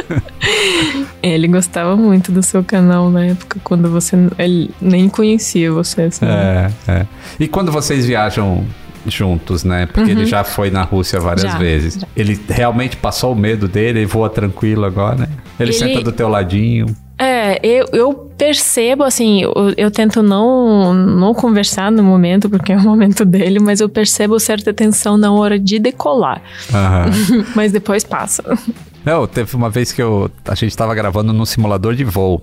ele 1.22 1.48
gostava 1.48 1.96
muito 1.96 2.32
do 2.32 2.42
seu 2.42 2.64
canal 2.64 3.10
na 3.10 3.26
época, 3.28 3.60
quando 3.64 3.90
você 3.90 4.18
ele 4.38 4.72
nem 4.82 5.08
conhecia 5.08 5.72
você. 5.72 6.04
Assim. 6.04 6.26
É, 6.26 6.72
é. 6.88 7.06
E 7.40 7.48
quando 7.48 7.72
vocês 7.72 8.06
viajam 8.06 8.66
juntos, 9.08 9.64
né? 9.64 9.88
Porque 9.88 10.12
ele 10.12 10.26
já 10.26 10.44
foi 10.44 10.70
na 10.70 10.84
Rússia 10.84 11.20
várias 11.20 11.44
Uhum. 11.46 11.52
Já, 11.52 11.58
vezes. 11.58 11.94
já. 11.96 12.08
Ele 12.16 12.40
realmente 12.50 12.98
passou 12.98 13.34
o 13.34 13.36
medo 13.36 13.68
dele 13.68 14.02
e 14.02 14.06
voa 14.06 14.30
tranquilo 14.30 14.86
agora, 14.86 15.16
né? 15.16 15.28
Ele, 15.60 15.70
Ele- 15.72 15.74
senta 15.78 16.02
do 16.02 16.12
teu 16.12 16.28
ladinho. 16.30 16.86
É, 17.18 17.60
eu, 17.64 17.86
eu 17.94 18.14
percebo, 18.36 19.04
assim, 19.04 19.44
eu, 19.44 19.54
eu 19.78 19.92
tento 19.92 20.24
não, 20.24 20.92
não 20.92 21.36
conversar 21.36 21.92
no 21.92 22.02
momento, 22.02 22.50
porque 22.50 22.74
é 22.74 22.78
o 22.78 22.82
momento 22.82 23.24
dele, 23.24 23.60
mas 23.60 23.80
eu 23.80 23.88
percebo 23.88 24.40
certa 24.40 24.74
tensão 24.74 25.18
na 25.18 25.32
hora 25.32 25.60
de 25.60 25.78
decolar. 25.78 26.42
Aham. 26.74 27.12
mas 27.56 27.72
depois 27.72 28.04
passa. 28.04 28.44
Não, 29.06 29.28
teve 29.28 29.56
uma 29.56 29.70
vez 29.70 29.92
que 29.92 30.02
eu, 30.02 30.32
a 30.48 30.56
gente 30.56 30.76
tava 30.76 30.96
gravando 30.96 31.32
num 31.32 31.46
simulador 31.46 31.94
de 31.94 32.04
voo. 32.04 32.42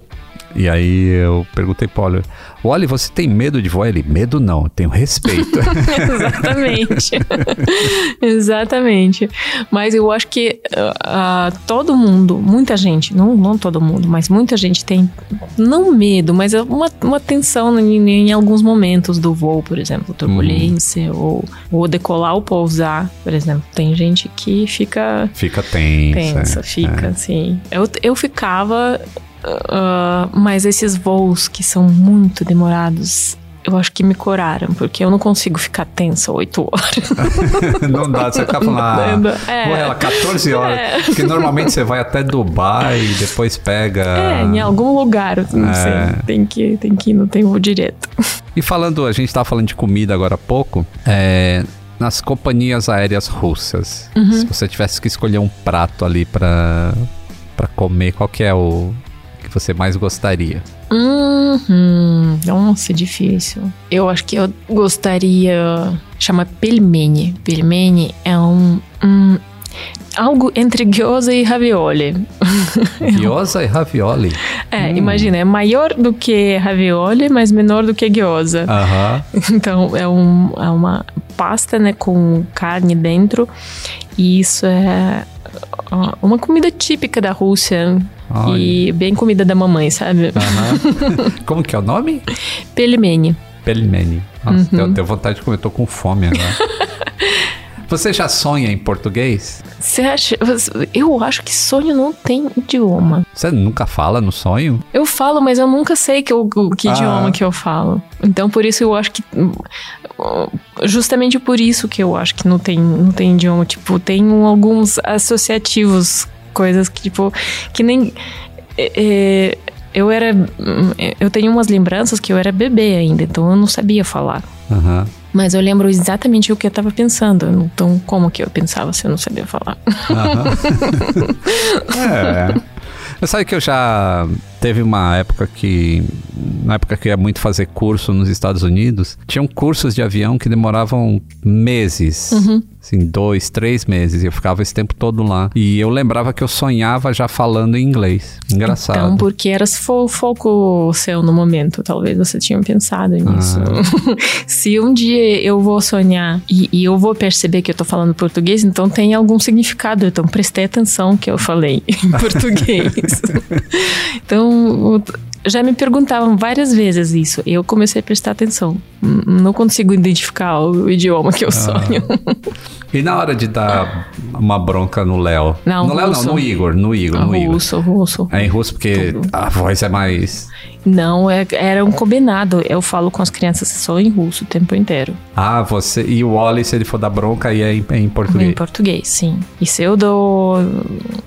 E 0.54 0.68
aí 0.68 1.08
eu 1.08 1.44
perguntei 1.54 1.86
pro 1.88 2.22
Oli, 2.62 2.86
você 2.86 3.10
tem 3.12 3.28
medo 3.28 3.62
de 3.62 3.68
voar? 3.68 3.88
Ele, 3.88 4.04
medo 4.06 4.40
não, 4.40 4.64
eu 4.64 4.68
tenho 4.68 4.88
respeito. 4.88 5.58
Exatamente. 6.12 7.18
Exatamente. 8.20 9.30
Mas 9.70 9.94
eu 9.94 10.10
acho 10.10 10.26
que 10.28 10.60
ah, 11.04 11.52
todo 11.66 11.96
mundo, 11.96 12.38
muita 12.38 12.76
gente, 12.76 13.14
não, 13.14 13.36
não 13.36 13.56
todo 13.56 13.80
mundo, 13.80 14.08
mas 14.08 14.28
muita 14.28 14.56
gente 14.56 14.84
tem, 14.84 15.10
não 15.56 15.92
medo, 15.92 16.34
mas 16.34 16.54
é 16.54 16.62
uma, 16.62 16.90
uma 17.02 17.20
tensão 17.20 17.78
em, 17.78 18.08
em 18.08 18.32
alguns 18.32 18.62
momentos 18.62 19.18
do 19.18 19.32
voo, 19.32 19.62
por 19.62 19.78
exemplo, 19.78 20.14
turbulência, 20.14 21.12
ou, 21.12 21.44
ou 21.70 21.86
decolar 21.88 22.34
ou 22.34 22.42
pousar, 22.42 23.10
por 23.22 23.32
exemplo. 23.32 23.64
Tem 23.74 23.94
gente 23.94 24.28
que 24.36 24.66
fica 24.66 25.30
Fica 25.34 25.62
tenso. 25.62 26.14
tensa, 26.14 26.60
é, 26.60 26.62
fica 26.62 27.06
é. 27.06 27.10
assim. 27.10 27.60
Eu, 27.70 27.88
eu 28.02 28.14
ficava, 28.14 29.00
ah, 29.44 30.28
mas 30.32 30.64
esses 30.64 30.96
voos 30.96 31.48
que 31.48 31.62
são 31.62 31.84
muito 31.84 32.44
demorados. 32.48 33.36
Eu 33.64 33.76
acho 33.76 33.92
que 33.92 34.02
me 34.02 34.14
coraram, 34.14 34.68
porque 34.68 35.04
eu 35.04 35.10
não 35.10 35.18
consigo 35.18 35.58
ficar 35.58 35.84
tensa 35.84 36.32
oito 36.32 36.62
horas. 36.72 37.10
Não 37.90 38.10
dá, 38.10 38.32
você 38.32 38.46
fica 38.46 38.60
falando, 38.62 39.28
ah. 39.28 39.50
É. 39.52 39.80
ela 39.80 39.94
14 39.94 40.54
horas. 40.54 40.78
É. 40.78 41.02
Porque 41.02 41.22
normalmente 41.22 41.70
você 41.72 41.84
vai 41.84 42.00
até 42.00 42.22
Dubai 42.22 42.98
e 42.98 43.14
depois 43.14 43.58
pega. 43.58 44.04
É, 44.04 44.42
em 44.44 44.58
algum 44.58 44.94
lugar, 44.98 45.44
não 45.52 45.68
É. 45.68 45.74
sei. 45.74 46.22
Tem 46.24 46.46
que, 46.46 46.78
tem 46.78 46.96
que 46.96 47.10
ir, 47.10 47.14
não 47.14 47.26
tem 47.26 47.42
voo 47.44 47.58
direto. 47.58 48.08
E 48.56 48.62
falando, 48.62 49.04
a 49.04 49.12
gente 49.12 49.30
tava 49.34 49.44
falando 49.44 49.66
de 49.66 49.74
comida 49.74 50.14
agora 50.14 50.36
há 50.36 50.38
pouco, 50.38 50.86
é, 51.06 51.62
nas 52.00 52.22
companhias 52.22 52.88
aéreas 52.88 53.26
russas, 53.26 54.08
Uhum. 54.16 54.32
se 54.32 54.46
você 54.46 54.66
tivesse 54.66 54.98
que 54.98 55.08
escolher 55.08 55.38
um 55.38 55.48
prato 55.62 56.06
ali 56.06 56.24
pra 56.24 56.94
comer, 57.76 58.12
qual 58.12 58.28
que 58.28 58.42
é 58.44 58.54
o 58.54 58.94
que 59.42 59.48
você 59.52 59.74
mais 59.74 59.94
gostaria? 59.96 60.62
Uhum. 60.90 62.38
Nossa, 62.44 62.92
difícil. 62.92 63.62
Eu 63.90 64.08
acho 64.08 64.24
que 64.24 64.36
eu 64.36 64.52
gostaria. 64.68 65.92
Chama 66.18 66.46
pelmeni. 66.46 67.34
Pelmeni 67.44 68.14
é 68.24 68.38
um. 68.38 68.80
um 69.02 69.38
algo 70.16 70.50
entre 70.56 70.84
gyoza 70.84 71.32
e 71.32 71.44
ravioli. 71.44 72.16
Gyoza 73.20 73.62
e 73.62 73.66
ravioli. 73.66 74.32
É, 74.70 74.90
imagina, 74.90 75.36
é 75.36 75.44
maior 75.44 75.94
do 75.94 76.12
que 76.12 76.56
ravioli, 76.56 77.28
mas 77.28 77.52
menor 77.52 77.84
do 77.84 77.94
que 77.94 78.08
gyoza. 78.08 78.64
Aham. 78.68 79.22
Então 79.52 79.96
é, 79.96 80.06
um, 80.08 80.52
é 80.56 80.68
uma 80.70 81.06
pasta, 81.36 81.78
né, 81.78 81.92
com 81.92 82.44
carne 82.54 82.94
dentro. 82.94 83.48
E 84.16 84.40
isso 84.40 84.66
é 84.66 85.24
uma 86.22 86.38
comida 86.38 86.70
típica 86.70 87.20
da 87.20 87.32
Rússia. 87.32 88.00
Olha. 88.30 88.58
E 88.58 88.92
bem 88.92 89.14
comida 89.14 89.44
da 89.44 89.54
mamãe, 89.54 89.90
sabe? 89.90 90.32
Como 91.46 91.62
que 91.62 91.74
é 91.74 91.78
o 91.78 91.82
nome? 91.82 92.22
Pelmeni. 92.74 93.34
Pelmeni. 93.64 94.22
Nossa, 94.44 94.76
Uhum. 94.84 94.92
deu 94.92 95.04
vontade 95.04 95.36
de 95.36 95.42
comer, 95.42 95.56
eu 95.56 95.60
tô 95.62 95.70
com 95.70 95.86
fome 95.86 96.26
agora. 96.26 96.87
Você 97.88 98.12
já 98.12 98.28
sonha 98.28 98.70
em 98.70 98.76
português? 98.76 99.62
Você 99.80 100.02
acha? 100.02 100.36
Eu 100.92 101.22
acho 101.24 101.42
que 101.42 101.54
sonho 101.54 101.96
não 101.96 102.12
tem 102.12 102.46
idioma. 102.56 103.24
Você 103.32 103.50
nunca 103.50 103.86
fala 103.86 104.20
no 104.20 104.30
sonho? 104.30 104.82
Eu 104.92 105.06
falo, 105.06 105.40
mas 105.40 105.58
eu 105.58 105.66
nunca 105.66 105.96
sei 105.96 106.22
que, 106.22 106.32
eu- 106.32 106.46
que 106.76 106.86
Ah. 106.88 106.92
idioma 106.92 107.32
que 107.32 107.42
eu 107.42 107.50
falo. 107.50 108.02
Então, 108.22 108.50
por 108.50 108.64
isso 108.66 108.82
eu 108.84 108.94
acho 108.94 109.10
que. 109.12 109.24
Justamente 110.84 111.38
por 111.38 111.58
isso 111.60 111.88
que 111.88 112.02
eu 112.02 112.14
acho 112.16 112.34
que 112.34 112.46
não 112.46 112.58
tem, 112.58 112.78
não 112.78 113.10
tem 113.10 113.34
idioma. 113.34 113.64
Tipo, 113.64 113.98
tem 113.98 114.28
alguns 114.44 114.98
associativos, 115.04 116.26
coisas 116.52 116.88
que, 116.88 117.02
tipo, 117.02 117.32
que 117.72 117.82
nem. 117.82 118.12
é, 118.76 118.92
é, 118.96 119.58
eu 119.98 120.10
era. 120.10 120.34
Eu 121.20 121.30
tenho 121.30 121.50
umas 121.50 121.68
lembranças 121.68 122.20
que 122.20 122.32
eu 122.32 122.36
era 122.36 122.52
bebê 122.52 122.96
ainda, 122.96 123.22
então 123.22 123.50
eu 123.50 123.56
não 123.56 123.66
sabia 123.66 124.04
falar. 124.04 124.42
Aham. 124.70 125.06
Mas 125.32 125.54
eu 125.54 125.60
lembro 125.60 125.88
exatamente 125.88 126.52
o 126.52 126.56
que 126.56 126.66
eu 126.66 126.70
tava 126.70 126.90
pensando. 126.90 127.70
Então, 127.72 128.00
como 128.06 128.30
que 128.30 128.42
eu 128.42 128.48
pensava 128.48 128.92
se 128.92 129.04
eu 129.04 129.10
não 129.10 129.18
sabia 129.18 129.46
falar? 129.46 129.76
Aham. 130.10 130.44
é. 132.54 132.78
Mas 133.20 133.30
sabe 133.30 133.44
que 133.44 133.54
eu 133.54 133.60
já 133.60 134.26
teve 134.60 134.80
uma 134.80 135.16
época 135.16 135.46
que 135.46 136.04
na 136.64 136.74
época 136.74 136.96
que 136.96 137.08
eu 137.08 137.10
ia 137.10 137.16
muito 137.16 137.40
fazer 137.40 137.66
curso 137.66 138.12
nos 138.12 138.28
Estados 138.28 138.62
Unidos, 138.62 139.18
tinham 139.26 139.46
cursos 139.46 139.94
de 139.94 140.02
avião 140.02 140.38
que 140.38 140.48
demoravam 140.48 141.20
meses. 141.44 142.30
Uhum. 142.32 142.62
Assim, 142.88 143.00
dois, 143.00 143.50
três 143.50 143.84
meses. 143.84 144.22
E 144.22 144.26
eu 144.26 144.32
ficava 144.32 144.62
esse 144.62 144.72
tempo 144.72 144.94
todo 144.94 145.22
lá. 145.22 145.50
E 145.54 145.78
eu 145.78 145.90
lembrava 145.90 146.32
que 146.32 146.42
eu 146.42 146.48
sonhava 146.48 147.12
já 147.12 147.28
falando 147.28 147.76
em 147.76 147.82
inglês. 147.82 148.38
Engraçado. 148.50 148.96
Então, 148.96 149.16
porque 149.18 149.50
era 149.50 149.66
fo 149.66 150.08
foco 150.08 150.90
seu 150.94 151.22
no 151.22 151.30
momento. 151.30 151.82
Talvez 151.82 152.16
você 152.16 152.38
tinha 152.38 152.58
pensado 152.60 153.14
nisso. 153.14 153.58
Ah. 153.60 154.16
Se 154.46 154.80
um 154.80 154.94
dia 154.94 155.42
eu 155.42 155.60
vou 155.60 155.82
sonhar 155.82 156.40
e, 156.50 156.70
e, 156.72 156.84
eu 156.84 156.96
vou 156.96 157.14
perceber 157.14 157.60
que 157.60 157.70
eu 157.70 157.74
tô 157.74 157.84
falando 157.84 158.14
português, 158.14 158.64
então 158.64 158.88
tem 158.88 159.12
algum 159.12 159.38
significado. 159.38 160.06
Então 160.06 160.26
prestei 160.26 160.64
atenção 160.64 161.14
que 161.14 161.30
eu 161.30 161.36
falei 161.36 161.82
em 161.86 162.10
português. 162.10 163.20
então, 164.24 165.02
já 165.48 165.62
me 165.62 165.72
perguntavam 165.72 166.36
várias 166.36 166.74
vezes 166.74 167.12
isso. 167.12 167.42
Eu 167.46 167.62
comecei 167.62 168.00
a 168.00 168.02
prestar 168.02 168.32
atenção. 168.32 168.76
Não 169.00 169.52
consigo 169.52 169.94
identificar 169.94 170.58
o 170.60 170.90
idioma 170.90 171.32
que 171.32 171.44
eu 171.44 171.48
ah. 171.48 171.52
sonho. 171.52 172.02
E 172.92 173.02
na 173.02 173.18
hora 173.18 173.34
de 173.34 173.46
dar 173.46 174.10
uma 174.32 174.58
bronca 174.58 175.04
no 175.04 175.18
Léo? 175.18 175.54
Não, 175.66 175.86
no 175.86 175.94
Léo 175.94 176.10
não, 176.10 176.24
no 176.24 176.38
Igor, 176.38 176.74
no 176.74 176.94
Igor, 176.94 177.20
no 177.20 177.36
Igor. 177.36 177.52
Russo, 177.52 177.80
russo. 177.80 178.28
É 178.32 178.42
em 178.42 178.48
russo 178.48 178.72
porque 178.72 179.12
Tudo. 179.12 179.28
a 179.30 179.50
voz 179.50 179.82
é 179.82 179.90
mais... 179.90 180.48
Não, 180.84 181.30
é, 181.30 181.46
era 181.52 181.84
um 181.84 181.92
combinado. 181.92 182.62
Eu 182.68 182.80
falo 182.80 183.10
com 183.10 183.22
as 183.22 183.30
crianças 183.30 183.68
só 183.68 183.98
em 183.98 184.08
russo 184.08 184.44
o 184.44 184.46
tempo 184.46 184.74
inteiro. 184.74 185.14
Ah, 185.36 185.62
você... 185.62 186.02
E 186.02 186.24
o 186.24 186.34
Wally, 186.34 186.64
se 186.64 186.76
ele 186.76 186.84
for 186.84 186.98
dar 186.98 187.10
bronca, 187.10 187.48
aí 187.48 187.62
é 187.62 187.74
em, 187.74 187.84
é 187.88 187.98
em 187.98 188.08
português? 188.08 188.50
Em 188.50 188.52
português, 188.52 189.08
sim. 189.08 189.38
E 189.60 189.66
se 189.66 189.82
eu 189.82 189.96
dou 189.96 190.58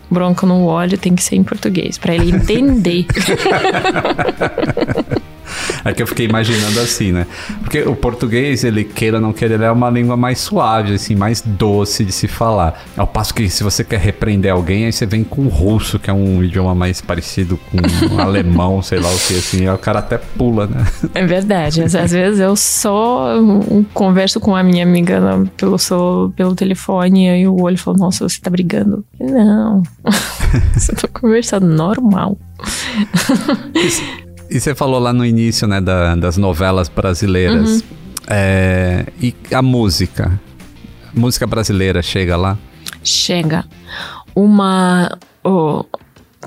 bronca 0.09 0.47
no 0.47 0.67
Wally, 0.67 0.97
tem 0.97 1.15
que 1.15 1.23
ser 1.23 1.35
em 1.35 1.43
português, 1.43 1.97
para 1.97 2.15
ele 2.15 2.31
entender. 2.31 3.05
É 5.83 5.93
que 5.93 6.03
eu 6.03 6.07
fiquei 6.07 6.27
imaginando 6.27 6.79
assim, 6.79 7.11
né? 7.11 7.25
Porque 7.61 7.81
o 7.81 7.95
português, 7.95 8.63
ele 8.63 8.83
queira 8.83 9.17
ou 9.17 9.21
não 9.21 9.33
queira, 9.33 9.55
ele 9.55 9.63
é 9.63 9.71
uma 9.71 9.89
língua 9.89 10.15
mais 10.15 10.39
suave, 10.39 10.93
assim, 10.93 11.15
mais 11.15 11.41
doce 11.41 12.05
de 12.05 12.11
se 12.11 12.27
falar. 12.27 12.83
Ao 12.95 13.07
passo 13.07 13.33
que 13.33 13.49
se 13.49 13.63
você 13.63 13.83
quer 13.83 13.99
repreender 13.99 14.51
alguém, 14.51 14.85
aí 14.85 14.91
você 14.91 15.05
vem 15.05 15.23
com 15.23 15.43
o 15.43 15.47
russo, 15.47 15.97
que 15.97 16.09
é 16.09 16.13
um 16.13 16.43
idioma 16.43 16.75
mais 16.75 17.01
parecido 17.01 17.57
com 17.57 18.15
o 18.15 18.21
alemão, 18.21 18.81
sei 18.81 18.99
lá 18.99 19.09
o 19.09 19.17
que, 19.17 19.37
assim, 19.37 19.67
aí 19.67 19.73
o 19.73 19.77
cara 19.77 19.99
até 19.99 20.17
pula, 20.17 20.67
né? 20.67 20.85
É 21.15 21.25
verdade. 21.25 21.81
Às, 21.81 22.11
vezes 22.11 22.39
eu 22.39 22.55
só 22.55 23.35
converso 23.93 24.39
com 24.39 24.55
a 24.55 24.63
minha 24.63 24.83
amiga 24.83 25.43
pelo, 25.57 25.77
seu, 25.77 26.31
pelo 26.35 26.55
telefone 26.55 27.41
e 27.41 27.47
o 27.47 27.61
olho 27.61 27.77
fala, 27.77 27.97
nossa, 27.97 28.27
você 28.27 28.39
tá 28.39 28.49
brigando. 28.49 29.03
Não. 29.19 29.83
você 30.73 30.93
tá 30.93 31.07
conversando 31.07 31.67
normal. 31.67 32.37
E 34.51 34.59
você 34.59 34.75
falou 34.75 34.99
lá 34.99 35.13
no 35.13 35.25
início, 35.25 35.65
né, 35.65 35.79
da, 35.79 36.13
das 36.15 36.35
novelas 36.35 36.89
brasileiras. 36.89 37.69
Uhum. 37.69 37.81
É, 38.27 39.05
e 39.21 39.33
a 39.53 39.61
música? 39.61 40.39
música 41.13 41.47
brasileira 41.47 42.01
chega 42.01 42.35
lá? 42.35 42.57
Chega. 43.03 43.65
Uma. 44.35 45.17
Oh, 45.43 45.85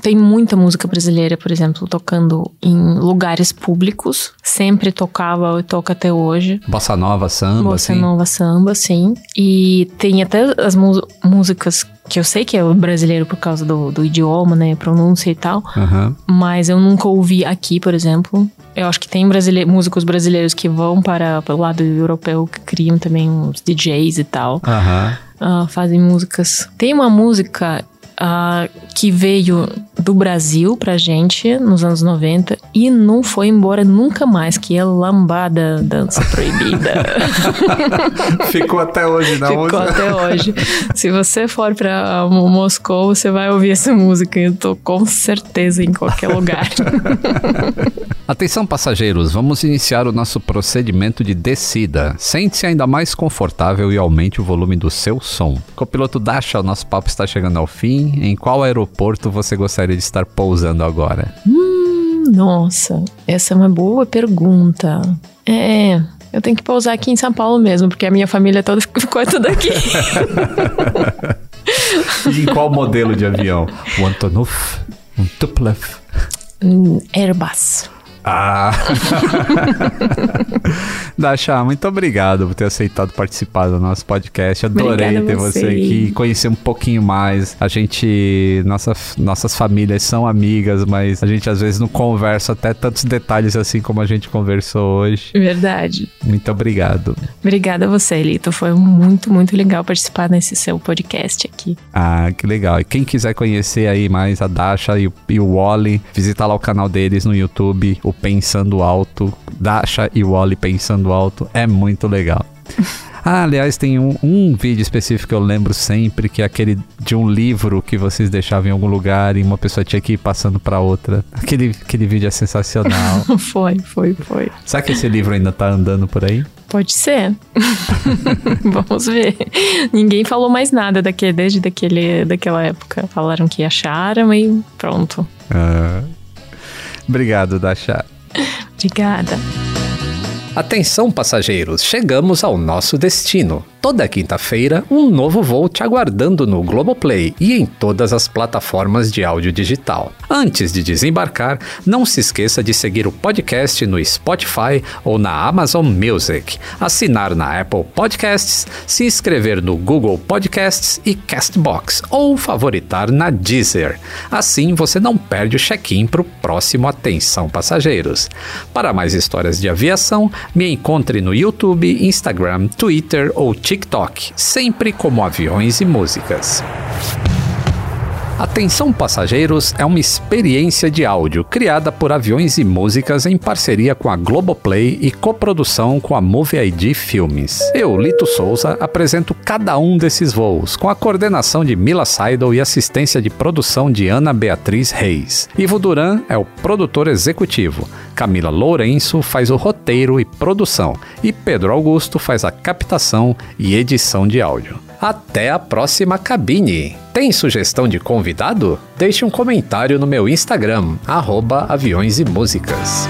tem 0.01 0.15
muita 0.15 0.55
música 0.55 0.87
brasileira, 0.87 1.37
por 1.37 1.51
exemplo, 1.51 1.87
tocando 1.87 2.51
em 2.61 2.99
lugares 2.99 3.51
públicos. 3.51 4.33
Sempre 4.43 4.91
tocava 4.91 5.59
e 5.59 5.63
toca 5.63 5.93
até 5.93 6.13
hoje. 6.13 6.61
Bossa 6.67 6.95
Nova, 6.95 7.27
samba, 7.27 7.71
Bossa 7.71 7.93
sim. 7.93 7.99
Nova, 7.99 8.25
samba, 8.25 8.75
sim. 8.75 9.13
E 9.35 9.91
tem 9.97 10.21
até 10.21 10.53
as 10.61 10.75
músicas 11.23 11.87
que 12.07 12.19
eu 12.19 12.23
sei 12.23 12.45
que 12.45 12.55
é 12.57 12.63
brasileiro 12.73 13.25
por 13.25 13.37
causa 13.37 13.65
do, 13.65 13.91
do 13.91 14.05
idioma, 14.05 14.55
né, 14.55 14.75
pronúncia 14.75 15.29
e 15.31 15.35
tal, 15.35 15.63
uhum. 15.75 16.15
mas 16.27 16.69
eu 16.69 16.79
nunca 16.79 17.07
ouvi 17.07 17.43
aqui, 17.43 17.79
por 17.79 17.93
exemplo. 17.93 18.49
Eu 18.75 18.87
acho 18.87 18.99
que 18.99 19.07
tem 19.07 19.25
músicos 19.65 20.03
brasileiros 20.03 20.53
que 20.53 20.67
vão 20.67 21.01
para 21.01 21.41
o 21.49 21.57
lado 21.57 21.81
europeu, 21.81 22.45
que 22.45 22.59
criam 22.59 22.97
também 22.97 23.29
uns 23.29 23.61
DJs 23.61 24.19
e 24.19 24.23
tal. 24.23 24.61
Uhum. 24.65 25.25
Uh, 25.63 25.67
fazem 25.67 25.99
músicas. 25.99 26.69
Tem 26.77 26.93
uma 26.93 27.09
música 27.09 27.83
uh, 28.21 28.69
que 28.93 29.11
veio 29.11 29.67
do 29.99 30.13
Brasil 30.13 30.75
pra 30.77 30.97
gente 30.97 31.57
nos 31.57 31.83
anos 31.83 32.01
90 32.01 32.57
e 32.73 32.89
não 32.89 33.23
foi 33.23 33.47
embora 33.47 33.83
nunca 33.83 34.25
mais, 34.25 34.57
que 34.57 34.77
é 34.77 34.83
Lambada 34.83 35.81
Dança 35.81 36.23
Proibida. 36.25 37.05
Ficou 38.51 38.79
até 38.79 39.05
hoje 39.07 39.37
na 39.39 39.47
Ficou 39.47 39.79
até 39.79 40.13
hoje. 40.13 40.53
Se 40.93 41.11
você 41.11 41.47
for 41.47 41.73
pra 41.75 42.27
Moscou, 42.29 43.07
você 43.07 43.31
vai 43.31 43.49
ouvir 43.49 43.71
essa 43.71 43.93
música, 43.93 44.39
eu 44.39 44.53
tô 44.53 44.75
com 44.75 45.05
certeza 45.05 45.83
em 45.83 45.93
qualquer 45.93 46.29
lugar. 46.29 46.69
Atenção 48.27 48.65
passageiros, 48.65 49.33
vamos 49.33 49.63
iniciar 49.63 50.07
o 50.07 50.11
nosso 50.11 50.39
procedimento 50.39 51.23
de 51.23 51.35
descida. 51.35 52.15
Sente-se 52.17 52.65
ainda 52.65 52.87
mais 52.87 53.13
confortável 53.13 53.93
e 53.93 53.97
aumente 53.97 54.41
o 54.41 54.43
volume 54.43 54.75
do 54.75 54.89
seu 54.89 55.21
som. 55.21 55.59
Copiloto 55.75 56.19
Dasha, 56.19 56.59
o 56.59 56.63
nosso 56.63 56.87
papo 56.87 57.07
está 57.07 57.27
chegando 57.27 57.57
ao 57.57 57.67
fim. 57.67 58.04
Em 58.07 58.35
qual 58.35 58.63
aeroporto 58.63 59.29
você 59.29 59.55
gostaria 59.55 59.95
de 59.95 60.01
estar 60.03 60.25
pousando 60.25 60.83
agora? 60.83 61.33
Hum, 61.47 62.23
nossa, 62.33 63.03
essa 63.27 63.53
é 63.53 63.57
uma 63.57 63.69
boa 63.69 64.05
pergunta. 64.05 65.01
É, 65.45 66.01
eu 66.33 66.41
tenho 66.41 66.55
que 66.55 66.63
pousar 66.63 66.93
aqui 66.93 67.11
em 67.11 67.15
São 67.15 67.31
Paulo 67.31 67.59
mesmo, 67.59 67.87
porque 67.87 68.05
a 68.05 68.11
minha 68.11 68.27
família 68.27 68.61
toda 68.61 68.81
ficou 68.81 69.25
toda 69.25 69.49
aqui. 69.49 69.69
e 72.31 72.41
em 72.41 72.45
qual 72.45 72.69
modelo 72.69 73.15
de 73.15 73.25
avião? 73.25 73.67
Um 73.99 74.07
Antonov? 74.07 74.51
Um 75.17 75.25
Tupolev? 75.39 75.79
Um 76.61 76.99
Airbus. 77.15 77.89
Ah! 78.25 78.71
Dasha, 81.15 81.63
muito 81.63 81.87
obrigado 81.87 82.47
por 82.47 82.55
ter 82.55 82.65
aceitado 82.65 83.13
participar 83.13 83.67
do 83.67 83.79
nosso 83.79 84.03
podcast. 84.03 84.65
Adorei 84.65 85.09
Obrigada 85.09 85.27
ter 85.27 85.35
você. 85.35 85.59
você 85.59 85.67
aqui, 85.67 86.11
conhecer 86.11 86.47
um 86.47 86.55
pouquinho 86.55 87.03
mais. 87.03 87.55
A 87.59 87.67
gente, 87.67 88.63
nossa, 88.65 88.93
nossas 89.15 89.55
famílias 89.55 90.01
são 90.01 90.25
amigas, 90.25 90.83
mas 90.85 91.21
a 91.21 91.27
gente 91.27 91.47
às 91.47 91.61
vezes 91.61 91.79
não 91.79 91.87
conversa 91.87 92.53
até 92.53 92.73
tantos 92.73 93.03
detalhes 93.03 93.55
assim 93.55 93.79
como 93.79 94.01
a 94.01 94.07
gente 94.07 94.27
conversou 94.27 95.01
hoje. 95.01 95.31
Verdade. 95.33 96.09
Muito 96.23 96.49
obrigado. 96.49 97.15
Obrigada 97.41 97.85
a 97.85 97.87
você, 97.87 98.23
Lito. 98.23 98.51
Foi 98.51 98.73
muito, 98.73 99.31
muito 99.31 99.55
legal 99.55 99.83
participar 99.83 100.31
nesse 100.31 100.55
seu 100.55 100.79
podcast 100.79 101.45
aqui. 101.45 101.77
Ah, 101.93 102.31
que 102.35 102.47
legal. 102.47 102.79
E 102.79 102.83
quem 102.83 103.03
quiser 103.03 103.35
conhecer 103.35 103.87
aí 103.87 104.09
mais 104.09 104.41
a 104.41 104.47
Dasha 104.47 104.97
e 104.97 105.07
o, 105.07 105.13
e 105.29 105.39
o 105.39 105.55
Wally, 105.55 106.01
visita 106.11 106.47
lá 106.47 106.55
o 106.55 106.59
canal 106.59 106.89
deles 106.89 107.23
no 107.23 107.35
YouTube, 107.35 107.99
o 108.03 108.14
Pensando 108.21 108.81
Alto, 108.81 109.33
Dasha 109.59 110.09
e 110.13 110.23
Wally 110.23 110.55
Pensando 110.55 111.11
Alto, 111.11 111.49
é 111.53 111.67
muito 111.67 112.07
legal. 112.07 112.45
Ah, 113.27 113.41
aliás, 113.41 113.75
tem 113.75 113.97
um, 113.97 114.15
um, 114.21 114.55
vídeo 114.55 114.83
específico 114.83 115.29
que 115.29 115.33
eu 115.33 115.39
lembro 115.39 115.73
sempre, 115.73 116.29
que 116.29 116.43
é 116.43 116.45
aquele 116.45 116.77
de 116.99 117.15
um 117.15 117.27
livro 117.27 117.81
que 117.81 117.97
vocês 117.97 118.29
deixavam 118.29 118.69
em 118.69 118.71
algum 118.71 118.85
lugar 118.85 119.35
e 119.35 119.41
uma 119.41 119.57
pessoa 119.57 119.83
tinha 119.83 119.99
que 119.99 120.13
ir 120.13 120.17
passando 120.17 120.59
para 120.59 120.79
outra. 120.79 121.25
Aquele, 121.31 121.71
aquele 121.81 122.05
vídeo 122.05 122.27
é 122.27 122.29
sensacional. 122.29 123.21
foi, 123.39 123.79
foi, 123.79 124.13
foi. 124.13 124.51
Será 124.63 124.83
que 124.83 124.91
esse 124.91 125.09
livro 125.09 125.33
ainda 125.33 125.51
tá 125.51 125.67
andando 125.67 126.07
por 126.07 126.23
aí? 126.23 126.45
Pode 126.69 126.93
ser. 126.93 127.33
Vamos 128.63 129.07
ver. 129.07 129.35
Ninguém 129.91 130.23
falou 130.23 130.47
mais 130.47 130.71
nada 130.71 131.01
daquele, 131.01 131.33
desde 131.33 131.59
daquele, 131.59 132.25
daquela 132.25 132.61
época. 132.61 133.07
Falaram 133.07 133.47
que 133.47 133.63
acharam 133.63 134.31
e 134.31 134.61
pronto. 134.77 135.25
Ah, 135.49 136.03
obrigado, 137.07 137.59
Dasha. 137.59 138.05
Obrigada. 138.73 139.37
Atenção, 140.55 141.11
passageiros, 141.11 141.83
chegamos 141.83 142.43
ao 142.43 142.57
nosso 142.57 142.97
destino 142.97 143.65
toda 143.85 144.07
quinta-feira 144.07 144.83
um 144.89 145.11
novo 145.11 145.43
voo 145.43 145.69
te 145.69 145.83
aguardando 145.83 146.47
no 146.47 146.63
Globoplay 146.63 147.35
e 147.39 147.53
em 147.53 147.67
todas 147.67 148.13
as 148.13 148.27
plataformas 148.27 149.11
de 149.11 149.23
áudio 149.23 149.51
digital. 149.51 150.11
Antes 150.27 150.73
de 150.73 150.81
desembarcar, 150.81 151.59
não 151.85 152.03
se 152.03 152.19
esqueça 152.19 152.63
de 152.63 152.73
seguir 152.73 153.05
o 153.05 153.11
podcast 153.11 153.85
no 153.85 154.03
Spotify 154.03 154.83
ou 155.03 155.19
na 155.19 155.47
Amazon 155.47 155.85
Music, 155.85 156.57
assinar 156.79 157.35
na 157.35 157.61
Apple 157.61 157.83
Podcasts, 157.93 158.65
se 158.87 159.05
inscrever 159.05 159.61
no 159.61 159.77
Google 159.77 160.17
Podcasts 160.17 160.99
e 161.05 161.13
Castbox 161.13 162.01
ou 162.09 162.35
favoritar 162.37 163.11
na 163.11 163.29
Deezer. 163.29 163.99
Assim 164.31 164.73
você 164.73 164.99
não 164.99 165.15
perde 165.15 165.57
o 165.57 165.59
check-in 165.59 166.07
para 166.07 166.21
o 166.21 166.25
próximo 166.41 166.87
Atenção 166.87 167.47
Passageiros. 167.47 168.31
Para 168.73 168.91
mais 168.91 169.13
histórias 169.13 169.61
de 169.61 169.69
aviação, 169.69 170.31
me 170.55 170.71
encontre 170.71 171.21
no 171.21 171.35
YouTube, 171.35 172.03
Instagram, 172.03 172.67
Twitter 172.69 173.31
ou 173.35 173.53
TikTok 173.53 173.74
TikTok, 173.75 174.31
sempre 174.37 174.93
como 174.93 175.21
aviões 175.21 175.81
e 175.81 175.85
músicas. 175.85 176.63
Atenção 178.37 178.91
Passageiros 178.91 179.73
é 179.77 179.85
uma 179.85 179.97
experiência 179.97 180.91
de 180.91 181.05
áudio 181.05 181.43
criada 181.43 181.89
por 181.89 182.11
Aviões 182.11 182.57
e 182.57 182.65
Músicas 182.65 183.25
em 183.25 183.37
parceria 183.37 183.95
com 183.95 184.09
a 184.09 184.17
Globoplay 184.17 184.97
e 185.01 185.09
coprodução 185.09 186.01
com 186.01 186.15
a 186.15 186.21
Movie 186.21 186.57
ID 186.57 186.93
Filmes. 186.93 187.61
Eu, 187.73 187.97
Lito 187.97 188.25
Souza, 188.25 188.77
apresento 188.81 189.33
cada 189.33 189.77
um 189.77 189.97
desses 189.97 190.33
voos, 190.33 190.75
com 190.75 190.89
a 190.89 190.95
coordenação 190.95 191.63
de 191.63 191.77
Mila 191.77 192.03
Seidel 192.03 192.53
e 192.53 192.59
assistência 192.59 193.21
de 193.21 193.29
produção 193.29 193.89
de 193.89 194.09
Ana 194.09 194.33
Beatriz 194.33 194.91
Reis. 194.91 195.47
Ivo 195.57 195.79
Duran 195.79 196.21
é 196.27 196.37
o 196.37 196.43
produtor 196.43 197.07
executivo, 197.07 197.87
Camila 198.15 198.49
Lourenço 198.49 199.21
faz 199.21 199.51
o 199.51 199.57
roteiro 199.57 200.19
e 200.19 200.25
produção, 200.25 200.95
e 201.21 201.33
Pedro 201.33 201.73
Augusto 201.73 202.17
faz 202.17 202.45
a 202.45 202.51
captação 202.51 203.35
e 203.59 203.75
edição 203.75 204.25
de 204.25 204.41
áudio. 204.41 204.79
Até 204.99 205.51
a 205.51 205.59
próxima 205.59 206.17
cabine! 206.17 206.95
Tem 207.13 207.31
sugestão 207.31 207.87
de 207.87 207.99
convidado? 207.99 208.79
Deixe 208.97 209.23
um 209.23 209.29
comentário 209.29 209.99
no 209.99 210.07
meu 210.07 210.27
Instagram, 210.27 210.95
arroba 211.05 211.65
aviões 211.69 212.19
e 212.19 212.25
músicas. 212.25 213.07